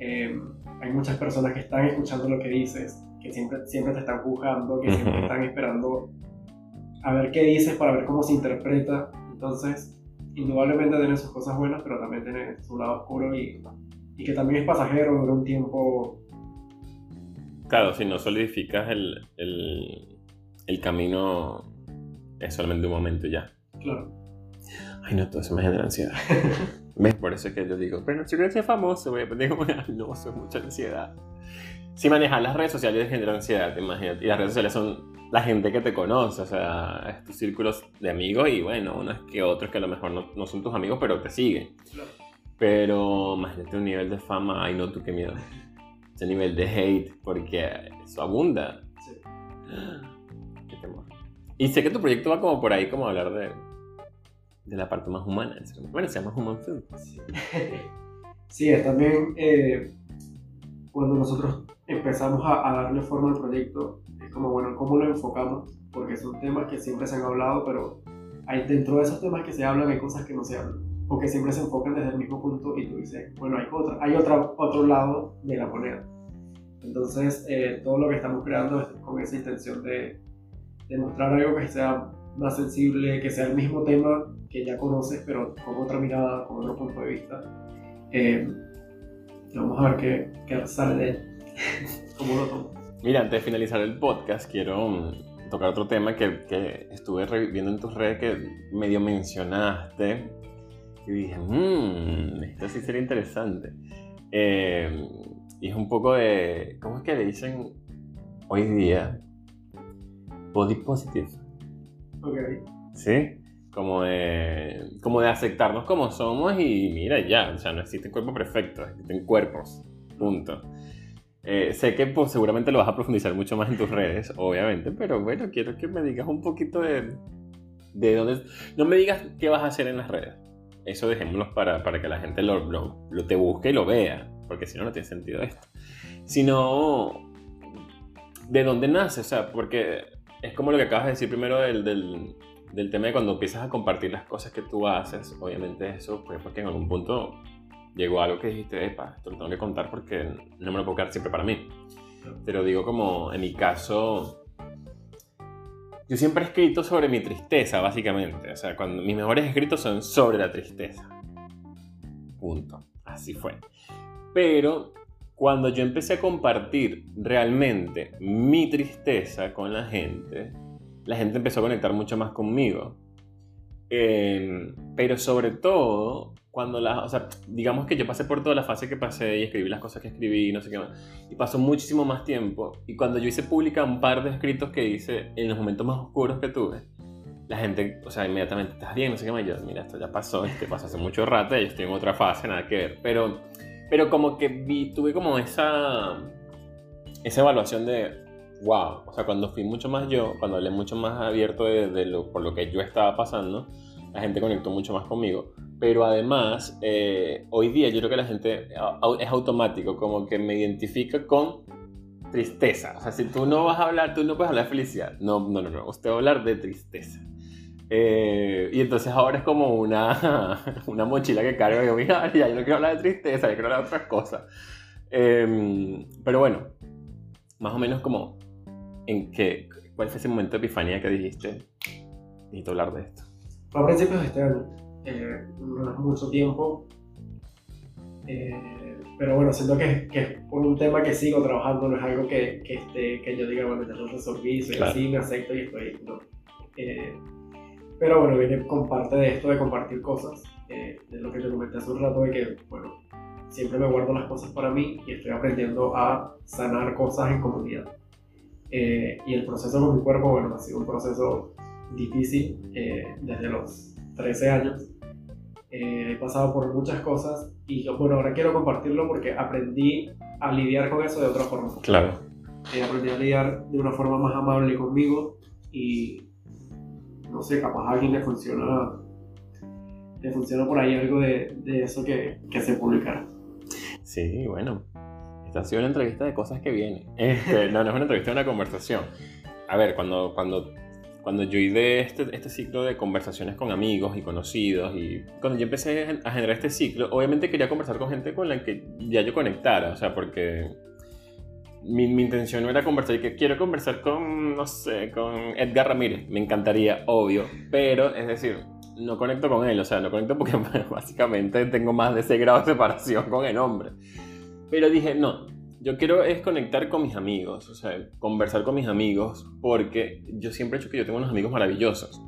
Eh, 0.00 0.40
hay 0.80 0.90
muchas 0.92 1.18
personas 1.18 1.52
que 1.52 1.60
están 1.60 1.84
escuchando 1.86 2.30
lo 2.30 2.38
que 2.38 2.48
dices, 2.48 2.98
que 3.20 3.30
siempre, 3.30 3.66
siempre 3.66 3.92
te 3.92 4.00
están 4.00 4.22
juzgando, 4.22 4.80
que 4.80 4.90
siempre 4.90 5.20
están 5.20 5.44
esperando 5.44 6.08
a 7.02 7.12
ver 7.14 7.30
qué 7.30 7.42
dices 7.42 7.76
para 7.76 7.92
ver 7.92 8.04
cómo 8.04 8.22
se 8.22 8.34
interpreta. 8.34 9.10
Entonces, 9.32 10.00
indudablemente 10.34 10.96
tiene 10.96 11.16
sus 11.16 11.30
cosas 11.30 11.58
buenas, 11.58 11.82
pero 11.82 11.98
también 11.98 12.24
tiene 12.24 12.62
su 12.62 12.78
lado 12.78 13.00
oscuro 13.00 13.34
y, 13.34 13.62
y 14.16 14.24
que 14.24 14.32
también 14.32 14.62
es 14.62 14.66
pasajero, 14.66 15.18
dura 15.20 15.32
un 15.32 15.44
tiempo. 15.44 16.20
Claro, 17.68 17.94
si 17.94 18.04
no 18.04 18.18
solidificas 18.18 18.90
el, 18.90 19.28
el, 19.36 20.18
el 20.66 20.80
camino, 20.80 21.64
es 22.38 22.54
solamente 22.54 22.86
un 22.86 22.92
momento 22.92 23.26
ya. 23.26 23.50
Claro. 23.80 24.12
Ay, 25.04 25.16
no, 25.16 25.28
todo 25.28 25.40
eso 25.40 25.54
me 25.54 25.62
genera 25.62 25.84
ansiedad. 25.84 26.12
¿Ves? 26.94 27.14
Por 27.14 27.32
eso 27.32 27.48
es 27.48 27.54
que 27.54 27.66
yo 27.66 27.76
digo, 27.76 28.02
pero 28.04 28.26
si 28.28 28.36
quieres 28.36 28.52
ser 28.52 28.64
famoso, 28.64 29.10
voy 29.10 29.22
a 29.22 29.26
digo, 29.26 29.66
no, 29.88 30.12
eso 30.12 30.30
es 30.30 30.36
mucha 30.36 30.58
ansiedad. 30.58 31.14
Si 31.94 32.08
manejar 32.08 32.42
las 32.42 32.54
redes 32.54 32.72
sociales 32.72 33.08
genera 33.08 33.34
ansiedad, 33.34 33.76
imagínate. 33.76 34.24
Y 34.24 34.28
las 34.28 34.38
redes 34.38 34.50
sociales 34.50 34.72
son 34.72 35.12
la 35.32 35.40
gente 35.40 35.72
que 35.72 35.80
te 35.80 35.94
conoce, 35.94 36.42
o 36.42 36.46
sea, 36.46 37.06
es 37.08 37.24
tus 37.24 37.36
círculos 37.36 37.82
de 38.00 38.10
amigos 38.10 38.50
y 38.50 38.60
bueno, 38.60 38.98
unos 39.00 39.22
que 39.22 39.42
otros 39.42 39.70
que 39.70 39.78
a 39.78 39.80
lo 39.80 39.88
mejor 39.88 40.10
no, 40.10 40.26
no 40.36 40.46
son 40.46 40.62
tus 40.62 40.74
amigos, 40.74 40.98
pero 41.00 41.22
te 41.22 41.30
siguen. 41.30 41.74
Claro. 41.90 42.10
Pero 42.58 43.34
imagínate 43.38 43.78
un 43.78 43.84
nivel 43.84 44.10
de 44.10 44.18
fama, 44.18 44.62
ay 44.62 44.74
no, 44.74 44.92
tú 44.92 45.02
qué 45.02 45.10
miedo. 45.10 45.32
Ese 46.14 46.26
nivel 46.26 46.54
de 46.54 46.68
hate, 46.68 47.14
porque 47.24 47.66
eso 48.04 48.20
abunda. 48.20 48.82
Sí. 49.06 49.22
Qué 50.68 50.76
temor. 50.76 51.06
Y 51.56 51.68
sé 51.68 51.82
que 51.82 51.88
tu 51.88 51.98
proyecto 51.98 52.28
va 52.28 52.38
como 52.38 52.60
por 52.60 52.74
ahí, 52.74 52.90
como 52.90 53.08
hablar 53.08 53.32
de, 53.32 53.52
de 54.66 54.76
la 54.76 54.86
parte 54.86 55.10
más 55.10 55.26
humana. 55.26 55.56
Bueno, 55.90 56.08
se 56.08 56.20
llama 56.20 56.34
Human 56.36 56.58
Film. 56.58 56.82
Sí, 56.98 57.20
sí 58.48 58.68
es 58.68 58.84
también 58.84 59.32
eh, 59.38 59.94
cuando 60.90 61.14
nosotros 61.14 61.64
empezamos 61.86 62.44
a, 62.44 62.68
a, 62.68 62.82
darle 62.82 63.00
forma 63.00 63.30
al 63.30 63.40
proyecto, 63.40 64.02
como, 64.32 64.50
bueno, 64.50 64.76
¿cómo 64.76 64.96
lo 64.96 65.04
enfocamos? 65.06 65.78
Porque 65.92 66.16
son 66.16 66.40
temas 66.40 66.68
que 66.68 66.78
siempre 66.78 67.06
se 67.06 67.16
han 67.16 67.22
hablado, 67.22 67.64
pero 67.64 68.02
hay, 68.46 68.66
dentro 68.66 68.96
de 68.96 69.02
esos 69.02 69.20
temas 69.20 69.44
que 69.44 69.52
se 69.52 69.64
hablan 69.64 69.88
hay 69.88 69.98
cosas 69.98 70.24
que 70.26 70.34
no 70.34 70.44
se 70.44 70.58
hablan, 70.58 70.80
o 71.08 71.18
que 71.18 71.28
siempre 71.28 71.52
se 71.52 71.60
enfocan 71.60 71.94
desde 71.94 72.10
el 72.10 72.18
mismo 72.18 72.40
punto 72.40 72.76
y 72.76 72.88
tú 72.88 72.96
dices, 72.96 73.34
bueno, 73.38 73.58
hay, 73.58 73.66
otra, 73.70 73.98
hay 74.00 74.14
otra, 74.14 74.52
otro 74.56 74.86
lado 74.86 75.36
de 75.42 75.56
la 75.56 75.66
moneda. 75.66 76.04
Entonces, 76.82 77.46
eh, 77.48 77.80
todo 77.84 77.98
lo 77.98 78.08
que 78.08 78.16
estamos 78.16 78.44
creando 78.44 78.80
es 78.80 78.88
con 79.02 79.20
esa 79.20 79.36
intención 79.36 79.82
de, 79.82 80.20
de 80.88 80.98
mostrar 80.98 81.32
algo 81.32 81.56
que 81.56 81.68
sea 81.68 82.10
más 82.36 82.56
sensible, 82.56 83.20
que 83.20 83.30
sea 83.30 83.46
el 83.46 83.54
mismo 83.54 83.82
tema 83.84 84.26
que 84.50 84.64
ya 84.64 84.76
conoces, 84.78 85.22
pero 85.26 85.54
con 85.64 85.76
otra 85.76 85.98
mirada, 85.98 86.46
con 86.46 86.58
otro 86.58 86.76
punto 86.76 87.00
de 87.00 87.08
vista. 87.08 87.40
Eh, 88.10 88.48
vamos 89.54 89.78
a 89.78 89.90
ver 89.90 89.96
qué, 89.96 90.32
qué 90.46 90.66
sale 90.66 90.94
de 90.96 91.10
él. 91.10 91.38
¿Cómo 92.18 92.36
lo 92.36 92.46
tomo? 92.46 92.81
Mira, 93.02 93.20
antes 93.20 93.40
de 93.40 93.44
finalizar 93.44 93.80
el 93.80 93.98
podcast, 93.98 94.48
quiero 94.48 94.86
um, 94.86 95.12
tocar 95.50 95.70
otro 95.70 95.88
tema 95.88 96.14
que, 96.14 96.44
que 96.46 96.86
estuve 96.92 97.26
viendo 97.50 97.72
en 97.72 97.80
tus 97.80 97.92
redes 97.94 98.18
que 98.20 98.48
medio 98.72 99.00
mencionaste. 99.00 100.30
Y 101.08 101.10
dije, 101.10 101.36
mmm, 101.36 102.44
esto 102.44 102.68
sí 102.68 102.80
sería 102.80 103.00
interesante. 103.00 103.72
Eh, 104.30 105.04
y 105.60 105.68
es 105.68 105.74
un 105.74 105.88
poco 105.88 106.14
de, 106.14 106.78
¿cómo 106.80 106.98
es 106.98 107.02
que 107.02 107.16
le 107.16 107.24
dicen 107.24 107.72
hoy 108.46 108.62
día? 108.70 109.20
Body 110.52 110.76
positive. 110.76 111.28
Ok. 112.22 112.38
¿Sí? 112.94 113.42
Como 113.72 114.02
de, 114.02 114.80
como 115.02 115.20
de 115.20 115.28
aceptarnos 115.28 115.86
como 115.86 116.12
somos 116.12 116.52
y 116.60 116.90
mira, 116.94 117.18
ya, 117.26 117.50
o 117.52 117.58
sea, 117.58 117.72
no 117.72 117.80
existe 117.80 118.12
cuerpo 118.12 118.32
perfecto, 118.32 118.86
existen 118.86 119.26
cuerpos, 119.26 119.84
punto. 120.18 120.62
Eh, 121.44 121.72
sé 121.72 121.94
que 121.94 122.06
pues, 122.06 122.30
seguramente 122.30 122.70
lo 122.70 122.78
vas 122.78 122.88
a 122.88 122.94
profundizar 122.94 123.34
mucho 123.34 123.56
más 123.56 123.68
en 123.68 123.76
tus 123.76 123.90
redes, 123.90 124.32
obviamente, 124.36 124.92
pero 124.92 125.20
bueno, 125.20 125.50
quiero 125.50 125.76
que 125.76 125.88
me 125.88 126.02
digas 126.02 126.28
un 126.28 126.40
poquito 126.40 126.80
de, 126.80 127.16
de 127.94 128.14
dónde... 128.14 128.42
No 128.76 128.84
me 128.84 128.96
digas 128.96 129.26
qué 129.40 129.48
vas 129.48 129.62
a 129.62 129.66
hacer 129.66 129.88
en 129.88 129.96
las 129.96 130.08
redes. 130.08 130.34
Eso 130.84 131.08
dejémoslo 131.08 131.52
para, 131.54 131.82
para 131.82 132.00
que 132.00 132.08
la 132.08 132.20
gente 132.20 132.42
lo, 132.42 132.70
lo, 132.70 133.08
lo 133.10 133.26
te 133.26 133.34
busque 133.34 133.70
y 133.70 133.72
lo 133.72 133.84
vea, 133.84 134.30
porque 134.48 134.66
si 134.66 134.78
no, 134.78 134.84
no 134.84 134.92
tiene 134.92 135.06
sentido 135.06 135.42
esto. 135.42 135.66
Sino, 136.24 137.32
¿de 138.48 138.64
dónde 138.64 138.88
nace? 138.88 139.22
O 139.22 139.24
sea, 139.24 139.50
porque 139.50 140.04
es 140.42 140.54
como 140.54 140.70
lo 140.70 140.78
que 140.78 140.84
acabas 140.84 141.06
de 141.06 141.10
decir 141.12 141.28
primero 141.28 141.60
del, 141.60 141.84
del, 141.84 142.34
del 142.72 142.90
tema 142.90 143.06
de 143.06 143.12
cuando 143.12 143.32
empiezas 143.32 143.62
a 143.62 143.68
compartir 143.68 144.12
las 144.12 144.24
cosas 144.24 144.52
que 144.52 144.62
tú 144.62 144.86
haces. 144.88 145.36
Obviamente 145.40 145.88
eso 145.88 146.24
fue 146.24 146.38
porque 146.38 146.60
en 146.60 146.66
algún 146.68 146.88
punto 146.88 147.42
llegó 147.94 148.22
algo 148.22 148.38
que 148.38 148.48
dijiste, 148.48 148.84
epa, 148.84 149.14
esto 149.16 149.30
lo 149.30 149.36
tengo 149.36 149.50
que 149.50 149.58
contar 149.58 149.90
porque 149.90 150.30
no 150.58 150.72
me 150.72 150.78
lo 150.78 150.84
puedo 150.84 150.96
quedar 150.96 151.12
siempre 151.12 151.30
para 151.30 151.44
mí. 151.44 151.68
Pero 152.44 152.62
digo 152.62 152.84
como 152.84 153.32
en 153.32 153.40
mi 153.40 153.52
caso, 153.52 154.44
yo 156.08 156.16
siempre 156.16 156.44
he 156.44 156.46
escrito 156.48 156.84
sobre 156.84 157.08
mi 157.08 157.20
tristeza, 157.20 157.80
básicamente. 157.80 158.52
O 158.52 158.56
sea, 158.56 158.76
cuando 158.76 159.02
mis 159.02 159.16
mejores 159.16 159.46
escritos 159.46 159.80
son 159.80 160.02
sobre 160.02 160.38
la 160.38 160.50
tristeza. 160.50 161.08
Punto. 162.38 162.84
Así 163.04 163.34
fue. 163.34 163.56
Pero 164.34 164.92
cuando 165.34 165.68
yo 165.68 165.82
empecé 165.82 166.14
a 166.14 166.20
compartir 166.20 167.06
realmente 167.16 168.12
mi 168.20 168.70
tristeza 168.70 169.52
con 169.52 169.72
la 169.72 169.86
gente, 169.86 170.52
la 171.04 171.16
gente 171.16 171.38
empezó 171.38 171.60
a 171.60 171.64
conectar 171.64 171.92
mucho 171.92 172.16
más 172.16 172.32
conmigo. 172.32 172.96
Eh, 173.90 174.72
pero 174.96 175.18
sobre 175.18 175.50
todo, 175.50 176.31
cuando 176.52 176.80
la, 176.80 177.02
o 177.02 177.08
sea, 177.08 177.28
digamos 177.48 177.86
que 177.86 177.96
yo 177.96 178.06
pasé 178.06 178.26
por 178.26 178.42
toda 178.42 178.54
la 178.54 178.62
fase 178.62 178.86
que 178.86 178.96
pasé 178.96 179.38
y 179.38 179.42
escribí 179.44 179.70
las 179.70 179.80
cosas 179.80 180.02
que 180.02 180.08
escribí 180.08 180.50
y 180.50 180.52
no 180.52 180.60
sé 180.60 180.68
qué 180.70 180.78
más, 180.78 180.90
y 181.30 181.34
pasó 181.34 181.58
muchísimo 181.58 182.04
más 182.04 182.24
tiempo. 182.24 182.72
Y 182.86 182.94
cuando 182.94 183.18
yo 183.18 183.26
hice 183.26 183.42
pública 183.42 183.82
un 183.82 184.00
par 184.00 184.22
de 184.22 184.30
escritos 184.30 184.70
que 184.70 184.86
hice 184.86 185.32
en 185.34 185.48
los 185.48 185.56
momentos 185.56 185.86
más 185.86 185.98
oscuros 185.98 186.38
que 186.40 186.48
tuve, 186.48 186.82
la 187.48 187.56
gente, 187.56 188.00
o 188.04 188.10
sea, 188.10 188.26
inmediatamente, 188.26 188.74
¿estás 188.74 188.94
bien? 188.94 189.12
No 189.12 189.16
sé 189.16 189.24
qué 189.24 189.32
más. 189.32 189.46
Yo, 189.46 189.56
mira, 189.66 189.82
esto 189.82 189.98
ya 189.98 190.12
pasó, 190.12 190.44
este 190.44 190.66
pasó 190.66 190.86
hace 190.86 190.98
mucho 190.98 191.24
rato, 191.24 191.58
y 191.58 191.64
estoy 191.64 191.86
en 191.86 191.92
otra 191.92 192.12
fase, 192.12 192.46
nada 192.48 192.66
que 192.66 192.76
ver. 192.76 192.98
Pero, 193.02 193.40
pero 193.88 194.10
como 194.10 194.36
que 194.36 194.48
vi, 194.48 194.92
tuve 194.92 195.14
como 195.14 195.38
esa, 195.38 196.18
esa 197.24 197.40
evaluación 197.40 197.86
de, 197.86 198.24
wow, 198.62 199.04
o 199.06 199.12
sea, 199.14 199.24
cuando 199.24 199.50
fui 199.52 199.64
mucho 199.64 199.88
más 199.88 200.06
yo, 200.08 200.34
cuando 200.38 200.58
hablé 200.58 200.70
mucho 200.70 200.96
más 200.96 201.18
abierto 201.18 201.64
de, 201.64 201.88
de 201.88 202.04
lo, 202.04 202.30
por 202.30 202.42
lo 202.42 202.54
que 202.54 202.70
yo 202.70 202.82
estaba 202.82 203.16
pasando, 203.16 203.68
la 204.12 204.20
gente 204.20 204.40
conectó 204.40 204.70
mucho 204.70 204.92
más 204.92 205.06
conmigo. 205.06 205.54
Pero 205.82 206.04
además, 206.04 206.78
eh, 206.80 207.44
hoy 207.50 207.70
día 207.72 207.88
yo 207.88 207.98
creo 207.98 208.08
que 208.08 208.16
la 208.16 208.24
gente 208.24 208.68
es 208.68 209.28
automático, 209.28 209.96
como 209.96 210.28
que 210.28 210.38
me 210.38 210.54
identifica 210.54 211.26
con 211.26 211.64
tristeza. 212.30 212.94
O 212.98 213.00
sea, 213.00 213.10
si 213.10 213.24
tú 213.24 213.46
no 213.46 213.64
vas 213.64 213.80
a 213.80 213.86
hablar, 213.86 214.14
tú 214.14 214.22
no 214.22 214.36
puedes 214.36 214.50
hablar 214.50 214.66
de 214.66 214.70
felicidad. 214.70 215.18
No, 215.18 215.40
no, 215.40 215.60
no, 215.60 215.70
no. 215.70 215.88
Usted 215.88 216.08
va 216.08 216.14
a 216.14 216.16
hablar 216.18 216.44
de 216.44 216.54
tristeza. 216.54 217.18
Eh, 217.90 218.70
y 218.72 218.80
entonces 218.80 219.12
ahora 219.12 219.38
es 219.38 219.42
como 219.42 219.74
una, 219.74 220.62
una 220.86 221.04
mochila 221.04 221.42
que 221.42 221.56
cargo 221.56 221.82
y 221.82 221.86
yo, 221.86 221.96
mira, 221.96 222.32
ya 222.32 222.46
yo 222.46 222.54
no 222.54 222.62
quiero 222.62 222.76
hablar 222.76 222.98
de 222.98 223.02
tristeza, 223.02 223.48
yo 223.48 223.54
quiero 223.54 223.66
hablar 223.66 223.80
de 223.80 223.86
otras 223.88 224.06
cosas. 224.06 224.42
Eh, 225.10 226.06
pero 226.24 226.38
bueno, 226.38 226.68
más 227.58 227.74
o 227.74 227.78
menos 227.80 228.00
como, 228.02 228.38
¿en 229.08 229.32
qué, 229.32 229.68
¿cuál 229.96 230.10
fue 230.10 230.18
ese 230.18 230.28
momento 230.28 230.52
de 230.52 230.58
epifanía 230.58 231.02
que 231.02 231.08
dijiste? 231.08 231.66
Necesito 232.44 232.70
hablar 232.70 232.92
de 232.92 233.00
esto. 233.00 233.24
A 233.74 233.84
principios 233.84 234.20
de 234.20 234.26
este 234.26 234.42
año, 234.42 234.81
eh, 235.04 235.44
no 235.60 235.92
es 235.92 235.98
mucho 235.98 236.30
tiempo, 236.30 236.86
eh, 238.26 238.96
pero 239.18 239.36
bueno, 239.36 239.52
siento 239.52 239.76
que, 239.76 240.08
que, 240.08 240.20
es 240.20 240.28
por 240.50 240.64
un 240.64 240.76
tema 240.76 241.02
que 241.02 241.14
sigo 241.14 241.42
trabajando, 241.42 241.88
no 241.88 241.96
es 241.96 242.02
algo 242.02 242.26
que, 242.28 242.62
que, 242.64 242.74
esté, 242.74 243.22
que 243.22 243.36
yo 243.36 243.48
diga, 243.48 243.66
bueno, 243.66 243.82
ya 243.86 243.94
lo 243.94 244.06
resolví, 244.06 244.62
soy 244.62 244.76
Claro. 244.76 244.90
así, 244.92 245.08
me 245.08 245.18
acepto 245.18 245.54
y 245.54 245.60
estoy, 245.60 246.00
no. 246.04 246.18
Eh, 246.76 247.14
pero 247.98 248.20
bueno, 248.20 248.36
viene 248.36 248.66
con 248.66 248.88
parte 248.88 249.14
de 249.14 249.34
esto 249.34 249.48
de 249.48 249.58
compartir 249.58 250.02
cosas, 250.02 250.42
eh, 250.68 250.96
de 251.08 251.20
lo 251.20 251.32
que 251.32 251.38
te 251.40 251.48
comenté 251.48 251.78
hace 251.78 251.90
un 251.90 252.00
rato, 252.00 252.22
de 252.22 252.30
que, 252.32 252.56
bueno, 252.68 252.94
siempre 253.48 253.78
me 253.78 253.86
guardo 253.86 254.12
las 254.12 254.28
cosas 254.28 254.50
para 254.50 254.70
mí 254.70 255.00
y 255.06 255.12
estoy 255.12 255.30
aprendiendo 255.30 255.94
a 255.96 256.36
sanar 256.44 256.94
cosas 256.94 257.30
en 257.30 257.40
comunidad. 257.40 257.84
Eh, 258.72 259.18
y 259.26 259.34
el 259.34 259.44
proceso 259.44 259.78
con 259.78 259.98
mi 259.98 260.02
cuerpo, 260.02 260.30
bueno, 260.30 260.54
ha 260.54 260.58
sido 260.58 260.78
un 260.78 260.86
proceso 260.86 261.54
difícil 261.94 262.58
eh, 262.74 263.14
desde 263.20 263.48
los 263.48 263.94
13 264.16 264.50
años. 264.50 264.90
Eh, 265.74 266.12
he 266.12 266.16
pasado 266.16 266.52
por 266.52 266.72
muchas 266.74 267.00
cosas 267.00 267.50
y 267.66 267.82
yo, 267.82 267.96
bueno, 267.96 268.16
ahora 268.16 268.34
quiero 268.34 268.52
compartirlo 268.52 269.08
porque 269.08 269.32
aprendí 269.32 270.10
a 270.38 270.52
lidiar 270.52 270.90
con 270.90 271.02
eso 271.02 271.20
de 271.20 271.28
otra 271.28 271.44
forma. 271.44 271.68
Claro. 271.82 272.12
Eh, 272.74 272.82
aprendí 272.82 273.08
a 273.08 273.18
lidiar 273.18 273.64
de 273.68 273.78
una 273.78 273.90
forma 273.90 274.18
más 274.18 274.34
amable 274.36 274.76
conmigo 274.76 275.38
y 275.72 276.28
no 277.30 277.40
sé, 277.42 277.62
capaz 277.62 277.88
a 277.88 277.92
alguien 277.92 278.12
le 278.12 278.20
funciona, 278.20 278.92
le 280.20 280.30
funciona 280.30 280.66
por 280.66 280.78
ahí 280.78 280.94
algo 280.94 281.20
de, 281.20 281.56
de 281.64 281.82
eso 281.84 282.04
que, 282.04 282.38
que 282.50 282.60
se 282.60 282.74
publicará. 282.74 283.26
Sí, 284.02 284.46
bueno. 284.46 284.82
Esta 285.46 285.60
ha 285.60 285.64
sido 285.64 285.80
una 285.80 285.88
entrevista 285.88 286.26
de 286.26 286.34
cosas 286.34 286.60
que 286.60 286.70
vienen. 286.70 287.06
Este, 287.16 287.70
no, 287.70 287.82
no 287.82 287.88
es 287.88 287.94
una 287.94 288.02
entrevista, 288.02 288.30
es 288.30 288.36
una 288.36 288.44
conversación. 288.44 289.00
A 289.68 289.76
ver, 289.78 289.94
cuando, 289.94 290.32
cuando 290.34 290.70
cuando 291.22 291.44
yo 291.44 291.58
hice 291.58 292.00
este, 292.00 292.26
este 292.32 292.48
ciclo 292.48 292.82
de 292.82 292.96
conversaciones 292.96 293.54
con 293.54 293.70
amigos 293.70 294.16
y 294.16 294.22
conocidos, 294.22 294.94
y 294.96 295.22
cuando 295.40 295.58
yo 295.58 295.64
empecé 295.64 296.18
a 296.24 296.30
generar 296.30 296.56
este 296.56 296.70
ciclo, 296.70 297.08
obviamente 297.10 297.48
quería 297.48 297.68
conversar 297.68 297.98
con 297.98 298.10
gente 298.10 298.34
con 298.34 298.48
la 298.48 298.62
que 298.64 298.84
ya 298.98 299.22
yo 299.22 299.32
conectara, 299.32 299.92
o 299.92 299.96
sea, 299.96 300.14
porque 300.14 300.68
mi, 301.84 302.08
mi, 302.08 302.22
intención 302.22 302.64
no 302.64 302.70
era 302.70 302.82
conversar, 302.82 303.16
y 303.16 303.20
que 303.20 303.36
quiero 303.36 303.56
conversar 303.56 304.00
con, 304.00 304.56
no 304.56 304.66
sé, 304.66 305.10
con 305.10 305.56
Edgar 305.56 305.88
Ramírez, 305.88 306.28
me 306.28 306.40
encantaría, 306.40 307.04
obvio, 307.06 307.44
pero 307.70 308.14
es 308.14 308.26
decir, 308.26 308.58
no 308.96 309.16
conecto 309.16 309.48
con 309.48 309.68
él, 309.68 309.78
o 309.78 309.84
sea, 309.84 310.00
no 310.00 310.10
conecto 310.10 310.36
porque 310.36 310.56
básicamente 310.90 311.66
tengo 311.66 311.92
más 311.92 312.14
de 312.14 312.20
ese 312.20 312.36
grado 312.36 312.60
de 312.60 312.66
separación 312.66 313.30
con 313.30 313.44
el 313.44 313.56
hombre. 313.58 313.90
Pero 314.70 314.88
dije, 314.88 315.14
no, 315.14 315.46
yo 315.82 315.98
quiero 315.98 316.22
es 316.22 316.40
conectar 316.42 316.88
con 316.88 317.02
mis 317.02 317.16
amigos, 317.16 317.68
o 317.68 317.74
sea, 317.74 318.08
conversar 318.20 318.62
con 318.62 318.76
mis 318.76 318.86
amigos, 318.86 319.46
porque 319.60 320.22
yo 320.34 320.52
siempre 320.52 320.78
he 320.78 320.80
hecho 320.80 320.90
que 320.90 320.98
yo 320.98 321.04
tengo 321.04 321.18
unos 321.18 321.30
amigos 321.30 321.50
maravillosos 321.50 322.22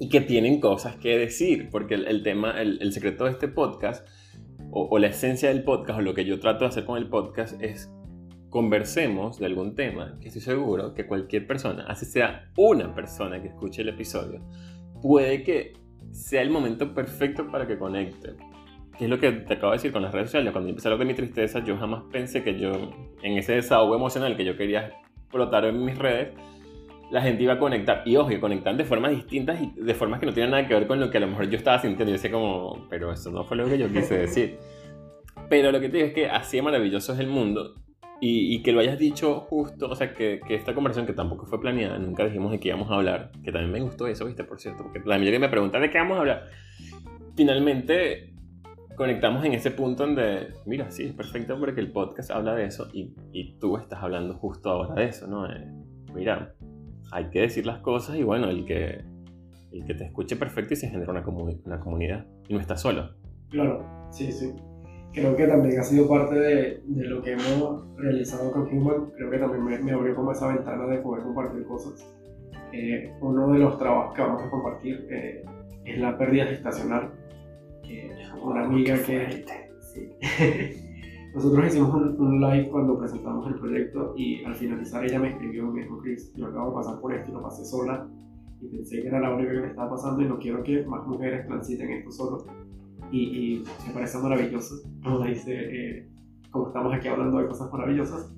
y 0.00 0.08
que 0.08 0.22
tienen 0.22 0.58
cosas 0.58 0.96
que 0.96 1.18
decir, 1.18 1.68
porque 1.70 1.94
el, 1.94 2.22
tema, 2.22 2.60
el, 2.62 2.80
el, 2.80 2.92
secreto 2.92 3.24
de 3.24 3.32
este 3.32 3.46
podcast, 3.46 4.08
o, 4.70 4.88
o 4.90 4.98
la 4.98 5.08
esencia 5.08 5.50
del 5.50 5.64
podcast, 5.64 5.98
o 5.98 6.02
lo 6.02 6.14
que 6.14 6.24
yo 6.24 6.40
trato 6.40 6.60
de 6.60 6.68
hacer 6.68 6.86
con 6.86 6.96
el 6.96 7.10
podcast, 7.10 7.62
es 7.62 7.92
conversemos 8.48 9.38
de 9.38 9.46
algún 9.46 9.74
tema 9.74 10.18
que 10.20 10.28
estoy 10.28 10.42
seguro 10.42 10.94
que 10.94 11.06
cualquier 11.06 11.46
persona, 11.46 11.84
así 11.88 12.06
sea 12.06 12.50
una 12.56 12.94
persona 12.94 13.40
que 13.42 13.48
escuche 13.48 13.82
el 13.82 13.90
episodio, 13.90 14.40
puede 15.02 15.42
que 15.42 15.74
sea 16.10 16.40
el 16.40 16.50
momento 16.50 16.94
perfecto 16.94 17.50
para 17.50 17.66
que 17.66 17.78
conecte. 17.78 18.34
Que 18.96 19.04
es 19.04 19.10
lo 19.10 19.18
que 19.18 19.32
te 19.32 19.54
acabo 19.54 19.72
de 19.72 19.78
decir 19.78 19.92
con 19.92 20.02
las 20.02 20.12
redes 20.12 20.28
sociales. 20.28 20.52
Cuando 20.52 20.70
empecé 20.70 20.88
a 20.88 20.92
hablar 20.92 21.06
de 21.06 21.12
mi 21.12 21.16
tristeza, 21.16 21.64
yo 21.64 21.76
jamás 21.76 22.04
pensé 22.10 22.42
que 22.42 22.58
yo, 22.58 22.72
en 23.22 23.38
ese 23.38 23.54
desahogo 23.54 23.94
emocional 23.94 24.36
que 24.36 24.44
yo 24.44 24.56
quería 24.56 24.92
explotar 25.16 25.64
en 25.64 25.84
mis 25.84 25.96
redes, 25.96 26.34
la 27.10 27.22
gente 27.22 27.42
iba 27.42 27.54
a 27.54 27.58
conectar. 27.58 28.02
Y 28.04 28.16
ojo, 28.16 28.30
conectan 28.40 28.76
de 28.76 28.84
formas 28.84 29.12
distintas 29.12 29.60
y 29.60 29.72
de 29.80 29.94
formas 29.94 30.20
que 30.20 30.26
no 30.26 30.32
tienen 30.32 30.50
nada 30.50 30.66
que 30.66 30.74
ver 30.74 30.86
con 30.86 31.00
lo 31.00 31.10
que 31.10 31.18
a 31.18 31.20
lo 31.20 31.28
mejor 31.28 31.48
yo 31.48 31.56
estaba 31.56 31.78
sintiendo. 31.78 32.10
Yo 32.10 32.14
decía 32.14 32.30
como, 32.30 32.86
pero 32.90 33.12
eso 33.12 33.30
no 33.30 33.44
fue 33.44 33.56
lo 33.56 33.66
que 33.66 33.78
yo 33.78 33.88
quise 33.88 34.18
decir. 34.18 34.58
Pero 35.48 35.70
lo 35.70 35.80
que 35.80 35.90
te 35.90 35.98
digo 35.98 36.08
es 36.08 36.14
que 36.14 36.30
así 36.30 36.56
de 36.58 36.62
maravilloso 36.62 37.12
es 37.12 37.18
el 37.18 37.26
mundo 37.26 37.74
y, 38.24 38.62
que 38.62 38.70
lo 38.70 38.78
hayas 38.78 38.98
dicho 38.98 39.40
justo, 39.40 39.88
o 39.88 39.96
sea, 39.96 40.14
que, 40.14 40.40
que, 40.46 40.54
esta 40.54 40.74
conversación 40.74 41.06
que 41.06 41.12
tampoco 41.12 41.44
fue 41.44 41.60
planeada, 41.60 41.98
nunca 41.98 42.24
dijimos 42.24 42.52
de 42.52 42.60
qué 42.60 42.68
íbamos 42.68 42.88
a 42.88 42.94
hablar, 42.94 43.32
que 43.42 43.50
también 43.50 43.72
me 43.72 43.80
gustó 43.80 44.06
eso, 44.06 44.26
viste, 44.26 44.44
por 44.44 44.60
cierto, 44.60 44.84
porque 44.84 45.00
la 45.04 45.18
mayoría 45.18 45.40
me 45.40 45.48
pregunta 45.48 45.80
de 45.80 45.90
qué 45.90 45.98
vamos 45.98 46.16
a 46.16 46.20
hablar. 46.20 46.46
Finalmente 47.34 48.31
conectamos 49.02 49.44
en 49.44 49.52
ese 49.52 49.70
punto 49.72 50.06
donde, 50.06 50.54
mira, 50.64 50.90
sí, 50.90 51.04
es 51.04 51.12
perfecto 51.12 51.58
porque 51.58 51.80
el 51.80 51.90
podcast 51.90 52.30
habla 52.30 52.54
de 52.54 52.66
eso 52.66 52.88
y, 52.92 53.14
y 53.32 53.58
tú 53.58 53.76
estás 53.76 54.02
hablando 54.02 54.34
justo 54.34 54.70
ahora 54.70 54.94
de 54.94 55.06
eso, 55.06 55.26
¿no? 55.26 55.50
Eh, 55.50 55.66
mira, 56.14 56.54
hay 57.10 57.28
que 57.30 57.40
decir 57.40 57.66
las 57.66 57.78
cosas 57.80 58.16
y 58.16 58.22
bueno, 58.22 58.48
el 58.48 58.64
que, 58.64 59.04
el 59.72 59.84
que 59.84 59.94
te 59.94 60.04
escuche 60.04 60.36
perfecto 60.36 60.74
y 60.74 60.76
se 60.76 60.88
genera 60.88 61.10
una, 61.10 61.24
una 61.64 61.80
comunidad 61.80 62.26
y 62.48 62.54
no 62.54 62.60
estás 62.60 62.80
solo. 62.80 63.10
Claro, 63.50 63.84
sí, 64.10 64.30
sí 64.30 64.52
creo 65.12 65.36
que 65.36 65.46
también 65.46 65.78
ha 65.78 65.82
sido 65.82 66.08
parte 66.08 66.34
de, 66.34 66.82
de, 66.86 67.04
lo 67.04 67.22
que 67.22 67.32
hemos 67.32 67.84
realizado 67.96 68.50
con 68.50 68.62
Human. 68.62 69.10
Creo 69.16 69.30
que 69.30 69.38
también 69.38 69.64
me, 69.64 69.78
me 69.78 69.92
abrió 69.92 70.14
como 70.14 70.32
esa 70.32 70.48
ventana 70.48 70.86
de 70.86 70.98
poder 70.98 71.24
compartir 71.24 71.66
cosas. 71.66 72.02
Eh, 72.72 73.12
uno 73.20 73.52
de 73.52 73.58
los 73.58 73.78
trabajos 73.78 74.14
que 74.14 74.22
vamos 74.22 74.42
a 74.42 74.48
compartir 74.48 75.06
eh, 75.10 75.44
es 75.84 75.98
la 75.98 76.16
pérdida 76.16 76.46
gestacional. 76.46 77.10
Eh, 77.84 78.10
una 78.42 78.64
amiga 78.64 78.96
que... 79.02 79.44
Sí. 79.80 80.10
Nosotros 81.34 81.66
hicimos 81.66 81.94
un, 81.94 82.20
un, 82.20 82.40
live 82.40 82.68
cuando 82.68 82.98
presentamos 82.98 83.46
el 83.46 83.54
proyecto 83.54 84.12
y 84.16 84.44
al 84.44 84.54
finalizar 84.54 85.02
ella 85.04 85.18
me 85.18 85.30
escribió, 85.30 85.66
me 85.66 85.82
dijo, 85.82 85.98
Chris, 85.98 86.32
yo 86.36 86.46
acabo 86.46 86.70
de 86.70 86.74
pasar 86.76 87.00
por 87.00 87.14
esto 87.14 87.30
y 87.30 87.34
lo 87.34 87.42
pasé 87.42 87.64
sola 87.64 88.06
y 88.60 88.68
pensé 88.68 89.00
que 89.00 89.08
era 89.08 89.18
la 89.18 89.34
única 89.34 89.52
que 89.52 89.60
me 89.60 89.68
estaba 89.68 89.90
pasando 89.90 90.20
y 90.22 90.26
no 90.26 90.38
quiero 90.38 90.62
que 90.62 90.84
más 90.84 91.06
mujeres 91.06 91.46
transiten 91.46 91.90
esto 91.90 92.10
solo 92.10 92.44
y, 93.10 93.62
me 93.86 93.92
parece 93.92 94.18
maravilloso. 94.18 94.76
Como 95.02 95.24
dice, 95.24 95.52
eh, 95.52 96.08
como 96.50 96.68
estamos 96.68 96.94
aquí 96.94 97.08
hablando 97.08 97.38
de 97.38 97.46
cosas 97.46 97.70
maravillosas, 97.72 98.32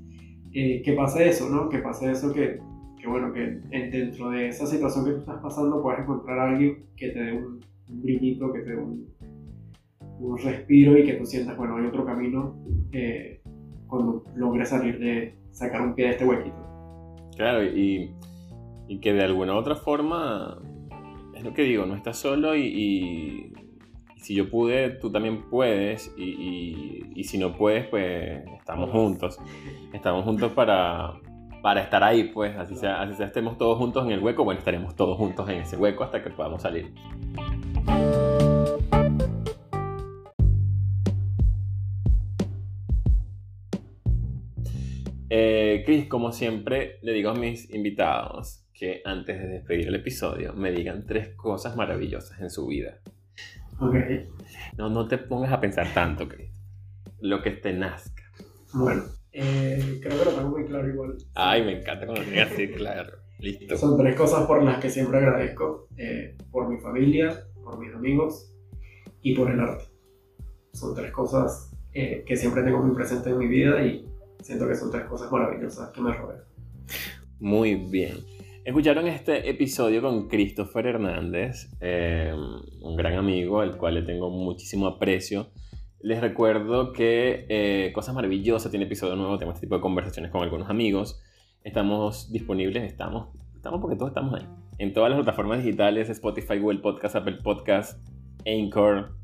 eh, 0.52 0.82
que 0.82 0.92
pase 0.92 1.28
eso, 1.28 1.48
¿no? 1.48 1.68
Que 1.68 1.78
pase 1.78 2.10
eso 2.10 2.32
que, 2.32 2.60
que, 3.00 3.06
bueno, 3.08 3.32
que 3.32 3.60
dentro 3.70 4.30
de 4.30 4.48
esa 4.48 4.66
situación 4.66 5.04
que 5.04 5.10
tú 5.12 5.18
estás 5.18 5.40
pasando 5.40 5.82
puedes 5.82 6.00
encontrar 6.00 6.38
a 6.38 6.50
alguien 6.50 6.86
que 6.96 7.08
te 7.10 7.22
dé 7.22 7.32
un, 7.32 7.60
brillito, 7.88 8.52
que 8.52 8.60
te 8.60 8.70
dé 8.70 8.76
un, 8.76 9.06
un, 10.18 10.38
respiro 10.38 10.98
y 10.98 11.04
que 11.04 11.14
tú 11.14 11.26
sientas, 11.26 11.56
bueno, 11.56 11.76
hay 11.76 11.86
otro 11.86 12.04
camino 12.04 12.56
eh, 12.92 13.40
cuando 13.86 14.24
logres 14.34 14.68
salir 14.68 14.98
de 14.98 15.36
sacar 15.50 15.82
un 15.82 15.94
pie 15.94 16.06
de 16.06 16.10
este 16.12 16.24
huequito. 16.24 16.56
Claro, 17.36 17.64
y, 17.64 18.14
y 18.88 19.00
que 19.00 19.12
de 19.12 19.24
alguna 19.24 19.54
u 19.54 19.56
otra 19.56 19.76
forma, 19.76 20.60
es 21.34 21.44
lo 21.44 21.52
que 21.52 21.62
digo, 21.62 21.86
no 21.86 21.94
estás 21.94 22.18
solo 22.18 22.56
y 22.56 23.52
si 24.24 24.34
yo 24.34 24.48
pude, 24.48 24.88
tú 24.88 25.12
también 25.12 25.42
puedes, 25.50 26.12
y, 26.16 27.04
y, 27.14 27.24
si 27.24 27.36
no 27.36 27.54
puedes, 27.54 27.86
pues 27.88 28.42
estamos 28.58 28.90
juntos. 28.90 29.38
Estamos 29.92 30.24
juntos 30.24 30.50
para, 30.52 31.12
para 31.62 31.82
estar 31.82 32.02
ahí, 32.02 32.30
pues, 32.32 32.56
así 32.56 32.74
sea, 32.74 33.02
así 33.02 33.12
sea, 33.14 33.26
estemos 33.26 33.58
todos 33.58 33.76
juntos 33.76 34.06
en 34.06 34.12
el 34.12 34.20
hueco, 34.20 34.42
bueno, 34.42 34.58
estaremos 34.58 34.96
todos 34.96 35.18
juntos 35.18 35.46
en 35.50 35.56
ese 35.56 35.76
hueco 35.76 36.04
hasta 36.04 36.22
que 36.24 36.30
podamos 36.30 36.62
salir. 36.62 36.94
Eh, 45.36 45.82
Chris, 45.84 46.06
como 46.06 46.30
siempre, 46.30 47.00
le 47.02 47.12
digo 47.12 47.30
a 47.30 47.34
mis 47.34 47.68
invitados 47.74 48.64
que 48.72 49.02
antes 49.04 49.36
de 49.36 49.48
despedir 49.48 49.88
el 49.88 49.96
episodio 49.96 50.52
me 50.52 50.70
digan 50.70 51.06
tres 51.06 51.34
cosas 51.34 51.74
maravillosas 51.74 52.40
en 52.40 52.50
su 52.50 52.68
vida. 52.68 53.00
Okay. 53.80 54.28
No, 54.78 54.90
no 54.90 55.08
te 55.08 55.18
pongas 55.18 55.50
a 55.50 55.60
pensar 55.60 55.92
tanto, 55.92 56.28
Chris. 56.28 56.52
Lo 57.18 57.42
que 57.42 57.50
te 57.50 57.72
nazca. 57.72 58.22
Bueno, 58.74 59.02
eh, 59.32 59.98
creo 60.00 60.20
que 60.20 60.24
lo 60.24 60.30
tengo 60.30 60.50
muy 60.50 60.66
claro 60.66 60.88
igual. 60.88 61.16
Ay, 61.34 61.64
me 61.64 61.80
encanta 61.80 62.06
cuando 62.06 62.22
lo 62.22 62.42
así 62.42 62.68
claro. 62.68 63.16
Listo. 63.40 63.76
Son 63.76 63.96
tres 63.98 64.14
cosas 64.14 64.46
por 64.46 64.62
las 64.62 64.78
que 64.78 64.88
siempre 64.88 65.18
agradezco. 65.18 65.88
Eh, 65.96 66.36
por 66.52 66.68
mi 66.68 66.78
familia, 66.78 67.44
por 67.64 67.80
mis 67.80 67.92
amigos 67.92 68.54
y 69.20 69.34
por 69.34 69.50
el 69.50 69.58
arte. 69.58 69.86
Son 70.74 70.94
tres 70.94 71.10
cosas 71.10 71.72
eh, 71.92 72.22
que 72.24 72.36
siempre 72.36 72.62
tengo 72.62 72.80
muy 72.84 72.94
presentes 72.94 73.32
en 73.32 73.38
mi 73.38 73.48
vida 73.48 73.84
y 73.84 74.13
siento 74.44 74.68
que 74.68 74.74
son 74.74 74.90
tres 74.90 75.04
cosas 75.04 75.32
maravillosas 75.32 75.90
que 75.90 76.00
me 76.02 76.12
rodean. 76.12 76.42
Muy 77.40 77.74
bien. 77.74 78.18
Escucharon 78.64 79.06
este 79.06 79.48
episodio 79.48 80.02
con 80.02 80.28
Christopher 80.28 80.86
Hernández, 80.86 81.70
eh, 81.80 82.34
un 82.80 82.96
gran 82.96 83.14
amigo 83.14 83.60
al 83.60 83.76
cual 83.76 83.94
le 83.94 84.02
tengo 84.02 84.30
muchísimo 84.30 84.86
aprecio. 84.86 85.48
Les 86.00 86.20
recuerdo 86.20 86.92
que 86.92 87.46
eh, 87.48 87.92
Cosas 87.94 88.14
Maravillosas 88.14 88.70
tiene 88.70 88.84
episodio 88.84 89.16
nuevo, 89.16 89.38
tenemos 89.38 89.56
este 89.56 89.66
tipo 89.66 89.76
de 89.76 89.80
conversaciones 89.80 90.30
con 90.30 90.42
algunos 90.42 90.68
amigos. 90.68 91.22
Estamos 91.62 92.30
disponibles, 92.30 92.84
estamos, 92.84 93.28
estamos 93.54 93.80
porque 93.80 93.96
todos 93.96 94.10
estamos 94.10 94.34
ahí. 94.34 94.46
En 94.78 94.92
todas 94.92 95.10
las 95.10 95.18
plataformas 95.18 95.64
digitales, 95.64 96.10
Spotify, 96.10 96.58
Google 96.58 96.80
Podcast, 96.80 97.16
Apple 97.16 97.38
Podcast, 97.42 98.06
Anchor. 98.46 99.23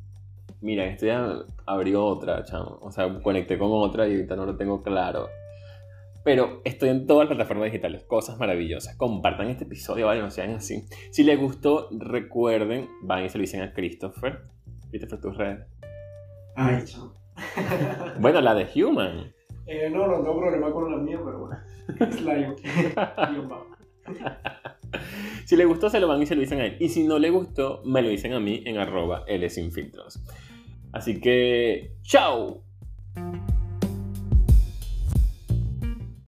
Mira, 0.62 0.84
esto 0.86 1.06
ya 1.06 1.44
abrió 1.66 2.04
otra, 2.04 2.44
chamo. 2.44 2.78
O 2.82 2.90
sea, 2.90 3.20
conecté 3.22 3.58
con 3.58 3.70
otra 3.72 4.06
y 4.06 4.14
ahorita 4.14 4.36
no 4.36 4.46
lo 4.46 4.56
tengo 4.56 4.82
claro. 4.82 5.28
Pero 6.22 6.60
estoy 6.64 6.90
en 6.90 7.06
todas 7.06 7.28
las 7.28 7.36
plataformas 7.36 7.66
digitales, 7.66 8.04
cosas 8.04 8.38
maravillosas. 8.38 8.94
Compartan 8.96 9.48
este 9.48 9.64
episodio, 9.64 10.06
vale, 10.06 10.20
no 10.20 10.30
sean 10.30 10.50
así. 10.50 10.84
Si 11.10 11.22
les 11.24 11.38
gustó, 11.38 11.88
recuerden, 11.90 12.90
van 13.02 13.24
y 13.24 13.30
se 13.30 13.38
lo 13.38 13.42
dicen 13.42 13.62
a 13.62 13.72
Christopher. 13.72 14.42
Christopher, 14.90 15.20
tus 15.20 15.36
redes. 15.36 15.66
Ay, 16.56 16.84
chao. 16.84 17.14
bueno, 18.20 18.42
la 18.42 18.54
de 18.54 18.68
Human. 18.82 19.32
Eh, 19.66 19.88
no, 19.88 20.06
no 20.08 20.16
tengo 20.16 20.38
problema 20.40 20.70
con 20.72 20.90
la 20.90 20.98
mía, 20.98 21.18
pero 21.24 21.38
bueno. 21.38 21.56
Es 22.00 22.20
Lion. 22.20 22.56
si 25.46 25.56
le 25.56 25.64
gustó, 25.64 25.88
se 25.88 26.00
lo 26.00 26.08
van 26.08 26.20
y 26.20 26.26
se 26.26 26.34
lo 26.34 26.42
dicen 26.42 26.60
a 26.60 26.66
él. 26.66 26.76
Y 26.80 26.88
si 26.90 27.06
no 27.06 27.18
le 27.18 27.30
gustó, 27.30 27.80
me 27.84 28.02
lo 28.02 28.08
dicen 28.08 28.34
a 28.34 28.40
mí 28.40 28.62
en 28.66 28.76
arroba 28.76 29.24
L 29.26 29.48
sin 29.48 29.72
filtros. 29.72 30.22
Así 30.92 31.20
que, 31.20 31.92
chao. 32.02 32.62